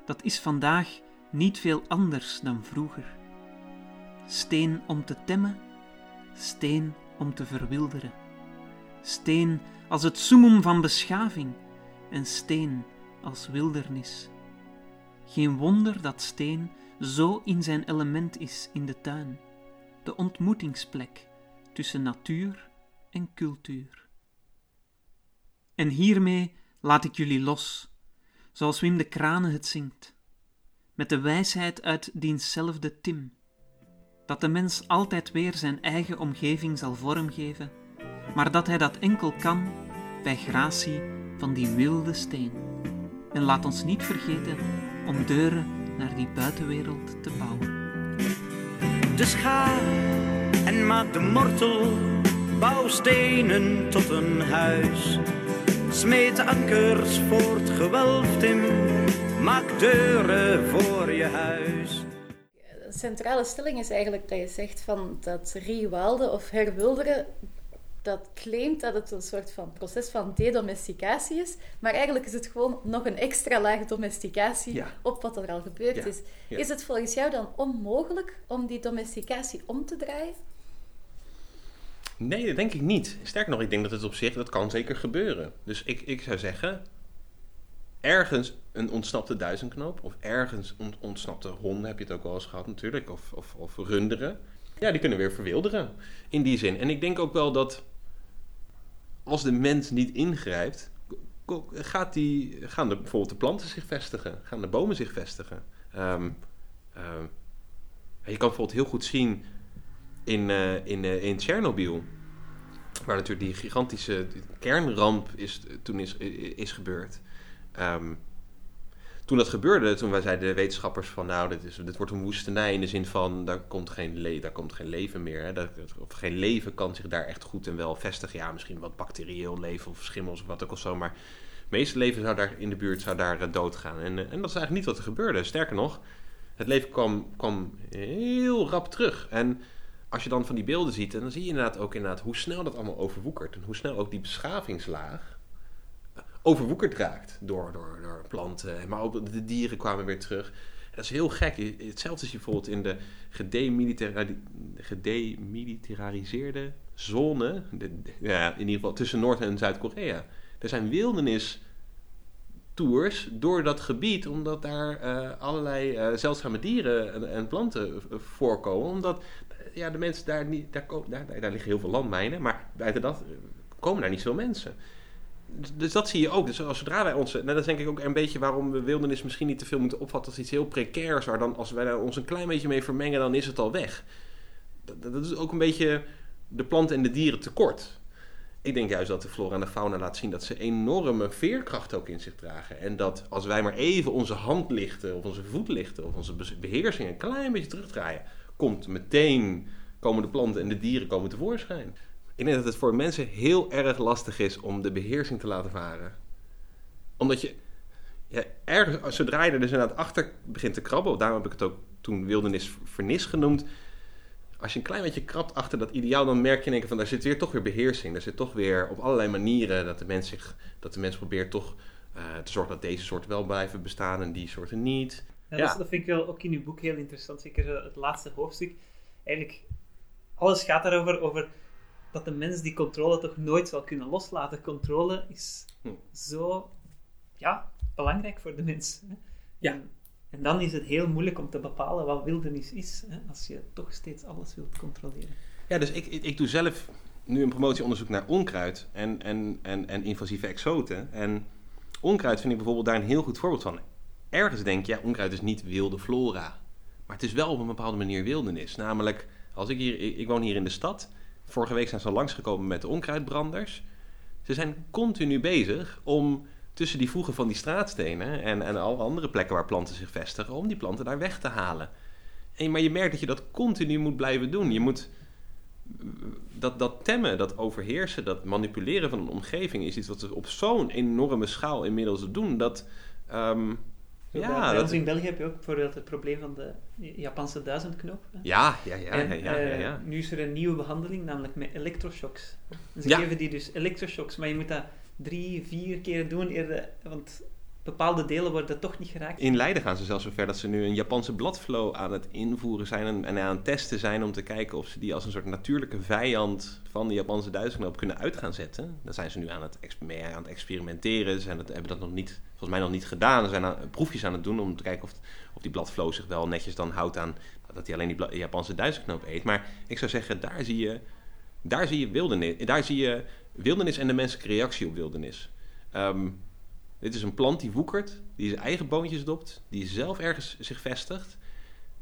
Dat 0.05 0.23
is 0.23 0.39
vandaag 0.39 0.99
niet 1.31 1.59
veel 1.59 1.83
anders 1.87 2.39
dan 2.39 2.63
vroeger. 2.63 3.17
Steen 4.27 4.81
om 4.87 5.05
te 5.05 5.15
temmen, 5.25 5.57
steen 6.33 6.93
om 7.19 7.33
te 7.33 7.45
verwilderen. 7.45 8.11
Steen 9.01 9.61
als 9.87 10.03
het 10.03 10.17
summum 10.17 10.61
van 10.61 10.81
beschaving 10.81 11.53
en 12.11 12.25
steen 12.25 12.83
als 13.23 13.47
wildernis. 13.47 14.29
Geen 15.25 15.57
wonder 15.57 16.01
dat 16.01 16.21
steen 16.21 16.71
zo 16.99 17.41
in 17.45 17.63
zijn 17.63 17.83
element 17.83 18.39
is 18.39 18.69
in 18.73 18.85
de 18.85 19.01
tuin, 19.01 19.39
de 20.05 20.15
ontmoetingsplek 20.15 21.27
tussen 21.73 22.01
natuur 22.01 22.69
en 23.09 23.33
cultuur. 23.33 24.07
En 25.75 25.89
hiermee 25.89 26.55
laat 26.79 27.05
ik 27.05 27.15
jullie 27.15 27.41
los, 27.41 27.93
zoals 28.51 28.79
Wim 28.79 28.97
de 28.97 29.03
Kranen 29.03 29.51
het 29.51 29.65
zingt, 29.65 30.15
met 30.93 31.09
de 31.09 31.19
wijsheid 31.19 31.81
uit 31.81 32.09
dienzelfde 32.13 32.99
Tim, 32.99 33.33
dat 34.25 34.41
de 34.41 34.47
mens 34.47 34.87
altijd 34.87 35.31
weer 35.31 35.55
zijn 35.55 35.81
eigen 35.81 36.19
omgeving 36.19 36.79
zal 36.79 36.95
vormgeven, 36.95 37.71
maar 38.35 38.51
dat 38.51 38.67
hij 38.67 38.77
dat 38.77 38.97
enkel 38.97 39.33
kan 39.33 39.73
bij 40.23 40.35
gratie 40.35 41.01
van 41.37 41.53
die 41.53 41.67
wilde 41.67 42.13
steen. 42.13 42.51
En 43.31 43.41
laat 43.41 43.65
ons 43.65 43.83
niet 43.83 44.03
vergeten 44.03 44.57
om 45.07 45.25
deuren 45.25 45.97
naar 45.97 46.15
die 46.15 46.27
buitenwereld 46.27 47.23
te 47.23 47.31
bouwen. 47.37 47.74
Dus 49.15 49.33
ga 49.33 49.77
en 50.65 50.87
maak 50.87 51.13
de 51.13 51.19
mortel, 51.19 51.91
bouw 52.59 52.87
stenen 52.87 53.89
tot 53.89 54.09
een 54.09 54.41
huis. 54.41 55.19
Smeet 55.91 56.39
ankers 56.39 57.19
voor 57.19 57.55
het 57.55 57.69
gewelf, 57.69 58.37
Tim, 58.37 58.61
maak 59.41 59.79
deuren 59.79 60.69
voor 60.69 61.11
je 61.11 61.23
huis. 61.23 62.03
De 62.53 62.97
centrale 62.97 63.43
stelling 63.43 63.79
is 63.79 63.89
eigenlijk 63.89 64.29
dat 64.29 64.37
je 64.37 64.47
zegt 64.47 64.81
van 64.81 65.17
dat 65.21 65.59
rewilden 65.65 66.31
of 66.31 66.49
herwilderen 66.49 67.25
dat 68.05 68.29
claimt 68.33 68.81
dat 68.81 68.93
het 68.93 69.11
een 69.11 69.21
soort 69.21 69.51
van 69.51 69.73
proces 69.73 70.09
van 70.09 70.31
dedomesticatie 70.35 71.41
is, 71.41 71.55
maar 71.79 71.93
eigenlijk 71.93 72.25
is 72.25 72.33
het 72.33 72.47
gewoon 72.47 72.79
nog 72.83 73.05
een 73.05 73.17
extra 73.17 73.61
laag 73.61 73.85
domesticatie 73.85 74.83
op 75.01 75.21
wat 75.21 75.37
er 75.37 75.47
al 75.47 75.61
gebeurd 75.61 76.05
is. 76.05 76.21
Is 76.47 76.69
het 76.69 76.83
volgens 76.83 77.13
jou 77.13 77.31
dan 77.31 77.49
onmogelijk 77.55 78.37
om 78.47 78.67
die 78.67 78.79
domesticatie 78.79 79.61
om 79.65 79.85
te 79.85 79.95
draaien? 79.95 80.33
Nee, 82.17 82.45
dat 82.45 82.55
denk 82.55 82.73
ik 82.73 82.81
niet. 82.81 83.17
Sterker 83.23 83.51
nog, 83.51 83.61
ik 83.61 83.69
denk 83.69 83.83
dat 83.83 83.91
het 83.91 84.03
op 84.03 84.13
zich, 84.13 84.33
dat 84.33 84.49
kan 84.49 84.69
zeker 84.71 84.95
gebeuren. 84.95 85.53
Dus 85.63 85.83
ik, 85.83 86.01
ik 86.01 86.21
zou 86.21 86.37
zeggen, 86.37 86.85
ergens 88.01 88.57
een 88.71 88.89
ontsnapte 88.89 89.35
duizendknoop, 89.35 89.99
of 90.03 90.15
ergens 90.19 90.75
een 90.77 90.95
ontsnapte 90.99 91.47
honden, 91.47 91.85
heb 91.85 91.97
je 91.97 92.03
het 92.03 92.13
ook 92.13 92.23
wel 92.23 92.33
eens 92.33 92.45
gehad 92.45 92.67
natuurlijk, 92.67 93.09
of, 93.09 93.33
of, 93.33 93.55
of 93.55 93.77
runderen. 93.77 94.39
Ja, 94.79 94.91
die 94.91 94.99
kunnen 94.99 95.17
weer 95.17 95.31
verwilderen 95.31 95.95
in 96.29 96.43
die 96.43 96.57
zin. 96.57 96.79
En 96.79 96.89
ik 96.89 97.01
denk 97.01 97.19
ook 97.19 97.33
wel 97.33 97.51
dat 97.51 97.83
als 99.25 99.43
de 99.43 99.51
mens 99.51 99.89
niet 99.89 100.11
ingrijpt, 100.11 100.91
gaat 101.73 102.13
die, 102.13 102.57
gaan 102.67 102.89
de, 102.89 102.95
bijvoorbeeld 102.95 103.31
de 103.31 103.37
planten 103.37 103.67
zich 103.67 103.85
vestigen, 103.85 104.39
gaan 104.43 104.61
de 104.61 104.67
bomen 104.67 104.95
zich 104.95 105.11
vestigen. 105.11 105.63
Ehm, 105.91 106.29
ehm, 106.93 107.25
je 108.23 108.37
kan 108.37 108.47
bijvoorbeeld 108.47 108.71
heel 108.71 108.85
goed 108.85 109.03
zien 109.03 109.43
in, 110.23 110.49
eh, 110.49 110.85
in, 110.85 111.03
eh, 111.03 111.23
in 111.23 111.37
Tsjernobyl, 111.37 112.03
waar 113.05 113.15
natuurlijk 113.15 113.45
die 113.45 113.53
gigantische 113.53 114.27
kernramp 114.59 115.29
is, 115.35 115.61
toen 115.81 115.99
is, 115.99 116.17
is 116.55 116.71
gebeurd. 116.71 117.19
Ehm, 117.71 118.13
toen 119.25 119.37
dat 119.37 119.49
gebeurde, 119.49 119.93
toen 119.93 120.11
wij 120.11 120.21
zeiden 120.21 120.47
de 120.47 120.53
wetenschappers 120.53 121.07
van 121.07 121.25
nou, 121.25 121.49
dit, 121.49 121.63
is, 121.63 121.97
wordt 121.97 122.11
een 122.11 122.23
woestenij 122.23 122.73
in 122.73 122.81
de 122.81 122.87
zin 122.87 123.05
van 123.05 123.45
daar 123.45 123.59
komt 123.59 123.89
geen, 123.89 124.39
daar 124.41 124.51
komt 124.51 124.73
geen 124.73 124.87
leven 124.87 125.23
meer. 125.23 125.43
Hè? 125.43 125.53
Dat, 125.53 125.69
of 125.99 126.13
geen 126.13 126.37
leven 126.37 126.73
kan 126.73 126.95
zich 126.95 127.07
daar 127.07 127.25
echt 127.25 127.43
goed 127.43 127.67
en 127.67 127.75
wel 127.75 127.95
vestigen. 127.95 128.39
Ja, 128.39 128.51
misschien 128.51 128.79
wat 128.79 128.95
bacterieel 128.95 129.59
leven 129.59 129.91
of 129.91 130.03
schimmels 130.03 130.41
of 130.41 130.47
wat 130.47 130.63
ook 130.63 130.71
of 130.71 130.79
zo, 130.79 130.95
maar 130.95 131.09
het 131.61 131.69
meeste 131.69 131.97
leven 131.97 132.21
zou 132.21 132.35
daar 132.35 132.55
in 132.57 132.69
de 132.69 132.75
buurt 132.75 133.01
zou 133.01 133.17
daar 133.17 133.41
eh, 133.41 133.51
doodgaan. 133.51 133.99
En, 133.99 134.17
eh, 134.17 134.31
en 134.31 134.41
dat 134.41 134.49
is 134.49 134.55
eigenlijk 134.55 134.71
niet 134.71 134.85
wat 134.85 134.97
er 134.97 135.03
gebeurde. 135.03 135.43
Sterker 135.43 135.75
nog, 135.75 135.99
het 136.55 136.67
leven 136.67 136.89
kwam, 136.89 137.35
kwam 137.37 137.77
heel 137.89 138.69
rap 138.69 138.91
terug. 138.91 139.27
En 139.29 139.61
als 140.09 140.23
je 140.23 140.29
dan 140.29 140.45
van 140.45 140.55
die 140.55 140.63
beelden 140.63 140.93
ziet, 140.93 141.11
dan 141.11 141.31
zie 141.31 141.43
je 141.43 141.49
inderdaad 141.49 141.77
ook 141.77 141.95
inderdaad 141.95 142.21
hoe 142.21 142.35
snel 142.35 142.63
dat 142.63 142.75
allemaal 142.75 142.97
overwoekert. 142.97 143.55
En 143.55 143.63
hoe 143.65 143.75
snel 143.75 143.97
ook 143.97 144.11
die 144.11 144.19
beschavingslaag 144.19 145.34
overwoekerd 146.45 146.93
raakt 146.93 147.37
door, 147.41 147.71
door, 147.71 147.99
door 148.03 148.25
planten. 148.27 148.87
Maar 148.87 149.01
ook 149.01 149.31
de 149.31 149.45
dieren 149.45 149.77
kwamen 149.77 150.05
weer 150.05 150.19
terug. 150.19 150.53
Dat 150.91 151.03
is 151.03 151.09
heel 151.09 151.29
gek. 151.29 151.57
Hetzelfde 151.77 152.25
je 152.25 152.31
bijvoorbeeld 152.31 152.67
in 152.67 152.83
de 152.83 152.95
gedemilitari- 153.29 154.43
gedemilitariseerde 154.75 156.71
zone. 156.93 157.63
Ja, 158.19 158.53
in 158.53 158.59
ieder 158.59 158.75
geval 158.75 158.93
tussen 158.93 159.19
Noord- 159.19 159.41
en 159.41 159.57
Zuid-Korea. 159.57 160.25
Er 160.59 160.69
zijn 160.69 160.89
wildernis 160.89 161.61
tours 162.73 163.29
door 163.31 163.63
dat 163.63 163.79
gebied, 163.79 164.27
omdat 164.27 164.61
daar 164.61 164.99
eh, 164.99 165.31
allerlei 165.39 165.95
eh, 165.95 166.13
zeldzame 166.13 166.59
dieren 166.59 167.13
en, 167.13 167.31
en 167.31 167.47
planten 167.47 168.01
eh, 168.11 168.17
voorkomen. 168.17 168.87
Omdat 168.87 169.23
ja, 169.73 169.89
de 169.89 169.97
mensen 169.97 170.25
daar 170.25 170.45
niet, 170.45 170.73
daar, 170.73 170.85
daar, 171.07 171.25
daar, 171.39 171.51
liggen 171.51 171.69
heel 171.69 171.79
veel 171.79 171.89
landmijnen, 171.89 172.41
maar 172.41 172.69
buiten 172.77 173.01
dat 173.01 173.23
komen 173.79 174.01
daar 174.01 174.09
niet 174.09 174.21
zoveel 174.21 174.45
mensen. 174.45 174.75
Dus, 175.47 175.91
dat 175.91 176.09
zie 176.09 176.21
je 176.21 176.29
ook. 176.29 176.47
Dus 176.47 176.61
als 176.61 176.77
zodra 176.77 177.03
wij 177.03 177.13
ons. 177.13 177.33
Nou, 177.33 177.45
dat 177.45 177.57
is 177.57 177.65
denk 177.65 177.79
ik 177.79 177.87
ook 177.87 177.99
een 177.99 178.13
beetje 178.13 178.39
waarom 178.39 178.71
we 178.71 178.81
wildernis 178.81 179.23
misschien 179.23 179.47
niet 179.47 179.59
te 179.59 179.65
veel 179.65 179.79
moeten 179.79 179.99
opvatten 179.99 180.31
als 180.31 180.41
iets 180.41 180.51
heel 180.51 180.65
precairs. 180.65 181.25
Waar 181.25 181.39
dan 181.39 181.55
als 181.55 181.71
wij 181.71 181.85
daar 181.85 181.99
ons 181.99 182.15
een 182.15 182.25
klein 182.25 182.47
beetje 182.47 182.67
mee 182.67 182.83
vermengen, 182.83 183.19
dan 183.19 183.35
is 183.35 183.45
het 183.45 183.59
al 183.59 183.71
weg. 183.71 184.03
Dat, 184.85 185.13
dat 185.13 185.25
is 185.25 185.35
ook 185.35 185.51
een 185.51 185.57
beetje 185.57 186.03
de 186.47 186.63
planten 186.63 186.95
en 186.95 187.03
de 187.03 187.11
dieren 187.11 187.39
tekort. 187.39 187.99
Ik 188.61 188.73
denk 188.73 188.89
juist 188.89 189.07
dat 189.07 189.21
de 189.21 189.27
flora 189.27 189.53
en 189.55 189.61
de 189.61 189.67
fauna 189.67 189.97
laat 189.97 190.17
zien 190.17 190.29
dat 190.29 190.43
ze 190.43 190.59
enorme 190.59 191.31
veerkracht 191.31 191.93
ook 191.93 192.09
in 192.09 192.19
zich 192.19 192.35
dragen. 192.35 192.79
En 192.79 192.97
dat 192.97 193.25
als 193.29 193.45
wij 193.45 193.63
maar 193.63 193.73
even 193.73 194.11
onze 194.11 194.33
hand 194.33 194.71
lichten, 194.71 195.15
of 195.15 195.23
onze 195.23 195.43
voet 195.43 195.67
lichten, 195.67 196.05
of 196.05 196.15
onze 196.15 196.33
be- 196.33 196.57
beheersing 196.59 197.09
een 197.09 197.17
klein 197.17 197.51
beetje 197.51 197.69
terugdraaien, 197.69 198.21
komt 198.55 198.87
meteen, 198.87 199.67
komen 199.99 200.21
de 200.21 200.29
planten 200.29 200.61
en 200.61 200.69
de 200.69 200.77
dieren 200.77 201.07
komen 201.07 201.29
tevoorschijn. 201.29 201.95
Ik 202.35 202.45
denk 202.45 202.57
dat 202.57 202.65
het 202.65 202.75
voor 202.75 202.95
mensen 202.95 203.27
heel 203.27 203.71
erg 203.71 203.97
lastig 203.97 204.39
is 204.39 204.59
om 204.59 204.81
de 204.81 204.91
beheersing 204.91 205.39
te 205.39 205.47
laten 205.47 205.71
varen. 205.71 206.17
Omdat 207.17 207.41
je, 207.41 207.55
ergens, 208.63 209.15
zodra 209.15 209.43
je 209.43 209.51
er 209.51 209.59
dus 209.59 209.71
inderdaad 209.71 209.97
achter 209.97 210.31
begint 210.45 210.73
te 210.73 210.81
krabben, 210.81 211.17
daarom 211.17 211.37
heb 211.37 211.45
ik 211.45 211.51
het 211.51 211.61
ook 211.61 211.77
toen 212.01 212.25
wildernis 212.25 212.71
vernis 212.83 213.25
genoemd, 213.25 213.65
als 214.65 214.73
je 214.73 214.79
een 214.79 214.85
klein 214.85 215.03
beetje 215.03 215.23
krabt 215.23 215.55
achter 215.55 215.77
dat 215.77 215.91
ideaal, 215.91 216.25
dan 216.25 216.41
merk 216.41 216.63
je 216.63 216.71
in 216.71 216.77
één 216.77 216.87
van 216.87 216.97
daar 216.97 217.07
zit 217.07 217.23
weer 217.23 217.37
toch 217.37 217.51
weer 217.51 217.61
beheersing. 217.61 218.13
Daar 218.13 218.21
zit 218.21 218.35
toch 218.35 218.53
weer 218.53 218.89
op 218.89 218.99
allerlei 218.99 219.29
manieren 219.29 219.85
dat 219.85 219.99
de 219.99 220.05
mens, 220.05 220.29
zich, 220.29 220.55
dat 220.79 220.93
de 220.93 220.99
mens 220.99 221.17
probeert 221.17 221.51
toch 221.51 221.75
eh, 222.13 222.37
te 222.43 222.51
zorgen 222.51 222.73
dat 222.73 222.81
deze 222.81 223.03
soorten 223.03 223.29
wel 223.29 223.43
blijven 223.43 223.81
bestaan 223.81 224.21
en 224.21 224.31
die 224.31 224.47
soorten 224.47 224.83
niet. 224.83 225.25
Ja, 225.49 225.57
dat 225.57 225.87
vind 225.87 226.01
ik 226.01 226.05
wel 226.05 226.27
ook 226.27 226.43
in 226.43 226.51
uw 226.51 226.63
boek 226.63 226.79
heel 226.79 226.95
interessant. 226.95 227.41
Zeker 227.41 227.75
eh, 227.75 227.83
het 227.83 227.95
laatste 227.95 228.31
hoofdstuk. 228.35 228.73
Eigenlijk, 229.23 229.61
alles 230.35 230.63
gaat 230.63 230.83
daarover 230.83 231.19
over 231.19 231.47
dat 232.15 232.25
de 232.25 232.31
mens 232.31 232.61
die 232.61 232.73
controle 232.73 233.19
toch 233.19 233.37
nooit 233.37 233.67
zal 233.67 233.81
kunnen 233.83 234.07
loslaten. 234.07 234.61
Controle 234.61 235.25
is 235.29 235.65
Hm. 235.81 235.89
zo 236.11 236.69
ja, 237.37 237.71
belangrijk 237.95 238.39
voor 238.39 238.55
de 238.55 238.63
mens. 238.63 239.01
Hè? 239.07 239.15
Ja. 239.59 239.71
En, 239.71 239.89
en 240.29 240.43
dan 240.43 240.61
is 240.61 240.73
het 240.73 240.83
heel 240.83 241.07
moeilijk 241.07 241.39
om 241.39 241.49
te 241.49 241.59
bepalen 241.59 242.05
wat 242.05 242.23
wildernis 242.23 242.73
is, 242.73 243.03
hè? 243.07 243.17
als 243.29 243.47
je 243.47 243.61
toch 243.73 243.93
steeds 243.93 244.23
alles 244.23 244.55
wilt 244.55 244.77
controleren. 244.77 245.29
Ja, 245.67 245.77
dus 245.77 245.91
ik, 245.91 246.05
ik, 246.05 246.23
ik 246.23 246.37
doe 246.37 246.47
zelf 246.47 246.89
nu 247.23 247.43
een 247.43 247.49
promotieonderzoek 247.49 248.09
naar 248.09 248.27
onkruid 248.27 248.87
en, 248.91 249.21
en, 249.21 249.59
en, 249.61 249.87
en 249.87 250.03
invasieve 250.03 250.47
exoten. 250.47 251.11
En 251.13 251.45
onkruid 252.01 252.39
vind 252.39 252.51
ik 252.51 252.57
bijvoorbeeld 252.57 252.85
daar 252.85 252.95
een 252.95 253.07
heel 253.07 253.23
goed 253.23 253.37
voorbeeld 253.37 253.63
van. 253.63 253.79
Ergens 254.29 254.63
denk 254.63 254.85
je, 254.85 254.91
ja, 254.91 254.99
onkruid 255.03 255.31
is 255.31 255.41
niet 255.41 255.63
wilde 255.63 255.99
flora. 255.99 256.59
Maar 257.05 257.15
het 257.15 257.25
is 257.25 257.33
wel 257.33 257.49
op 257.51 257.59
een 257.59 257.67
bepaalde 257.67 257.97
manier 257.97 258.23
wildernis. 258.23 258.75
Namelijk, 258.75 259.27
als 259.53 259.69
ik 259.69 259.77
hier, 259.77 259.99
ik, 259.99 260.17
ik 260.17 260.27
woon 260.27 260.41
hier 260.41 260.55
in 260.55 260.63
de 260.63 260.69
stad. 260.69 261.09
Vorige 261.45 261.73
week 261.73 261.89
zijn 261.89 262.01
ze 262.01 262.11
langsgekomen 262.11 262.67
met 262.67 262.81
de 262.81 262.87
onkruidbranders. 262.87 263.83
Ze 264.41 264.53
zijn 264.53 264.85
continu 264.91 265.39
bezig 265.39 266.01
om 266.03 266.47
tussen 266.73 266.99
die 266.99 267.09
voegen 267.09 267.33
van 267.33 267.47
die 267.47 267.55
straatstenen 267.55 268.43
en, 268.43 268.61
en 268.61 268.77
alle 268.77 269.03
andere 269.03 269.29
plekken 269.29 269.55
waar 269.55 269.65
planten 269.65 269.95
zich 269.95 270.11
vestigen, 270.11 270.53
om 270.53 270.67
die 270.67 270.77
planten 270.77 271.05
daar 271.05 271.17
weg 271.17 271.39
te 271.39 271.47
halen. 271.47 271.89
En, 272.55 272.71
maar 272.71 272.81
je 272.81 272.91
merkt 272.91 273.11
dat 273.11 273.19
je 273.19 273.25
dat 273.25 273.43
continu 273.51 273.97
moet 273.97 274.15
blijven 274.15 274.51
doen. 274.51 274.71
Je 274.71 274.79
moet 274.79 275.09
dat, 276.53 276.79
dat 276.79 277.03
temmen, 277.03 277.37
dat 277.37 277.57
overheersen, 277.57 278.25
dat 278.25 278.43
manipuleren 278.43 279.09
van 279.09 279.19
een 279.19 279.27
omgeving 279.27 279.83
is 279.83 279.97
iets 279.97 280.07
wat 280.07 280.21
we 280.21 280.35
op 280.35 280.47
zo'n 280.47 280.89
enorme 280.89 281.45
schaal 281.45 281.83
inmiddels 281.83 282.31
doen. 282.31 282.57
Dat, 282.57 282.87
ehm, 283.27 283.73
Ja, 284.41 284.71
bij, 284.71 284.81
ons 284.81 284.91
in 284.91 285.03
België 285.03 285.25
heb 285.25 285.37
je 285.37 285.45
ook 285.45 285.53
bijvoorbeeld 285.55 285.93
het 285.93 286.03
probleem 286.05 286.39
van 286.39 286.53
de 286.55 286.71
Japanse 287.15 287.63
duizendknop. 287.63 288.23
hè. 288.31 288.39
ja, 288.43 288.75
ja, 288.85 288.95
ja, 288.95 289.09
en 289.11 289.27
ja, 289.27 289.33
ja, 289.35 289.51
ja, 289.57 289.57
eh, 289.57 289.79
ja. 289.79 290.01
nu 290.05 290.17
is 290.17 290.31
er 290.31 290.39
een 290.39 290.53
nieuwe 290.53 290.75
behandeling, 290.75 291.25
namelijk 291.25 291.55
met 291.55 291.69
elektroshocks. 291.73 292.57
En 292.95 293.01
ze 293.01 293.09
Ja. 293.09 293.17
geven 293.17 293.37
die 293.37 293.49
dus 293.49 293.73
elektroshocks, 293.73 294.35
maar 294.35 294.47
je 294.47 294.55
moet 294.55 294.67
dat 294.67 294.83
drie, 295.15 295.67
vier 295.67 295.99
keer 295.99 296.29
doen, 296.29 296.47
eerder, 296.47 296.89
want 297.03 297.41
bepaalde 297.85 298.25
delen 298.25 298.51
worden 298.51 298.79
toch 298.79 298.99
niet 298.99 299.09
geraakt. 299.09 299.39
In 299.39 299.55
Leiden 299.55 299.81
gaan 299.81 299.97
ze 299.97 300.05
zelfs 300.05 300.23
zover 300.23 300.45
dat 300.45 300.57
ze 300.57 300.67
nu 300.67 300.83
een 300.83 300.93
Japanse 300.93 301.33
bladflow 301.33 301.95
aan 301.95 302.11
het 302.11 302.27
invoeren 302.31 302.87
zijn 302.87 303.25
en, 303.25 303.39
aan 303.39 303.55
het 303.55 303.65
testen 303.65 303.99
zijn 303.99 304.23
om 304.23 304.31
te 304.31 304.41
kijken 304.41 304.77
of 304.77 304.87
ze 304.87 304.99
die 304.99 305.13
als 305.13 305.25
een 305.25 305.31
soort 305.31 305.45
natuurlijke 305.45 306.01
vijand 306.01 306.81
van 306.91 307.07
de 307.07 307.13
Japanse 307.13 307.49
duizendknoop 307.49 307.97
kunnen 307.97 308.17
uit 308.17 308.37
gaan 308.37 308.53
zetten. 308.53 308.99
Daar 309.03 309.13
zijn 309.13 309.31
ze 309.31 309.39
nu 309.39 309.49
aan 309.49 309.61
het, 309.61 309.79
experimenteren. 310.47 311.41
Ze 311.41 311.47
hebben 311.47 311.87
dat 311.87 311.99
nog 311.99 312.11
niet, 312.11 312.41
volgens 312.49 312.69
mij 312.69 312.79
nog 312.79 312.91
niet 312.91 313.05
gedaan. 313.05 313.43
Ze 313.43 313.49
zijn 313.49 313.65
aan, 313.65 313.89
proefjes 313.89 314.25
aan 314.25 314.33
het 314.33 314.43
doen 314.43 314.59
om 314.59 314.75
te 314.75 314.83
kijken 314.83 315.03
of, 315.03 315.11
of 315.53 315.61
die 315.61 315.71
bladflow 315.71 316.13
zich 316.13 316.27
wel 316.27 316.47
netjes 316.47 316.75
dan 316.75 316.91
houdt 316.91 317.17
aan 317.17 317.35
dat 317.73 317.87
hij 317.87 317.95
alleen 317.95 318.17
die 318.17 318.37
Japanse 318.37 318.75
duizendknoop 318.75 319.23
eet. 319.27 319.43
Maar 319.43 319.69
ik 319.87 319.97
zou 319.97 320.11
zeggen, 320.11 320.39
daar 320.39 320.63
zie 320.63 320.77
je, 320.77 320.99
daar 321.61 321.87
zie 321.87 321.99
je 321.99 322.09
wildernis. 322.09 322.65
Daar 322.65 322.83
zie 322.83 322.97
je 322.97 323.23
wildernis 323.51 323.97
en 323.97 324.07
de 324.07 324.13
menselijke 324.13 324.47
reactie 324.47 324.87
op 324.87 324.95
wildernis. 324.95 325.49
Ehm, 325.91 326.27
dit 327.05 327.15
is 327.15 327.23
een 327.23 327.33
plant 327.33 327.59
die 327.59 327.71
woekert, 327.71 328.21
die 328.35 328.49
zijn 328.49 328.61
eigen 328.61 328.87
boontjes 328.87 329.23
dopt, 329.25 329.61
die 329.69 329.87
zelf 329.87 330.19
ergens 330.19 330.57
zich 330.59 330.79
vestigt. 330.79 331.37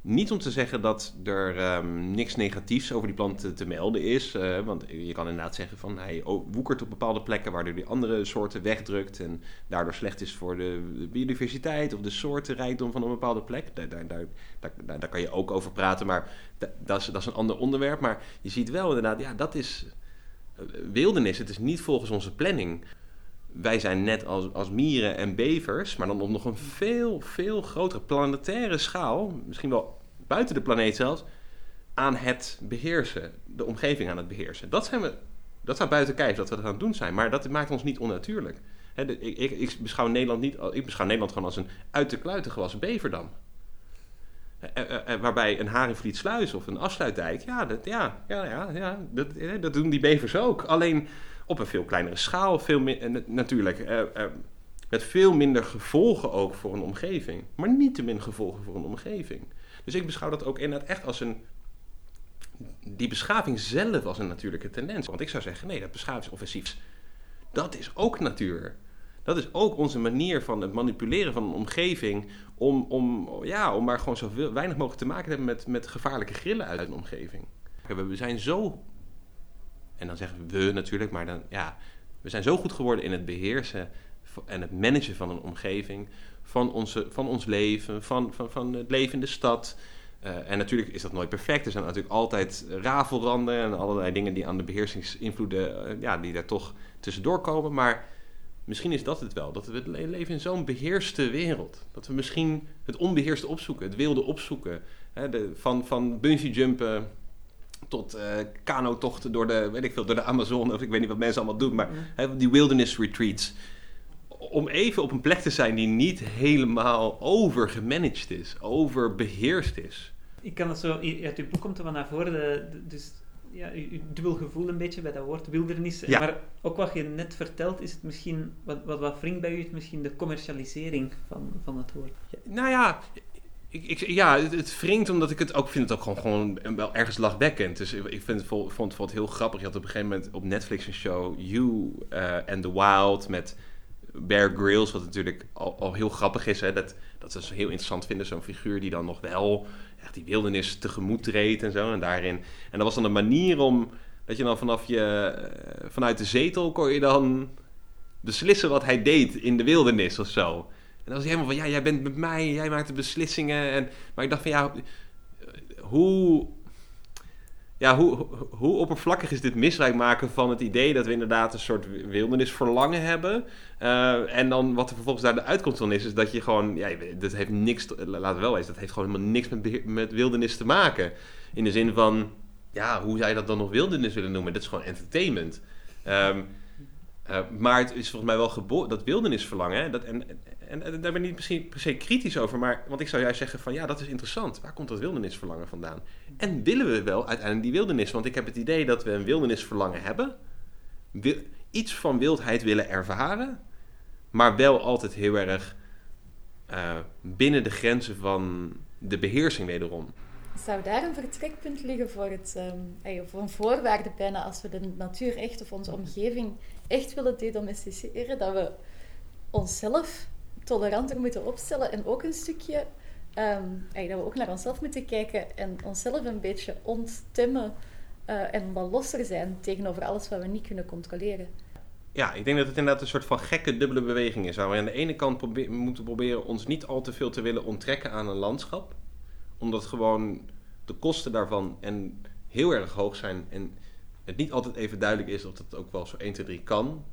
Niet 0.01 0.31
om 0.31 0.37
te 0.37 0.51
zeggen 0.51 0.81
dat 0.81 1.15
er 1.23 1.57
ehm, 1.57 2.11
niks 2.11 2.35
negatiefs 2.35 2.91
over 2.91 3.07
die 3.07 3.15
plant 3.15 3.55
te, 3.57 3.65
melden 3.65 4.01
is. 4.01 4.35
eh, 4.35 4.59
want 4.59 4.85
je 4.87 5.13
kan 5.13 5.27
inderdaad 5.27 5.55
zeggen 5.55 5.77
van 5.77 5.97
hij 5.97 6.21
woekert 6.51 6.81
op 6.81 6.89
bepaalde 6.89 7.21
plekken 7.21 7.51
waardoor 7.51 7.75
die 7.75 7.85
andere 7.85 8.25
soorten 8.25 8.61
wegdrukt. 8.61 9.19
En 9.19 9.41
daardoor 9.67 9.93
slecht 9.93 10.21
is 10.21 10.33
voor 10.33 10.57
de 10.57 11.07
biodiversiteit 11.11 11.93
of 11.93 12.01
de 12.01 12.09
soortenrijkdom 12.09 12.91
van 12.91 13.03
een 13.03 13.09
bepaalde 13.09 13.41
plek. 13.41 13.75
Daar, 13.75 14.05
daar, 14.85 15.09
kan 15.09 15.21
je 15.21 15.31
ook 15.31 15.51
over 15.51 15.71
praten, 15.71 16.05
maar 16.05 16.31
da- 16.57 16.73
dat, 16.85 16.99
is, 16.99 17.05
dat 17.05 17.21
is 17.21 17.27
een 17.27 17.33
ander 17.33 17.57
onderwerp. 17.57 17.99
Maar 17.99 18.23
je 18.41 18.49
ziet 18.49 18.69
wel 18.69 18.87
inderdaad, 18.87 19.19
ja, 19.19 19.33
dat 19.33 19.55
is 19.55 19.85
eh, 20.55 20.63
wildernis. 20.91 21.37
Het 21.37 21.49
is 21.49 21.57
niet 21.57 21.81
volgens 21.81 22.09
onze 22.09 22.35
planning 22.35 22.83
wij 23.53 23.79
zijn 23.79 24.03
net 24.03 24.25
als, 24.25 24.53
als 24.53 24.69
mieren 24.69 25.17
en 25.17 25.35
bevers, 25.35 25.95
maar 25.95 26.07
dan 26.07 26.21
op 26.21 26.29
nog 26.29 26.45
een 26.45 26.57
veel, 26.57 27.19
veel 27.19 27.61
grotere 27.61 28.01
planetaire 28.01 28.77
schaal, 28.77 29.41
misschien 29.45 29.69
wel 29.69 30.01
buiten 30.27 30.55
de 30.55 30.61
planeet 30.61 30.95
zelfs, 30.95 31.23
aan 31.93 32.15
het 32.15 32.59
beheersen, 32.61 33.33
de 33.45 33.65
omgeving 33.65 34.09
aan 34.09 34.17
het 34.17 34.27
beheersen. 34.27 34.69
Dat, 34.69 34.85
zijn 34.85 35.01
we, 35.01 35.13
dat 35.61 35.75
staat 35.75 35.89
buiten 35.89 36.15
kijf 36.15 36.35
dat 36.35 36.49
we 36.49 36.55
dat 36.55 36.65
aan 36.65 36.71
het 36.71 36.79
doen 36.79 36.93
zijn, 36.93 37.13
maar 37.13 37.29
dat 37.29 37.49
maakt 37.49 37.71
ons 37.71 37.83
niet 37.83 37.99
onnatuurlijk. 37.99 38.57
Ik, 38.95 39.51
ik, 39.51 39.77
beschouw 39.79 40.07
Nederland 40.07 40.41
niet, 40.41 40.57
ik 40.71 40.85
beschouw 40.85 41.05
Nederland 41.05 41.31
gewoon 41.31 41.47
als 41.47 41.57
een 41.57 41.67
uit 41.91 42.09
de 42.09 42.17
kluiten 42.17 42.51
gewassen 42.51 42.79
beverdam. 42.79 43.29
Eh, 44.73 44.83
eh, 44.83 45.13
eh, 45.13 45.21
waarbij 45.21 45.59
een 45.59 45.67
Haringvlietsluis 45.67 46.53
of 46.53 46.67
een 46.67 46.77
afsluitdijk, 46.77 47.41
ja, 47.41 47.65
dat, 47.65 47.85
ja, 47.85 48.23
ja, 48.27 48.45
ja, 48.45 48.69
ja 48.73 48.99
dat, 49.11 49.27
dat 49.59 49.73
doen 49.73 49.89
die 49.89 49.99
bevers 49.99 50.35
ook. 50.35 50.63
Alleen 50.63 51.07
op 51.45 51.59
een 51.59 51.65
veel 51.65 51.83
kleinere 51.83 52.15
schaal, 52.15 52.59
veel 52.59 52.85
eh, 52.87 53.09
na- 53.09 53.21
natuurlijk. 53.25 53.79
eh, 53.79 54.01
eh, 54.23 54.31
met 54.89 55.03
veel 55.03 55.33
minder 55.33 55.63
gevolgen 55.63 56.31
ook 56.31 56.53
voor 56.53 56.73
een 56.73 56.81
omgeving. 56.81 57.43
Maar 57.55 57.75
niet 57.75 57.95
te 57.95 58.03
min 58.03 58.21
gevolgen 58.21 58.63
voor 58.63 58.75
een 58.75 58.83
omgeving. 58.83 59.41
Dus 59.83 59.95
ik 59.95 60.05
beschouw 60.05 60.29
dat 60.29 60.45
ook 60.45 60.59
inderdaad 60.59 60.87
echt 60.87 61.05
als 61.05 61.19
een. 61.19 61.41
Die 62.87 63.07
beschaving 63.07 63.59
zelf 63.59 64.05
als 64.05 64.19
een 64.19 64.27
natuurlijke 64.27 64.69
tendens. 64.69 65.07
Want 65.07 65.19
ik 65.19 65.29
zou 65.29 65.43
zeggen, 65.43 65.67
nee, 65.67 65.79
dat 65.79 65.91
beschavingsoffensief. 65.91 66.77
Dat 67.51 67.77
is 67.77 67.91
ook 67.93 68.19
natuur. 68.19 68.75
dat 69.23 69.37
is 69.37 69.53
ook 69.53 69.77
onze 69.77 69.99
manier 69.99 70.41
van 70.41 70.61
het 70.61 70.73
manipuleren 70.73 71.33
van 71.33 71.43
een 71.43 71.53
omgeving. 71.53 72.29
Om, 72.55 72.85
om, 72.89 73.29
ja, 73.43 73.75
om 73.75 73.83
maar 73.83 73.99
gewoon 73.99 74.17
zo 74.17 74.33
weinig 74.53 74.77
mogelijk 74.77 74.97
te 74.97 75.05
maken 75.05 75.23
te 75.23 75.29
hebben 75.29 75.45
met, 75.47 75.67
met 75.67 75.87
gevaarlijke 75.87 76.33
grillen 76.33 76.65
uit 76.65 76.79
een 76.79 76.93
omgeving. 76.93 77.45
We 77.87 78.15
zijn 78.15 78.39
zo, 78.39 78.83
en 80.03 80.09
dan 80.09 80.17
zeggen 80.17 80.47
we 80.47 80.71
natuurlijk, 80.71 81.11
maar 81.11 81.25
dan, 81.25 81.41
ja, 81.49 81.77
we 82.21 82.29
zijn 82.29 82.43
zo 82.43 82.57
goed 82.57 82.71
geworden 82.71 83.05
in 83.05 83.11
het 83.11 83.25
beheersen 83.25 83.89
en 84.45 84.61
het 84.61 84.71
managen 84.71 85.15
van 85.15 85.29
een 85.29 85.39
omgeving, 85.39 86.09
van, 86.41 86.73
onze, 86.73 87.07
van 87.09 87.27
ons 87.27 87.45
leven, 87.45 88.03
van, 88.03 88.33
van, 88.33 88.51
van 88.51 88.73
het 88.73 88.91
leven 88.91 89.13
in 89.13 89.19
de 89.19 89.25
stad. 89.25 89.77
Uh, 90.23 90.51
en 90.51 90.57
natuurlijk 90.57 90.89
is 90.89 91.01
dat 91.01 91.11
nooit 91.11 91.29
perfect. 91.29 91.65
Er 91.65 91.71
zijn 91.71 91.83
natuurlijk 91.83 92.13
altijd 92.13 92.65
rafelranden 92.81 93.55
en 93.55 93.77
allerlei 93.77 94.11
dingen 94.11 94.33
die 94.33 94.47
aan 94.47 94.57
de 94.57 94.63
beheersingsinvloeden, 94.63 95.95
uh, 95.95 96.01
ja, 96.01 96.17
die 96.17 96.33
daar 96.33 96.45
toch 96.45 96.73
tussendoor 96.99 97.41
komen. 97.41 97.73
Maar 97.73 98.09
misschien 98.63 98.91
is 98.91 99.03
dat 99.03 99.19
het 99.19 99.33
wel. 99.33 99.51
Dat 99.51 99.67
we 99.67 99.83
leven 99.89 100.33
in 100.33 100.39
zo'n 100.39 100.65
beheerste 100.65 101.29
wereld. 101.29 101.85
Dat 101.91 102.07
we 102.07 102.13
misschien 102.13 102.67
het 102.83 102.97
onbeheerste 102.97 103.47
opzoeken, 103.47 103.85
het 103.85 103.95
wilde 103.95 104.23
opzoeken. 104.23 104.81
Hè, 105.13 105.29
de, 105.29 105.51
van, 105.55 105.85
van 105.85 106.19
bungee 106.19 106.51
jumpen 106.51 107.11
tot 107.93 108.15
uh, 108.15 108.21
kanotochten 108.63 109.31
door 109.31 109.47
de, 109.47 109.69
weet 109.71 109.83
ik 109.83 109.93
veel, 109.93 110.05
door 110.05 110.15
de 110.15 110.23
Amazon. 110.23 110.73
Of 110.73 110.81
ik 110.81 110.89
weet 110.89 110.99
niet 110.99 111.09
wat 111.09 111.17
mensen 111.17 111.41
allemaal 111.41 111.59
doen. 111.59 111.75
Maar 111.75 111.89
hè, 112.15 112.37
die 112.37 112.49
wilderness 112.49 112.97
retreats. 112.97 113.53
Om 114.27 114.67
even 114.67 115.03
op 115.03 115.11
een 115.11 115.21
plek 115.21 115.39
te 115.39 115.49
zijn 115.49 115.75
die 115.75 115.87
niet 115.87 116.19
helemaal 116.19 117.21
overgemanaged 117.21 118.31
is, 118.31 118.55
overbeheerst 118.61 119.77
is. 119.77 120.13
Ik 120.41 120.53
kan 120.53 120.69
het 120.69 120.77
zo, 120.77 120.91
uit 121.23 121.37
uw 121.37 121.47
boek 121.49 121.61
komt 121.61 121.77
er 121.77 121.83
wel 121.83 121.93
naar 121.93 122.07
voren, 122.07 122.31
de, 122.31 122.81
dus 122.87 123.11
ja, 123.51 123.71
uw 123.73 123.99
dubbel 124.13 124.33
gevoel 124.33 124.69
een 124.69 124.77
beetje 124.77 125.01
bij 125.01 125.11
dat 125.11 125.25
woord 125.25 125.47
wildernis. 125.47 125.99
Ja. 125.99 126.19
Maar 126.19 126.39
ook 126.61 126.77
wat 126.77 126.93
je 126.93 127.03
net 127.03 127.35
vertelt, 127.35 127.81
is 127.81 127.91
het 127.91 128.03
misschien, 128.03 128.53
wat, 128.63 128.77
wat, 128.85 128.99
wat 128.99 129.19
wringt 129.19 129.41
bij 129.41 129.53
u, 129.55 129.59
is 129.59 129.69
misschien 129.69 130.03
de 130.03 130.15
commercialisering 130.15 131.13
van, 131.27 131.51
van 131.63 131.77
het 131.77 131.93
woord. 131.93 132.11
Nou 132.43 132.69
ja, 132.69 132.99
ik, 133.73 134.01
ik, 134.01 134.07
ja, 134.07 134.39
het, 134.39 134.79
wringt 134.79 135.09
omdat 135.09 135.31
ik 135.31 135.39
het 135.39 135.53
ook 135.53 135.69
vind 135.69 135.89
het 135.89 135.97
ook 135.97 136.03
gewoon, 136.03 136.17
gewoon 136.17 136.75
wel 136.75 136.95
ergens 136.95 137.17
lachwekkend. 137.17 137.77
Dus 137.77 137.93
ik 137.93 138.21
vind 138.21 138.43
vond, 138.45 138.73
vond 138.73 138.97
het 138.97 139.11
heel 139.11 139.27
grappig. 139.27 139.59
Je 139.59 139.65
had 139.65 139.75
op 139.75 139.83
een 139.83 139.89
gegeven 139.89 140.09
moment 140.09 140.29
op 140.31 140.43
Netflix 140.43 140.87
een 140.87 140.93
show, 140.93 141.35
You 141.37 141.91
uh, 142.09 142.37
and 142.47 142.61
the 142.61 142.73
Wild, 142.73 143.27
met 143.27 143.57
Bear 144.11 144.53
Grylls, 144.55 144.91
wat 144.91 145.03
natuurlijk 145.03 145.45
al, 145.53 145.79
al 145.79 145.93
heel 145.93 146.09
grappig 146.09 146.47
is. 146.47 146.61
Hè? 146.61 146.73
Dat, 146.73 146.95
dat 147.17 147.31
ze 147.31 147.53
heel 147.53 147.67
interessant 147.67 148.05
vinden, 148.05 148.25
zo'n 148.25 148.41
figuur 148.41 148.79
die 148.79 148.89
dan 148.89 149.05
nog 149.05 149.21
wel 149.21 149.67
echt 150.01 150.13
die 150.13 150.23
wildernis 150.25 150.77
tegemoet 150.77 151.23
treedt 151.23 151.63
en 151.63 151.71
zo. 151.71 151.93
En 151.93 151.99
daarin. 151.99 152.35
En 152.71 152.77
dat 152.77 152.83
was 152.83 152.95
dan 152.95 153.03
een 153.03 153.11
manier 153.11 153.59
om 153.59 153.89
dat 154.25 154.37
je 154.37 154.43
dan 154.43 154.57
vanaf 154.57 154.85
je 154.85 154.99
eh, 154.99 155.89
vanuit 155.89 156.17
de 156.17 156.25
zetel 156.25 156.71
kon 156.71 156.91
je 156.91 156.99
dan 156.99 157.49
beslissen 158.19 158.69
wat 158.69 158.83
hij 158.83 159.03
deed 159.03 159.35
in 159.35 159.57
de 159.57 159.63
wildernis 159.63 160.19
of 160.19 160.27
zo. 160.27 160.67
En 161.03 161.11
dan 161.11 161.13
was 161.13 161.23
hij 161.23 161.33
helemaal 161.33 161.55
van 161.55 161.65
ja, 161.65 161.71
jij 161.71 161.83
bent 161.83 162.03
met 162.03 162.15
mij, 162.15 162.53
jij 162.53 162.69
maakt 162.69 162.87
de 162.87 162.93
beslissingen. 162.93 163.71
En, 163.71 163.89
maar 164.13 164.23
ik 164.23 164.29
dacht 164.29 164.41
van 164.41 164.51
ja, 164.51 164.71
hoe 165.79 166.47
ja, 167.83 167.95
hoe, 167.95 168.27
hoe 168.49 168.77
oppervlakkig 168.77 169.31
is 169.31 169.41
dit 169.41 169.55
misbruik 169.55 169.95
maken 169.95 170.29
van 170.29 170.49
het 170.49 170.61
idee 170.61 170.93
dat 170.93 171.05
we 171.05 171.11
inderdaad 171.11 171.53
een 171.53 171.59
soort 171.59 171.85
wildernisverlangen 172.07 173.01
hebben. 173.01 173.43
Uh, 173.81 174.37
en 174.37 174.49
dan 174.49 174.73
wat 174.73 174.89
er 174.89 174.95
vervolgens 174.95 175.25
daar 175.25 175.35
de 175.35 175.43
uitkomst 175.43 175.77
van 175.77 175.91
is, 175.91 176.05
is 176.05 176.13
dat 176.13 176.31
je 176.31 176.41
gewoon, 176.41 176.75
ja, 176.75 176.89
dat 177.19 177.33
heeft 177.33 177.49
niks, 177.49 177.87
laten 178.05 178.35
we 178.35 178.41
wel 178.41 178.57
eens, 178.57 178.67
dat 178.67 178.77
heeft 178.77 178.91
gewoon 178.91 179.09
helemaal 179.09 179.31
niks 179.31 179.49
met, 179.49 179.85
met 179.85 180.11
wildernis 180.11 180.57
te 180.57 180.65
maken. 180.65 181.11
In 181.53 181.63
de 181.63 181.71
zin 181.71 181.93
van, 181.93 182.31
ja, 182.71 183.01
hoe 183.01 183.17
zou 183.17 183.29
je 183.29 183.35
dat 183.35 183.47
dan 183.47 183.57
nog 183.57 183.69
wildernis 183.69 184.13
willen 184.13 184.31
noemen? 184.31 184.53
Dat 184.53 184.61
is 184.61 184.67
gewoon 184.67 184.83
entertainment. 184.83 185.61
Um, 186.07 186.47
uh, 187.29 187.39
maar 187.57 187.79
het 187.79 187.93
is 187.93 188.09
volgens 188.09 188.31
mij 188.31 188.37
wel 188.37 188.49
geboren, 188.49 188.89
dat 188.89 189.03
wildernisverlangen, 189.03 189.91
dat, 189.91 190.03
en, 190.81 191.01
daar 191.01 191.11
ben 191.11 191.15
ik 191.15 191.21
niet 191.21 191.35
misschien 191.35 191.69
per 191.69 191.79
se 191.79 191.95
kritisch 191.95 192.37
over, 192.37 192.59
maar, 192.59 192.83
want 192.87 193.01
ik 193.01 193.07
zou 193.07 193.21
juist 193.21 193.37
zeggen 193.37 193.59
van 193.59 193.73
ja, 193.73 193.85
dat 193.85 194.01
is 194.01 194.07
interessant. 194.07 194.61
Waar 194.61 194.73
komt 194.73 194.87
dat 194.87 194.99
wildernisverlangen 194.99 195.67
vandaan? 195.67 195.99
En 196.37 196.63
willen 196.63 196.91
we 196.91 197.03
wel 197.03 197.27
uiteindelijk 197.27 197.63
die 197.63 197.71
wildernis? 197.71 198.11
Want 198.11 198.25
ik 198.25 198.35
heb 198.35 198.45
het 198.45 198.55
idee 198.55 198.85
dat 198.85 199.03
we 199.03 199.11
een 199.11 199.23
wildernisverlangen 199.23 200.01
hebben, 200.01 200.35
iets 201.69 201.95
van 201.95 202.19
wildheid 202.19 202.63
willen 202.63 202.89
ervaren, 202.89 203.59
maar 204.29 204.55
wel 204.55 204.81
altijd 204.81 205.13
heel 205.13 205.35
erg 205.35 205.75
uh, 206.71 206.99
binnen 207.21 207.63
de 207.63 207.69
grenzen 207.69 208.15
van 208.15 208.73
de 208.97 209.17
beheersing 209.17 209.67
wederom. 209.67 210.13
Zou 210.65 210.83
daar 210.83 211.03
een 211.03 211.13
vertrekpunt 211.13 211.83
liggen 211.83 212.09
voor, 212.09 212.29
het, 212.29 212.55
um, 212.57 213.27
voor 213.27 213.41
een 213.41 213.49
voorwaarde 213.49 214.11
bijna 214.17 214.43
als 214.43 214.61
we 214.61 214.69
de 214.69 214.79
natuur 214.97 215.37
echt 215.37 215.61
of 215.61 215.71
onze 215.71 215.91
omgeving 215.91 216.53
echt 216.87 217.13
willen 217.13 217.37
dedomesticeren, 217.37 218.37
dat 218.37 218.53
we 218.53 218.71
onszelf 219.49 220.27
toleranter 220.63 221.19
moeten 221.19 221.45
opstellen 221.45 221.91
en 221.91 222.05
ook 222.05 222.23
een 222.23 222.33
stukje 222.33 222.85
um, 223.37 223.87
dat 223.93 224.07
we 224.07 224.25
ook 224.25 224.35
naar 224.35 224.49
onszelf 224.49 224.81
moeten 224.81 225.05
kijken 225.05 225.57
en 225.57 225.77
onszelf 225.83 226.25
een 226.25 226.39
beetje 226.39 226.75
onttemmen 226.81 227.73
uh, 228.29 228.53
en 228.53 228.73
wat 228.73 228.91
losser 228.91 229.25
zijn 229.25 229.57
tegenover 229.61 230.03
alles 230.03 230.29
wat 230.29 230.41
we 230.41 230.47
niet 230.47 230.67
kunnen 230.67 230.85
controleren. 230.85 231.47
Ja, 232.11 232.33
ik 232.33 232.45
denk 232.45 232.57
dat 232.57 232.67
het 232.67 232.77
inderdaad 232.77 233.01
een 233.01 233.07
soort 233.07 233.25
van 233.25 233.39
gekke 233.39 233.77
dubbele 233.77 234.01
beweging 234.01 234.47
is. 234.47 234.55
Waar 234.55 234.69
we 234.69 234.77
aan 234.77 234.85
de 234.85 234.91
ene 234.91 235.15
kant 235.15 235.37
probe 235.37 235.69
moeten 235.69 236.03
proberen 236.03 236.45
ons 236.45 236.67
niet 236.67 236.85
al 236.85 237.01
te 237.01 237.13
veel 237.13 237.29
te 237.29 237.41
willen 237.41 237.63
onttrekken 237.63 238.11
aan 238.11 238.27
een 238.27 238.35
landschap. 238.35 238.95
Omdat 239.57 239.85
gewoon 239.85 240.41
de 240.85 240.93
kosten 240.93 241.31
daarvan 241.31 241.77
en 241.79 242.21
heel 242.47 242.71
erg 242.71 242.91
hoog 242.91 243.15
zijn. 243.15 243.45
En 243.49 243.77
het 244.23 244.37
niet 244.37 244.51
altijd 244.51 244.75
even 244.75 244.99
duidelijk 244.99 245.29
is 245.29 245.45
of 245.45 245.53
dat 245.53 245.75
ook 245.75 245.91
wel 245.91 246.05
zo 246.05 246.17
1, 246.17 246.33
2, 246.33 246.45
3 246.45 246.61
kan. 246.61 247.03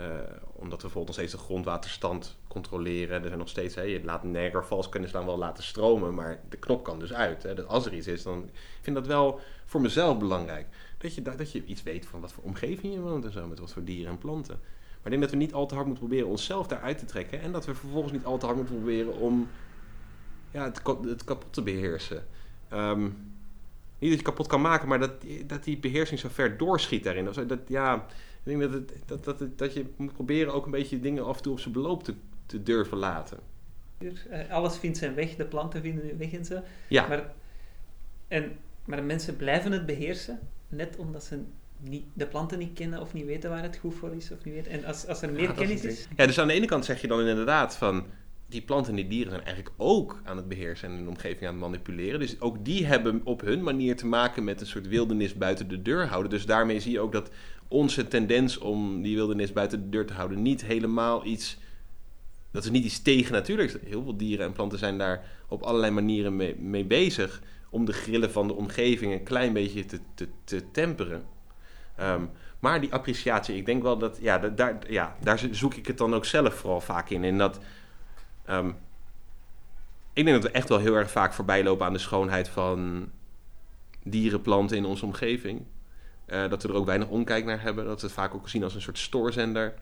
Uh, 0.00 0.06
omdat 0.52 0.82
we 0.82 0.88
bijvoorbeeld 0.88 1.06
nog 1.06 1.14
steeds 1.14 1.32
de 1.32 1.38
grondwaterstand 1.38 2.36
controleren. 2.48 3.20
Er 3.20 3.26
zijn 3.26 3.38
nog 3.38 3.48
steeds, 3.48 3.74
hè, 3.74 3.82
je 3.82 4.04
laat 4.04 4.22
Niagara 4.22 4.62
Falls 4.62 4.88
kunnen 4.88 5.12
dan 5.12 5.26
wel 5.26 5.38
laten 5.38 5.64
stromen, 5.64 6.14
maar 6.14 6.40
de 6.48 6.56
knop 6.56 6.84
kan 6.84 6.98
dus 6.98 7.12
uit. 7.12 7.42
Hè. 7.42 7.54
Dat 7.54 7.66
als 7.66 7.86
er 7.86 7.94
iets 7.94 8.06
is, 8.06 8.22
dan 8.22 8.44
ik 8.44 8.80
vind 8.80 8.96
dat 8.96 9.06
wel 9.06 9.40
voor 9.64 9.80
mezelf 9.80 10.18
belangrijk. 10.18 10.66
Dat 10.98 11.14
je, 11.14 11.22
dat 11.22 11.52
je 11.52 11.64
iets 11.64 11.82
weet 11.82 12.06
van 12.06 12.20
wat 12.20 12.32
voor 12.32 12.44
omgeving 12.44 12.92
je 12.92 13.00
woont 13.00 13.24
en 13.24 13.32
zo, 13.32 13.46
met 13.46 13.58
wat 13.58 13.72
voor 13.72 13.84
dieren 13.84 14.12
en 14.12 14.18
planten. 14.18 14.58
Maar 15.02 15.12
ik 15.12 15.18
denk 15.18 15.20
dat 15.20 15.30
we 15.30 15.36
niet 15.36 15.54
al 15.54 15.66
te 15.66 15.74
hard 15.74 15.86
moeten 15.86 16.06
proberen 16.06 16.30
onszelf 16.30 16.66
daaruit 16.66 16.98
te 16.98 17.04
trekken. 17.04 17.40
En 17.40 17.52
dat 17.52 17.66
we 17.66 17.74
vervolgens 17.74 18.12
niet 18.12 18.24
al 18.24 18.38
te 18.38 18.46
hard 18.46 18.58
moeten 18.58 18.74
proberen 18.74 19.16
om 19.16 19.48
ja, 20.50 20.64
het, 20.64 20.82
het 21.04 21.24
kapot 21.24 21.52
te 21.52 21.62
beheersen. 21.62 22.26
Um, 22.72 23.02
niet 23.98 24.10
dat 24.10 24.18
je 24.18 24.24
kapot 24.24 24.46
kan 24.46 24.60
maken, 24.60 24.88
maar 24.88 24.98
dat, 24.98 25.12
dat 25.46 25.64
die 25.64 25.78
beheersing 25.78 26.20
zo 26.20 26.28
ver 26.28 26.56
doorschiet 26.56 27.04
daarin. 27.04 27.24
Dat, 27.46 27.60
ja, 27.66 28.06
ik 28.44 28.58
denk 28.58 28.60
dat, 28.60 28.72
het, 28.72 28.92
dat, 29.06 29.24
dat, 29.24 29.58
dat 29.58 29.74
je 29.74 29.86
moet 29.96 30.12
proberen 30.12 30.52
ook 30.52 30.64
een 30.64 30.70
beetje 30.70 31.00
dingen 31.00 31.24
af 31.24 31.36
en 31.36 31.42
toe 31.42 31.52
op 31.52 31.60
zijn 31.60 31.74
beloop 31.74 32.04
te, 32.04 32.14
te 32.46 32.62
durven 32.62 32.98
laten. 32.98 33.38
Eh, 33.98 34.50
alles 34.50 34.76
vindt 34.76 34.98
zijn 34.98 35.14
weg, 35.14 35.36
de 35.36 35.44
planten 35.44 35.82
vinden 35.82 36.06
hun 36.06 36.18
weg 36.18 36.32
en 36.32 36.44
zo. 36.44 36.60
Ja. 36.88 37.08
Maar, 37.08 37.32
en, 38.28 38.52
maar 38.84 39.02
mensen 39.02 39.36
blijven 39.36 39.72
het 39.72 39.86
beheersen, 39.86 40.38
net 40.68 40.96
omdat 40.96 41.24
ze 41.24 41.38
niet, 41.80 42.04
de 42.12 42.26
planten 42.26 42.58
niet 42.58 42.72
kennen 42.72 43.00
of 43.00 43.12
niet 43.12 43.26
weten 43.26 43.50
waar 43.50 43.62
het 43.62 43.76
goed 43.76 43.94
voor 43.94 44.14
is. 44.14 44.30
Of 44.30 44.44
niet 44.44 44.54
weten. 44.54 44.72
En 44.72 44.84
als, 44.84 45.06
als 45.06 45.22
er 45.22 45.32
meer 45.32 45.52
kennis 45.52 45.84
is, 45.84 45.98
is... 45.98 46.08
Ja, 46.16 46.26
dus 46.26 46.38
aan 46.38 46.46
de 46.46 46.52
ene 46.52 46.66
kant 46.66 46.84
zeg 46.84 47.00
je 47.00 47.06
dan 47.06 47.20
inderdaad 47.20 47.76
van 47.76 48.04
die 48.46 48.62
planten 48.62 48.90
en 48.90 48.96
die 48.96 49.08
dieren 49.08 49.30
zijn 49.30 49.44
eigenlijk 49.44 49.74
ook 49.76 50.20
aan 50.24 50.36
het 50.36 50.48
beheersen 50.48 50.88
en 50.88 50.96
hun 50.96 51.08
omgeving 51.08 51.46
aan 51.46 51.52
het 51.52 51.62
manipuleren. 51.62 52.20
Dus 52.20 52.40
ook 52.40 52.64
die 52.64 52.86
hebben 52.86 53.20
op 53.24 53.40
hun 53.40 53.62
manier 53.62 53.96
te 53.96 54.06
maken 54.06 54.44
met 54.44 54.60
een 54.60 54.66
soort 54.66 54.88
wildernis 54.88 55.34
buiten 55.34 55.68
de 55.68 55.82
deur 55.82 56.06
houden. 56.06 56.30
Dus 56.30 56.46
daarmee 56.46 56.80
zie 56.80 56.92
je 56.92 57.00
ook 57.00 57.12
dat 57.12 57.30
onze 57.70 58.08
tendens 58.08 58.58
om 58.58 59.02
die 59.02 59.16
wildernis 59.16 59.52
buiten 59.52 59.82
de 59.82 59.88
deur 59.88 60.06
te 60.06 60.12
houden 60.12 60.42
niet 60.42 60.64
helemaal 60.64 61.26
iets. 61.26 61.58
Dat 62.50 62.64
is 62.64 62.70
niet 62.70 62.84
iets 62.84 63.02
tegen 63.02 63.32
natuurlijk. 63.32 63.80
Heel 63.84 64.02
veel 64.02 64.16
dieren 64.16 64.46
en 64.46 64.52
planten 64.52 64.78
zijn 64.78 64.98
daar 64.98 65.24
op 65.48 65.62
allerlei 65.62 65.92
manieren 65.92 66.36
mee, 66.70 66.84
bezig. 66.84 67.42
Om 67.70 67.84
de 67.84 67.92
grillen 67.92 68.32
van 68.32 68.46
de 68.46 68.54
omgeving 68.54 69.12
een 69.12 69.22
klein 69.22 69.52
beetje 69.52 69.84
te, 69.84 70.00
te, 70.14 70.28
te 70.44 70.70
temperen. 70.70 71.24
Um, 72.00 72.30
maar 72.58 72.80
die 72.80 72.92
appreciatie, 72.92 73.56
ik 73.56 73.66
denk 73.66 73.82
wel 73.82 73.98
dat. 73.98 74.18
Ja, 74.20 74.38
daar, 74.38 74.78
ja, 74.88 75.16
daar 75.20 75.40
zoek 75.50 75.74
ik 75.74 75.86
het 75.86 75.98
dan 75.98 76.14
ook 76.14 76.24
zelf 76.24 76.54
vooral 76.54 76.80
vaak 76.80 77.10
in. 77.10 77.24
In 77.24 77.38
dat 77.38 77.60
Um, 78.50 78.76
ik 80.12 80.24
denk 80.24 80.42
dat 80.42 80.50
we 80.52 80.58
echt 80.58 80.68
wel 80.68 80.78
heel 80.78 80.94
erg 80.94 81.10
vaak 81.10 81.32
voorbij 81.32 81.62
lopen 81.62 81.86
aan 81.86 81.92
de 81.92 81.98
schoonheid 81.98 82.48
van 82.48 83.10
dieren, 84.02 84.40
planten 84.40 84.76
in 84.76 84.84
onze 84.84 85.04
omgeving. 85.04 85.62
Uh, 86.32 86.50
dat 86.50 86.62
we 86.62 86.68
er 86.68 86.74
ook 86.74 86.86
weinig 86.86 87.08
omkijk 87.08 87.44
naar 87.44 87.62
hebben. 87.62 87.84
Dat 87.84 88.00
we 88.00 88.06
het 88.06 88.16
vaak 88.16 88.34
ook 88.34 88.48
zien 88.48 88.64
als 88.64 88.74
een 88.74 88.82
soort 88.82 88.98
stoorzender. 88.98 89.74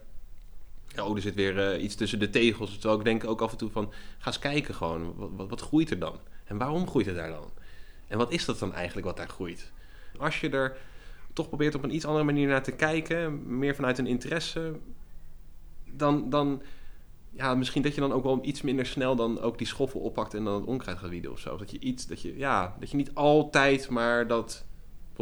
Oh, 0.99 1.15
er 1.15 1.21
zit 1.21 1.35
weer 1.35 1.75
uh, 1.75 1.83
iets 1.83 1.95
tussen 1.95 2.19
de 2.19 2.29
tegels. 2.29 2.71
Terwijl 2.71 2.99
ik 2.99 3.05
denk 3.05 3.23
ook 3.25 3.41
af 3.41 3.51
en 3.51 3.57
toe 3.57 3.69
van... 3.69 3.91
Ga 4.17 4.27
eens 4.27 4.39
kijken 4.39 4.75
gewoon. 4.75 5.13
Wat, 5.15 5.29
wat, 5.35 5.49
wat 5.49 5.61
groeit 5.61 5.89
er 5.89 5.99
dan? 5.99 6.15
En 6.45 6.57
waarom 6.57 6.87
groeit 6.87 7.05
het 7.05 7.15
daar 7.15 7.29
dan? 7.29 7.51
En 8.07 8.17
wat 8.17 8.31
is 8.31 8.45
dat 8.45 8.59
dan 8.59 8.73
eigenlijk 8.73 9.07
wat 9.07 9.17
daar 9.17 9.27
groeit? 9.27 9.71
Als 10.17 10.39
je 10.39 10.49
er 10.49 10.77
toch 11.33 11.47
probeert 11.47 11.75
op 11.75 11.83
een 11.83 11.95
iets 11.95 12.05
andere 12.05 12.25
manier 12.25 12.47
naar 12.47 12.63
te 12.63 12.71
kijken... 12.71 13.57
meer 13.57 13.75
vanuit 13.75 13.97
een 13.97 14.07
interesse... 14.07 14.75
dan, 15.85 16.29
dan 16.29 16.61
ja, 17.31 17.55
misschien 17.55 17.81
dat 17.81 17.95
je 17.95 18.01
dan 18.01 18.11
ook 18.11 18.23
wel 18.23 18.39
iets 18.41 18.61
minder 18.61 18.85
snel 18.85 19.15
dan 19.15 19.41
ook 19.41 19.57
die 19.57 19.67
schoffel 19.67 19.99
oppakt 19.99 20.33
en 20.33 20.43
dan 20.43 20.53
het 20.53 20.65
onkruid 20.65 20.97
gaat 20.97 21.09
wieden 21.09 21.31
of 21.31 21.39
zo. 21.39 21.57
Dat 21.57 21.71
je 21.71 21.79
iets, 21.79 22.07
dat 22.07 22.21
je, 22.21 22.37
ja, 22.37 22.75
dat 22.79 22.91
je 22.91 22.97
niet 22.97 23.15
altijd 23.15 23.89
maar 23.89 24.27
dat 24.27 24.65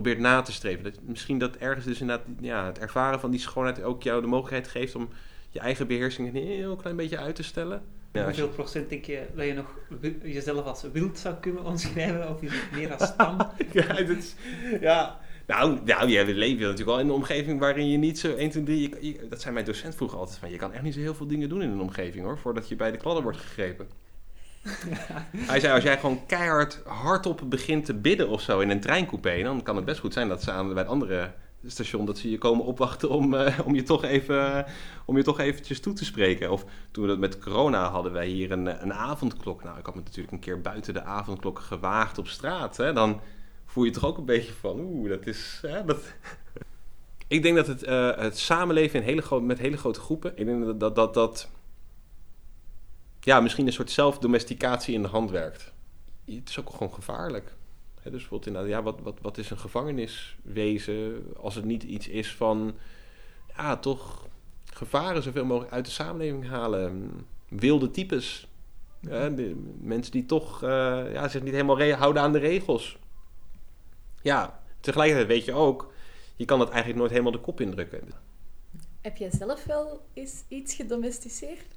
probeert 0.02 0.20
na 0.20 0.42
te 0.42 0.52
streven. 0.52 0.84
Dat, 0.84 0.94
misschien 1.06 1.38
dat 1.38 1.56
ergens 1.56 1.86
dus 1.86 2.00
inderdaad 2.02 2.26
ja, 2.40 2.66
het 2.66 2.80
ervaren 2.80 3.20
van 3.20 3.32
die 3.32 3.40
schoonheid 3.40 3.84
ook 3.84 4.04
jou 4.04 4.22
de 4.22 4.28
mogelijkheid 4.28 4.68
geeft 4.68 4.96
om 4.96 5.10
je 5.50 5.60
eigen 5.60 5.88
beheersing 5.88 6.28
een 6.28 6.36
heel 6.44 6.76
klein 6.76 6.96
beetje 6.96 7.18
uit 7.18 7.36
te 7.36 7.44
stellen. 7.44 7.82
Ja, 8.12 8.20
je- 8.20 8.26
Hoeveel 8.26 8.48
procent 8.50 8.90
denk 8.90 9.06
je 9.06 9.22
dat 9.36 9.46
je 9.46 9.54
nog 9.54 9.76
jezelf 10.24 10.66
als 10.66 10.84
wild 10.94 11.18
zou 11.20 11.36
kunnen 11.36 11.64
omschrijven? 11.66 12.30
Of 12.30 12.42
het 12.42 12.52
meer 12.72 12.94
als 12.96 13.10
stam? 13.10 13.38
ja, 13.72 13.88
dat 13.88 14.10
is, 14.10 14.36
ja. 14.82 15.20
Nou, 15.48 15.80
nou, 15.86 16.08
je 16.10 16.26
leeft 16.34 16.60
natuurlijk 16.60 16.86
wel 16.88 17.00
in 17.00 17.06
een 17.08 17.12
omgeving 17.14 17.60
waarin 17.60 17.90
je 17.90 17.98
niet 17.98 18.20
zo 18.20 18.36
1, 18.36 18.50
2, 18.50 18.64
3... 18.64 18.82
je- 18.82 18.98
je- 19.12 19.28
dat 19.30 19.42
zei 19.42 19.54
mijn 19.54 19.66
docent 19.66 19.96
vroeger 19.96 20.18
altijd 20.18 20.38
van... 20.38 20.50
Je 20.50 20.58
kan 20.58 20.74
echt 20.74 20.84
niet 20.84 20.94
zo 20.94 21.00
heel 21.00 21.16
veel 21.16 21.28
dingen 21.28 21.50
doen 21.50 21.62
in 21.62 21.70
een 21.70 21.82
omgeving 21.82 22.26
hoor... 22.26 22.38
voordat 22.38 22.70
je 22.70 22.76
bij 22.76 22.92
de 22.92 22.98
kladden 22.98 23.24
wordt 23.24 23.38
gegrepen. 23.38 23.88
Hij 25.52 25.60
zei, 25.60 25.74
als 25.74 25.84
jij 25.84 25.98
gewoon 25.98 26.26
keihard 26.26 26.82
hardop 26.86 27.42
begint 27.46 27.86
te 27.86 27.94
bidden 27.94 28.30
of 28.30 28.42
zo 28.42 28.60
in 28.60 28.70
een 28.70 28.80
treincoupé... 28.80 29.44
dan 29.44 29.64
kan 29.64 29.76
het 29.76 29.86
best 29.86 30.00
goed 30.00 30.14
zijn 30.14 30.28
dat 30.28 30.44
ze 30.44 30.52
aan, 30.52 30.68
bij 30.68 30.84
het 30.84 30.92
andere 30.92 31.34
station... 31.66 32.06
dat 32.06 32.18
ze 32.18 32.30
je 32.30 32.38
komen 32.38 32.66
opwachten 32.66 33.10
om, 33.10 33.34
eh, 33.34 33.60
om, 33.66 33.76
je 33.76 33.84
toch 33.84 34.04
even, 34.04 34.66
om 35.06 35.18
je 35.18 35.24
toch 35.24 35.40
eventjes 35.40 35.80
toe 35.80 35.94
te 35.94 36.06
spreken. 36.06 36.52
Of 36.52 36.66
toen 36.92 37.04
we 37.04 37.10
dat 37.10 37.20
met 37.20 37.40
corona 37.40 37.90
hadden 37.90 38.12
wij 38.12 38.28
hier 38.28 38.52
een, 38.52 38.82
een 38.84 38.94
avondklok. 38.94 39.64
Nou, 39.64 39.80
ik 39.80 39.86
had 39.86 39.96
me 39.96 40.02
natuurlijk 40.02 40.32
een 40.32 40.40
keer 40.40 40.62
buiten 40.62 40.94
de 40.94 41.04
avondklok 41.04 41.60
gewaagd 41.60 42.18
op 42.18 42.28
straat. 42.28 42.78
Hè? 42.78 42.94
Dan 42.94 43.22
voel 43.66 43.84
je 43.84 43.92
toch 43.92 44.06
ook 44.06 44.18
een 44.18 44.26
beetje 44.26 44.54
van... 44.54 44.80
Oeh, 44.80 45.10
dat 45.10 45.26
is... 45.26 45.60
Hè, 45.62 45.86
dat... 45.86 46.00
Ik 47.30 47.44
denk 47.44 47.56
dat 47.56 47.68
het, 47.68 47.84
eh, 47.84 48.18
het 48.18 48.38
samenleven 48.38 49.00
in 49.00 49.06
hele 49.06 49.42
met 49.42 49.60
hele 49.60 49.78
grote 49.78 50.00
groepen... 50.00 50.32
Ik 50.36 50.46
denk 50.46 50.66
dat 50.66 50.80
dat... 50.80 50.96
dat, 50.96 51.14
dat 51.14 51.50
ja, 53.28 53.40
misschien 53.40 53.68
een 53.68 53.74
soort 53.74 53.92
zelfdomesticatie 53.92 54.94
in 54.94 55.02
de 55.02 55.08
hand 55.08 55.32
werkt. 55.32 55.74
Het 56.26 56.50
is 56.50 56.60
ook 56.60 56.70
gewoon 56.70 56.94
gevaarlijk. 56.94 57.56
Hè, 58.02 58.12
dus 58.12 58.20
bijvoorbeeld 58.20 58.46
inderdaad, 58.46 58.72
ja, 58.72 58.84
wat, 58.84 59.00
wat, 59.02 59.18
wat 59.22 59.38
is 59.38 59.50
een 59.50 59.58
gevangeniswezen 59.58 61.24
als 61.38 61.56
het 61.56 61.66
niet 61.66 61.84
iets 61.84 62.08
is 62.08 62.36
van, 62.36 62.78
ja, 63.56 63.78
toch 63.78 64.28
gevaren 64.74 65.24
zoveel 65.24 65.46
mogelijk 65.46 65.74
uit 65.74 65.86
de 65.86 65.92
samenleving 65.92 66.48
halen. 66.48 67.12
Wilde 67.48 67.92
types. 67.92 68.48
De, 69.00 69.56
mensen 69.82 70.12
die 70.12 70.26
toch 70.26 70.64
eh, 70.64 71.12
ja, 71.12 71.28
zich 71.28 71.44
niet 71.44 71.54
helemaal 71.54 71.92
houden 71.92 72.22
aan 72.22 72.32
de 72.32 72.40
regels. 72.40 72.98
Ja, 74.22 74.62
tegelijkertijd 74.80 75.28
weet 75.28 75.46
je 75.46 75.54
ook, 75.54 75.94
je 76.36 76.46
kan 76.46 76.60
dat 76.60 76.70
eigenlijk 76.70 77.00
nooit 77.00 77.12
helemaal 77.12 77.32
de 77.32 77.40
kop 77.40 77.62
indrukken. 77.62 78.10
Heb 79.02 79.18
jij 79.18 79.32
zelf 79.32 79.64
wel 79.64 80.06
eens 80.14 80.44
iets 80.48 80.76
gedomesticeerd? 80.76 81.77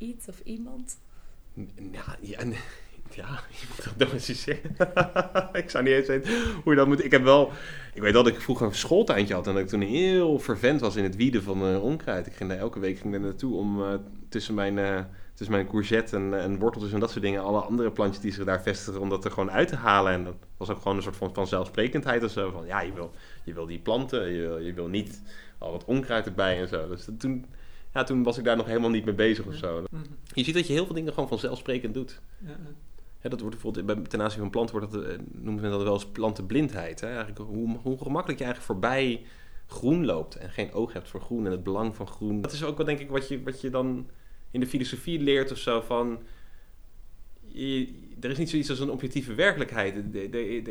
Iets 0.00 0.28
of 0.28 0.40
iemand? 0.44 0.98
Ja, 1.92 2.16
ja, 2.20 2.38
ja 3.14 3.40
je 3.60 3.66
moet 3.68 3.84
dat 3.84 4.08
domesticeren. 4.08 4.76
ik 5.62 5.70
zou 5.70 5.84
niet 5.84 5.92
eens 5.92 6.06
weten 6.06 6.32
hoe 6.62 6.72
je 6.72 6.78
dat 6.78 6.86
moet. 6.86 7.04
Ik 7.04 7.10
heb 7.10 7.22
wel, 7.22 7.52
ik 7.94 8.02
weet 8.02 8.12
dat 8.12 8.26
ik 8.26 8.40
vroeger 8.40 8.66
een 8.66 8.74
schooltuintje 8.74 9.34
had 9.34 9.46
en 9.46 9.52
dat 9.52 9.62
ik 9.62 9.68
toen 9.68 9.80
heel 9.80 10.38
vervent 10.38 10.80
was 10.80 10.96
in 10.96 11.04
het 11.04 11.16
wieden 11.16 11.42
van 11.42 11.66
eh, 11.66 11.82
onkruid. 11.82 12.26
Ik 12.26 12.32
ging 12.32 12.50
daar 12.50 12.58
elke 12.58 12.78
week 12.78 12.98
ging 12.98 13.12
daar 13.12 13.22
naartoe 13.22 13.56
om 13.56 13.82
eh, 13.82 13.94
tussen 14.28 14.54
mijn, 14.54 14.78
eh, 14.78 15.00
tussen 15.34 15.54
mijn 15.54 15.68
courgette 15.68 16.16
en, 16.16 16.40
en 16.40 16.58
worteltjes 16.58 16.92
en 16.92 17.00
dat 17.00 17.10
soort 17.10 17.24
dingen, 17.24 17.42
alle 17.42 17.60
andere 17.60 17.90
plantjes 17.90 18.22
die 18.22 18.32
zich 18.32 18.44
daar 18.44 18.62
vestigen, 18.62 19.00
om 19.00 19.08
dat 19.08 19.24
er 19.24 19.30
gewoon 19.30 19.50
uit 19.50 19.68
te 19.68 19.76
halen. 19.76 20.12
En 20.12 20.24
dat 20.24 20.36
was 20.56 20.70
ook 20.70 20.80
gewoon 20.82 20.96
een 20.96 21.02
soort 21.02 21.16
van, 21.16 21.34
van 21.34 21.46
zelfsprekendheid 21.46 22.24
of 22.24 22.30
zo. 22.30 22.50
Van 22.50 22.66
ja, 22.66 22.80
je 22.80 22.92
wil, 22.92 23.12
je 23.44 23.54
wil 23.54 23.66
die 23.66 23.78
planten, 23.78 24.32
je 24.32 24.40
wil, 24.40 24.58
je 24.58 24.72
wil 24.72 24.88
niet 24.88 25.22
al 25.58 25.70
wat 25.70 25.84
onkruid 25.84 26.26
erbij 26.26 26.60
en 26.60 26.68
zo. 26.68 26.88
Dus 26.88 27.04
dat, 27.04 27.20
toen, 27.20 27.46
ja, 27.94 28.02
toen 28.02 28.22
was 28.22 28.38
ik 28.38 28.44
daar 28.44 28.56
nog 28.56 28.66
helemaal 28.66 28.90
niet 28.90 29.04
mee 29.04 29.14
bezig 29.14 29.46
of 29.46 29.54
zo. 29.54 29.84
Mhm. 29.90 30.02
Je 30.34 30.44
ziet 30.44 30.54
dat 30.54 30.66
je 30.66 30.72
heel 30.72 30.86
veel 30.86 30.94
dingen 30.94 31.12
gewoon 31.12 31.28
vanzelfsprekend 31.28 31.94
doet. 31.94 32.20
Ja, 33.22 33.28
dat 33.28 33.40
wordt 33.40 33.54
bijvoorbeeld 33.54 33.86
bij, 33.86 33.96
ten 33.96 34.22
aanzien 34.22 34.40
van 34.40 34.50
planten 34.50 34.78
wordt 34.78 34.92
dat, 34.92 35.04
eh, 35.04 35.18
noemen 35.32 35.62
we 35.62 35.68
dat 35.68 35.82
wel 35.82 35.94
eens 35.94 36.06
plantenblindheid. 36.06 37.00
Hè? 37.00 37.06
Eigenlijk 37.06 37.38
hoe, 37.38 37.78
hoe 37.82 37.98
gemakkelijk 37.98 38.38
je 38.38 38.44
eigenlijk 38.44 38.60
voorbij 38.72 39.22
groen 39.66 40.04
loopt 40.04 40.36
en 40.36 40.50
geen 40.50 40.72
oog 40.72 40.92
hebt 40.92 41.08
voor 41.08 41.20
groen 41.20 41.46
en 41.46 41.50
het 41.50 41.62
belang 41.62 41.96
van 41.96 42.06
groen. 42.06 42.40
Dat 42.40 42.52
is 42.52 42.64
ook 42.64 42.76
wel 42.76 42.86
denk 42.86 42.98
ik 42.98 43.10
wat 43.10 43.28
je, 43.28 43.42
wat 43.42 43.60
je 43.60 43.70
dan 43.70 44.08
in 44.50 44.60
de 44.60 44.66
filosofie 44.66 45.20
leert 45.20 45.52
of 45.52 45.58
zo 45.58 45.80
van... 45.80 46.22
Je, 47.52 47.94
er 48.20 48.30
is 48.30 48.38
niet 48.38 48.50
zoiets 48.50 48.70
als 48.70 48.80
een 48.80 48.90
objectieve 48.90 49.34
werkelijkheid. 49.34 49.94
De, 50.12 50.28
de, 50.28 50.62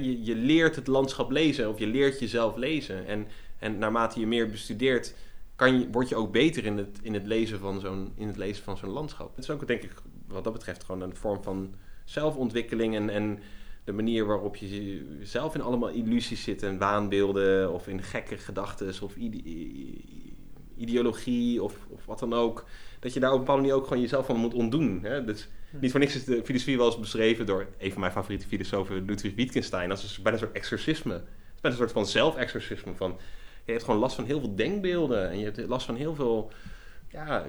je, 0.00 0.24
je 0.24 0.34
leert 0.34 0.76
het 0.76 0.86
landschap 0.86 1.30
lezen 1.30 1.68
of 1.68 1.78
je 1.78 1.86
leert 1.86 2.20
jezelf 2.20 2.56
lezen. 2.56 3.06
En, 3.06 3.26
en 3.58 3.78
naarmate 3.78 4.20
je 4.20 4.26
meer 4.26 4.50
bestudeert, 4.50 5.14
kan 5.56 5.80
je, 5.80 5.90
word 5.90 6.08
je 6.08 6.16
ook 6.16 6.32
beter 6.32 6.64
in 6.64 6.78
het, 6.78 6.98
in 7.02 7.14
het 7.14 7.26
lezen 7.26 7.58
van 7.58 7.80
zo'n 7.80 8.12
in 8.16 8.26
het 8.26 8.36
lezen 8.36 8.64
van 8.64 8.76
zo'n 8.76 8.90
landschap. 8.90 9.36
Het 9.36 9.44
is 9.44 9.50
ook 9.50 9.66
denk 9.66 9.82
ik 9.82 9.92
wat 10.28 10.44
dat 10.44 10.52
betreft 10.52 10.84
gewoon 10.84 11.00
een 11.00 11.16
vorm 11.16 11.42
van 11.42 11.74
zelfontwikkeling 12.04 12.94
en, 12.94 13.10
en 13.10 13.38
de 13.84 13.92
manier 13.92 14.26
waarop 14.26 14.56
je 14.56 15.04
zelf 15.22 15.54
in 15.54 15.60
allemaal 15.60 15.88
illusies 15.88 16.42
zit 16.42 16.62
en 16.62 16.78
waanbeelden 16.78 17.72
of 17.72 17.88
in 17.88 18.02
gekke 18.02 18.36
gedachten 18.36 19.02
of 19.02 19.16
ide- 19.16 19.42
ideologie 20.76 21.62
of, 21.62 21.86
of 21.88 22.06
wat 22.06 22.18
dan 22.18 22.32
ook. 22.32 22.64
Dat 23.00 23.12
je 23.12 23.20
daar 23.20 23.30
op 23.30 23.38
een 23.38 23.44
bepaalde 23.44 23.62
manier 23.62 23.76
ook 23.76 23.86
gewoon 23.86 24.02
jezelf 24.02 24.26
van 24.26 24.36
moet 24.36 24.54
ontdoen. 24.54 24.98
Hè? 25.02 25.24
Dus 25.24 25.48
niet 25.80 25.90
voor 25.90 26.00
niks 26.00 26.14
is 26.14 26.24
de 26.24 26.44
filosofie 26.44 26.76
wel 26.76 26.86
eens 26.86 26.98
beschreven 26.98 27.46
door 27.46 27.66
een 27.78 27.92
van 27.92 28.00
mijn 28.00 28.12
favoriete 28.12 28.46
filosofen, 28.46 29.04
Ludwig 29.04 29.34
Wittgenstein, 29.34 29.90
als 29.90 30.16
een, 30.16 30.22
bijna 30.22 30.38
een 30.38 30.44
soort 30.44 30.56
exorcisme. 30.56 31.12
Het 31.12 31.22
is 31.54 31.60
bijna 31.60 31.76
een 31.76 31.82
soort 31.82 31.92
van 31.92 32.06
zelfexorcisme. 32.06 32.94
Van, 32.94 33.18
je 33.66 33.72
hebt 33.72 33.84
gewoon 33.84 34.00
last 34.00 34.14
van 34.14 34.24
heel 34.24 34.40
veel 34.40 34.54
denkbeelden 34.54 35.30
en 35.30 35.38
je 35.38 35.44
hebt 35.44 35.68
last 35.68 35.86
van 35.86 35.94
heel 35.94 36.14
veel 36.14 36.50
ja, 37.08 37.44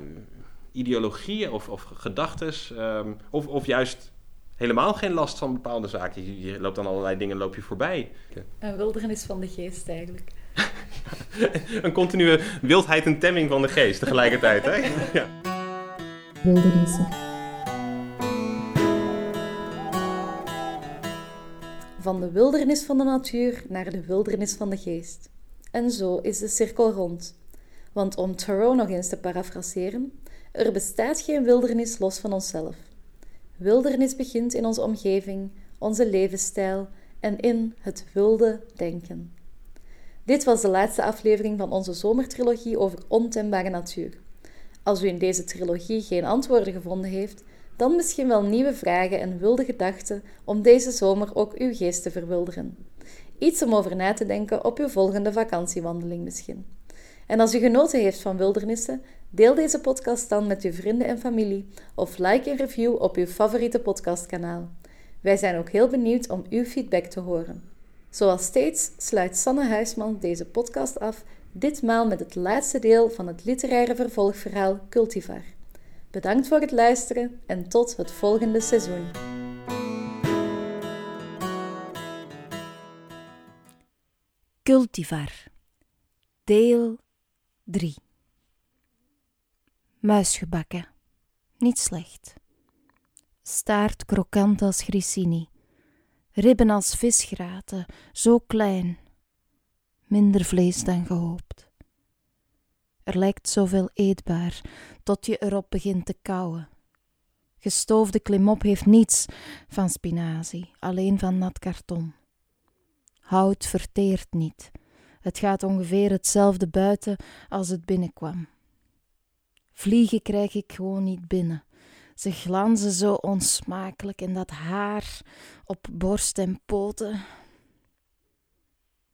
ideologieën 0.72 1.51
of, 1.51 1.70
of 1.70 1.82
gedachten. 1.82 2.53
of, 3.30 3.47
of 3.47 3.65
juist 3.65 4.11
helemaal 4.55 4.93
geen 4.93 5.11
last 5.11 5.38
van 5.38 5.53
bepaalde 5.53 5.88
zaken. 5.88 6.26
Je, 6.26 6.41
je 6.41 6.59
loopt 6.59 6.76
dan 6.76 6.88
allerlei 6.88 7.18
dingen 7.18 7.38
loop 7.38 7.55
je 7.55 7.61
voorbij. 7.61 8.11
Een 8.59 8.78
wildernis 8.78 9.24
van 9.24 9.39
de 9.39 9.47
geest 9.47 9.89
eigenlijk. 9.89 10.32
een 11.82 11.91
continue 11.91 12.39
wildheid 12.61 13.05
en 13.05 13.20
temming 13.20 13.49
van 13.49 13.61
de 13.61 13.68
geest 13.68 13.99
tegelijkertijd. 13.99 14.65
Hè? 14.65 14.76
ja. 15.20 15.28
Wildernissen. 16.43 17.07
Van 21.99 22.20
de 22.20 22.32
wildernis 22.32 22.86
van 22.86 22.97
de 22.97 23.03
natuur 23.03 23.63
naar 23.70 23.89
de 23.89 24.05
wildernis 24.05 24.53
van 24.53 24.70
de 24.70 24.78
geest. 24.78 25.30
En 25.72 25.91
zo 25.91 26.18
is 26.18 26.39
de 26.39 26.47
cirkel 26.47 26.91
rond. 26.91 27.36
Want 27.93 28.15
om 28.15 28.36
Thoreau 28.36 28.76
nog 28.76 28.89
eens 28.89 29.09
te 29.09 29.18
parafraseren, 29.18 30.11
er 30.51 30.72
bestaat 30.72 31.22
geen 31.22 31.43
wildernis 31.43 31.99
los 31.99 32.20
van 32.20 32.34
onszelf. 32.34 32.76
Wildernis 33.57 34.15
begint 34.15 34.53
in 34.53 34.65
onze 34.65 34.82
omgeving, 34.82 35.51
onze 35.78 36.09
levensstijl 36.09 36.88
en 37.20 37.39
in 37.39 37.76
het 37.82 38.05
wilde 38.13 38.59
denken. 38.76 39.34
Dit 40.24 40.43
was 40.43 40.61
de 40.61 40.68
laatste 40.68 41.03
aflevering 41.03 41.57
van 41.57 41.72
onze 41.72 41.93
zomertrilogie 41.93 42.80
over 42.80 42.99
ontembare 43.07 43.70
natuur. 43.70 44.18
Als 44.84 45.03
u 45.03 45.07
in 45.07 45.18
deze 45.18 45.43
trilogie 45.43 46.01
geen 46.01 46.26
antwoorden 46.26 46.74
gevonden 46.74 47.09
heeft, 47.09 47.43
dan 47.76 47.95
misschien 47.95 48.28
wel 48.28 48.43
nieuwe 48.43 48.74
vragen 48.74 49.20
en 49.20 49.39
wilde 49.39 49.65
gedachten 49.65 50.24
om 50.43 50.61
deze 50.61 50.91
zomer 50.91 51.36
ook 51.36 51.53
uw 51.53 51.76
geest 51.76 52.03
te 52.03 52.11
verwilderen. 52.11 52.78
Iets 53.38 53.62
om 53.62 53.76
over 53.76 53.96
na 53.96 54.14
te 54.14 54.26
denken 54.26 54.66
op 54.66 54.80
uw 54.80 54.88
volgende 54.88 55.34
vakantiewandeling 55.34 56.24
misschien. 56.24 56.66
En 57.28 57.40
als 57.40 57.56
u 57.56 57.60
genoten 57.60 58.00
heeft 58.00 58.22
van 58.22 58.38
wildernissen, 58.38 59.02
deel 59.30 59.56
deze 59.56 59.80
podcast 59.80 60.30
dan 60.30 60.48
met 60.48 60.64
uw 60.64 60.72
vrienden 60.72 61.08
en 61.08 61.20
familie 61.20 61.68
of 61.96 62.18
like 62.18 62.50
en 62.50 62.58
review 62.58 63.02
op 63.02 63.16
uw 63.16 63.26
favoriete 63.26 63.80
podcastkanaal. 63.80 64.70
Wij 65.22 65.38
zijn 65.38 65.58
ook 65.58 65.70
heel 65.70 65.88
benieuwd 65.88 66.30
om 66.30 66.44
uw 66.50 66.64
feedback 66.64 67.06
te 67.06 67.20
horen. 67.20 67.64
Zoals 68.10 68.44
steeds 68.44 68.92
sluit 68.98 69.38
Sanne 69.38 69.66
Huisman 69.66 70.18
deze 70.20 70.46
podcast 70.46 71.00
af, 71.00 71.24
ditmaal 71.52 72.08
met 72.08 72.20
het 72.20 72.36
laatste 72.36 72.80
deel 72.80 73.10
van 73.10 73.28
het 73.28 73.46
literaire 73.46 73.96
vervolgverhaal 73.96 74.80
Cultivar. 74.90 75.42
Bedankt 76.12 76.48
voor 76.48 76.60
het 76.60 76.72
luisteren 76.72 77.40
en 77.46 77.70
tot 77.70 77.98
het 77.98 78.12
volgende 78.12 78.62
seizoen. 78.62 79.06
Cultivar. 84.68 85.32
Deel 86.43 86.97
3. 87.63 87.95
Muisgebakken. 89.99 90.88
Niet 91.57 91.80
slecht. 91.80 92.34
Staart 93.41 94.05
krokant 94.05 94.61
als 94.61 94.82
grissini. 94.82 95.49
Ribben 96.32 96.70
als 96.70 96.95
visgraten, 96.95 97.86
zo 98.11 98.39
klein. 98.39 98.97
Minder 100.03 100.45
vlees 100.45 100.84
dan 100.84 101.05
gehoopt. 101.05 101.70
Er 103.03 103.18
lijkt 103.18 103.49
zoveel 103.49 103.89
eetbaar, 103.93 104.61
tot 105.03 105.26
je 105.26 105.38
erop 105.38 105.65
begint 105.70 106.05
te 106.05 106.15
kauwen. 106.22 106.70
Gestoofde 107.57 108.20
klimop 108.20 108.61
heeft 108.61 108.86
niets 108.86 109.26
van 109.68 109.89
spinazie, 109.89 110.72
alleen 110.80 111.20
van 111.20 111.38
nat 111.38 111.59
karton. 111.59 112.13
Hout 113.28 113.65
verteert 113.65 114.28
niet. 114.34 114.71
Het 115.21 115.38
gaat 115.38 115.63
ongeveer 115.63 116.11
hetzelfde 116.11 116.67
buiten 116.67 117.17
als 117.49 117.69
het 117.69 117.86
binnenkwam. 117.86 118.47
Vliegen 119.73 120.21
krijg 120.21 120.55
ik 120.55 120.73
gewoon 120.73 121.03
niet 121.03 121.28
binnen. 121.28 121.63
Ze 122.15 122.32
glanzen 122.32 122.91
zo 122.91 123.13
onsmakelijk 123.13 124.21
en 124.21 124.34
dat 124.34 124.49
haar 124.49 125.21
op 125.65 125.88
borst 125.91 126.38
en 126.38 126.59
poten. 126.65 127.21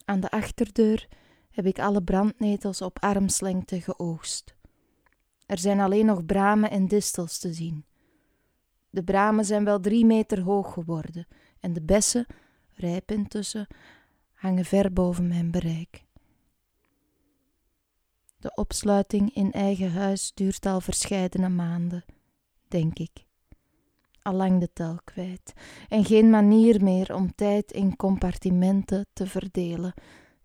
Aan 0.06 0.20
de 0.20 0.30
achterdeur 0.32 1.08
heb 1.52 1.66
ik 1.66 1.80
alle 1.80 2.04
brandnetels 2.04 2.82
op 2.82 2.98
armslengte 3.00 3.82
geoogst. 3.82 4.56
Er 5.46 5.58
zijn 5.58 5.80
alleen 5.80 6.06
nog 6.06 6.26
bramen 6.26 6.70
en 6.70 6.88
distels 6.88 7.38
te 7.40 7.54
zien. 7.54 7.86
De 8.90 9.04
bramen 9.04 9.46
zijn 9.46 9.64
wel 9.64 9.80
drie 9.80 10.06
meter 10.06 10.42
hoog 10.42 10.74
geworden 10.74 11.28
en 11.60 11.74
de 11.74 11.82
bessen, 11.82 12.26
rijp 12.74 13.12
intussen, 13.12 13.68
hangen 14.44 14.66
ver 14.66 14.94
boven 14.94 15.28
mijn 15.28 15.52
bereik. 15.52 16.04
De 18.38 18.56
opsluiting 18.56 19.36
in 19.36 19.52
eigen 19.52 19.92
huis 19.92 20.32
duurt 20.34 20.66
al 20.66 20.82
verscheidene 20.82 21.50
maanden, 21.50 22.06
denk 22.68 23.00
ik. 23.00 23.26
Allang 24.22 24.60
de 24.60 24.70
tel 24.74 25.00
kwijt 25.04 25.54
en 25.90 26.06
geen 26.06 26.30
manier 26.30 26.84
meer 26.84 27.16
om 27.16 27.36
tijd 27.36 27.72
in 27.72 27.96
compartimenten 27.96 29.06
te 29.14 29.28
verdelen 29.28 29.94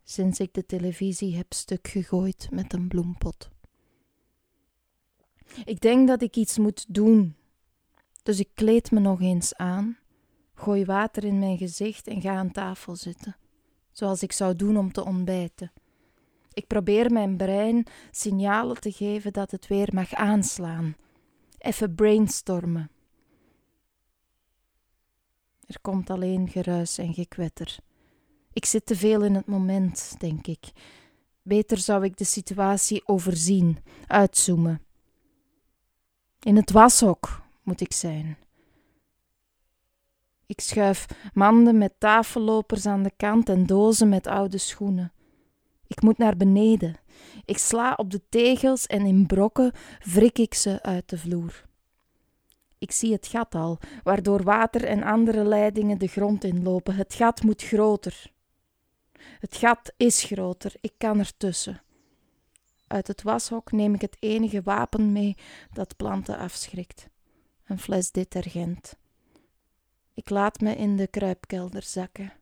sinds 0.05 0.41
ik 0.41 0.55
de 0.55 0.67
televisie 0.67 1.37
heb 1.37 1.53
stuk 1.53 1.89
gegooid 1.89 2.49
met 2.51 2.73
een 2.73 2.89
bloempot. 2.89 3.51
Ik 5.65 5.81
denk 5.81 6.09
dat 6.09 6.23
ik 6.23 6.37
iets 6.37 6.59
moet 6.59 6.95
doen, 6.95 7.37
dus 8.23 8.41
ik 8.41 8.51
kleed 8.55 8.91
me 8.91 9.01
nog 9.01 9.21
eens 9.21 9.55
aan, 9.55 9.99
gooi 10.55 10.85
water 10.85 11.25
in 11.25 11.39
mijn 11.39 11.59
gezicht 11.59 12.07
en 12.07 12.21
ga 12.21 12.37
aan 12.37 12.53
tafel 12.53 12.97
zitten, 12.97 13.37
zoals 13.99 14.23
ik 14.23 14.33
zou 14.33 14.57
doen 14.57 14.77
om 14.77 14.93
te 14.93 15.05
ontbijten. 15.05 15.73
Ik 16.53 16.67
probeer 16.67 17.13
mijn 17.13 17.37
brein 17.37 17.87
signalen 18.11 18.81
te 18.81 18.93
geven 18.93 19.33
dat 19.33 19.51
het 19.51 19.67
weer 19.67 19.89
mag 19.93 20.15
aanslaan. 20.15 20.97
Even 21.59 21.95
brainstormen. 21.95 22.91
Er 25.67 25.81
komt 25.81 26.11
alleen 26.11 26.49
geruis 26.49 26.99
en 26.99 27.15
gekwetter. 27.15 27.77
Ik 28.53 28.65
zit 28.65 28.87
te 28.87 28.97
veel 28.97 29.23
in 29.25 29.35
het 29.35 29.47
moment, 29.47 30.15
denk 30.19 30.47
ik. 30.47 30.73
Beter 31.43 31.79
zou 31.79 32.05
ik 32.05 32.17
de 32.17 32.25
situatie 32.25 33.09
overzien, 33.09 33.79
uitzoomen. 34.07 34.83
In 36.41 36.57
het 36.57 36.71
washok 36.71 37.43
moet 37.63 37.81
ik 37.81 37.93
zijn. 37.93 38.37
Ik 40.49 40.61
schuif 40.61 41.07
manden 41.33 41.79
met 41.79 41.95
tafellopers 41.99 42.87
aan 42.87 43.03
de 43.03 43.13
kant 43.17 43.49
en 43.49 43.67
dozen 43.67 44.09
met 44.09 44.27
oude 44.27 44.59
schoenen. 44.59 45.13
Ik 45.87 46.03
moet 46.03 46.19
naar 46.19 46.37
beneden. 46.37 46.97
Ik 47.45 47.59
sla 47.59 47.95
op 47.97 48.11
de 48.11 48.23
tegels 48.29 48.87
en 48.87 49.07
in 49.07 49.27
brokken 49.27 49.73
wrik 50.05 50.39
ik 50.39 50.55
ze 50.55 50.83
uit 50.83 51.09
de 51.09 51.19
vloer. 51.19 51.65
Ik 52.79 52.93
zie 52.93 53.13
het 53.13 53.27
gat 53.27 53.55
al, 53.55 53.79
waardoor 54.03 54.43
water 54.43 54.85
en 54.85 55.03
andere 55.03 55.45
leidingen 55.45 55.99
de 55.99 56.07
grond 56.07 56.45
inlopen. 56.45 56.95
Het 56.95 57.15
gat 57.15 57.43
moet 57.43 57.63
groter. 57.63 58.33
Het 59.19 59.57
gat 59.57 59.93
is 59.97 60.23
groter, 60.23 60.73
ik 60.81 60.93
kan 60.99 61.19
ertussen. 61.19 61.83
Uit 62.87 63.07
het 63.07 63.23
washok 63.23 63.73
neem 63.73 63.95
ik 63.95 64.01
het 64.01 64.17
enige 64.19 64.63
wapen 64.63 65.13
mee 65.13 65.37
dat 65.73 65.97
planten 65.97 66.39
afschrikt: 66.39 67.09
een 67.65 67.79
fles 67.79 68.11
detergent. 68.11 68.97
Ik 70.19 70.31
laat 70.31 70.61
me 70.61 70.75
in 70.77 70.97
de 70.97 71.07
kruipkelder 71.07 71.83
zakken. 71.83 72.33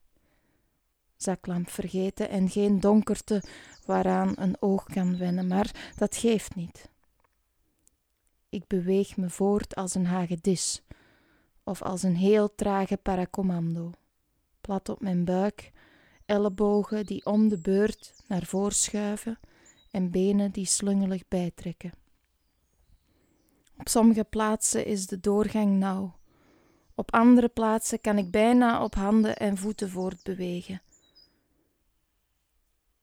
Zaklamp 1.16 1.70
vergeten 1.70 2.28
en 2.28 2.48
geen 2.48 2.80
donkerte 2.80 3.42
waaraan 3.84 4.32
een 4.36 4.56
oog 4.60 4.84
kan 4.84 5.18
wennen, 5.18 5.46
maar 5.46 5.92
dat 5.96 6.16
geeft 6.16 6.54
niet. 6.54 6.90
Ik 8.48 8.66
beweeg 8.66 9.16
me 9.16 9.30
voort 9.30 9.74
als 9.74 9.94
een 9.94 10.06
hagedis 10.06 10.82
of 11.64 11.82
als 11.82 12.02
een 12.02 12.16
heel 12.16 12.54
trage 12.54 12.96
paracommando, 12.96 13.92
plat 14.60 14.88
op 14.88 15.00
mijn 15.00 15.24
buik, 15.24 15.72
ellebogen 16.26 17.06
die 17.06 17.26
om 17.26 17.48
de 17.48 17.58
beurt 17.58 18.14
naar 18.26 18.44
voren 18.44 18.74
schuiven 18.74 19.38
en 19.90 20.10
benen 20.10 20.50
die 20.50 20.66
slungelig 20.66 21.28
bijtrekken. 21.28 21.92
Op 23.78 23.88
sommige 23.88 24.24
plaatsen 24.24 24.86
is 24.86 25.06
de 25.06 25.20
doorgang 25.20 25.78
nauw. 25.78 26.14
Op 26.98 27.12
andere 27.12 27.48
plaatsen 27.48 28.00
kan 28.00 28.18
ik 28.18 28.30
bijna 28.30 28.84
op 28.84 28.94
handen 28.94 29.36
en 29.36 29.56
voeten 29.56 29.90
voortbewegen. 29.90 30.82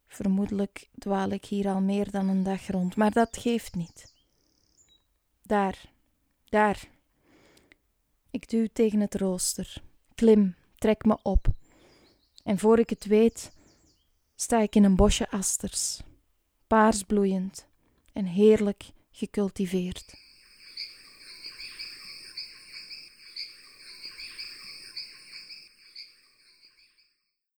Vermoedelijk 0.08 0.89
dwaal 0.98 1.30
ik 1.30 1.46
hier 1.46 1.68
al 1.68 1.82
meer 1.82 2.12
dan 2.12 2.30
een 2.30 2.44
dag 2.44 2.68
rond, 2.68 2.96
maar 2.96 3.12
dat 3.12 3.38
geeft 3.38 3.76
niet. 3.76 4.14
Daar, 5.41 5.86
daar. 6.46 6.88
Ik 8.30 8.50
duw 8.50 8.68
tegen 8.74 9.00
het 9.00 9.16
rooster, 9.16 9.84
klim, 10.16 10.56
trek 10.76 11.06
me 11.06 11.18
op. 11.22 11.48
En 12.44 12.60
voor 12.60 12.80
ik 12.80 12.89
het 12.89 13.06
weet, 13.06 13.52
sta 14.36 14.60
ik 14.60 14.76
in 14.76 14.84
een 14.84 14.96
bosje 14.96 15.30
asters, 15.30 16.02
paarsbloeiend 16.68 17.68
en 18.14 18.26
heerlijk 18.26 18.91
gecultiveerd. 19.12 20.14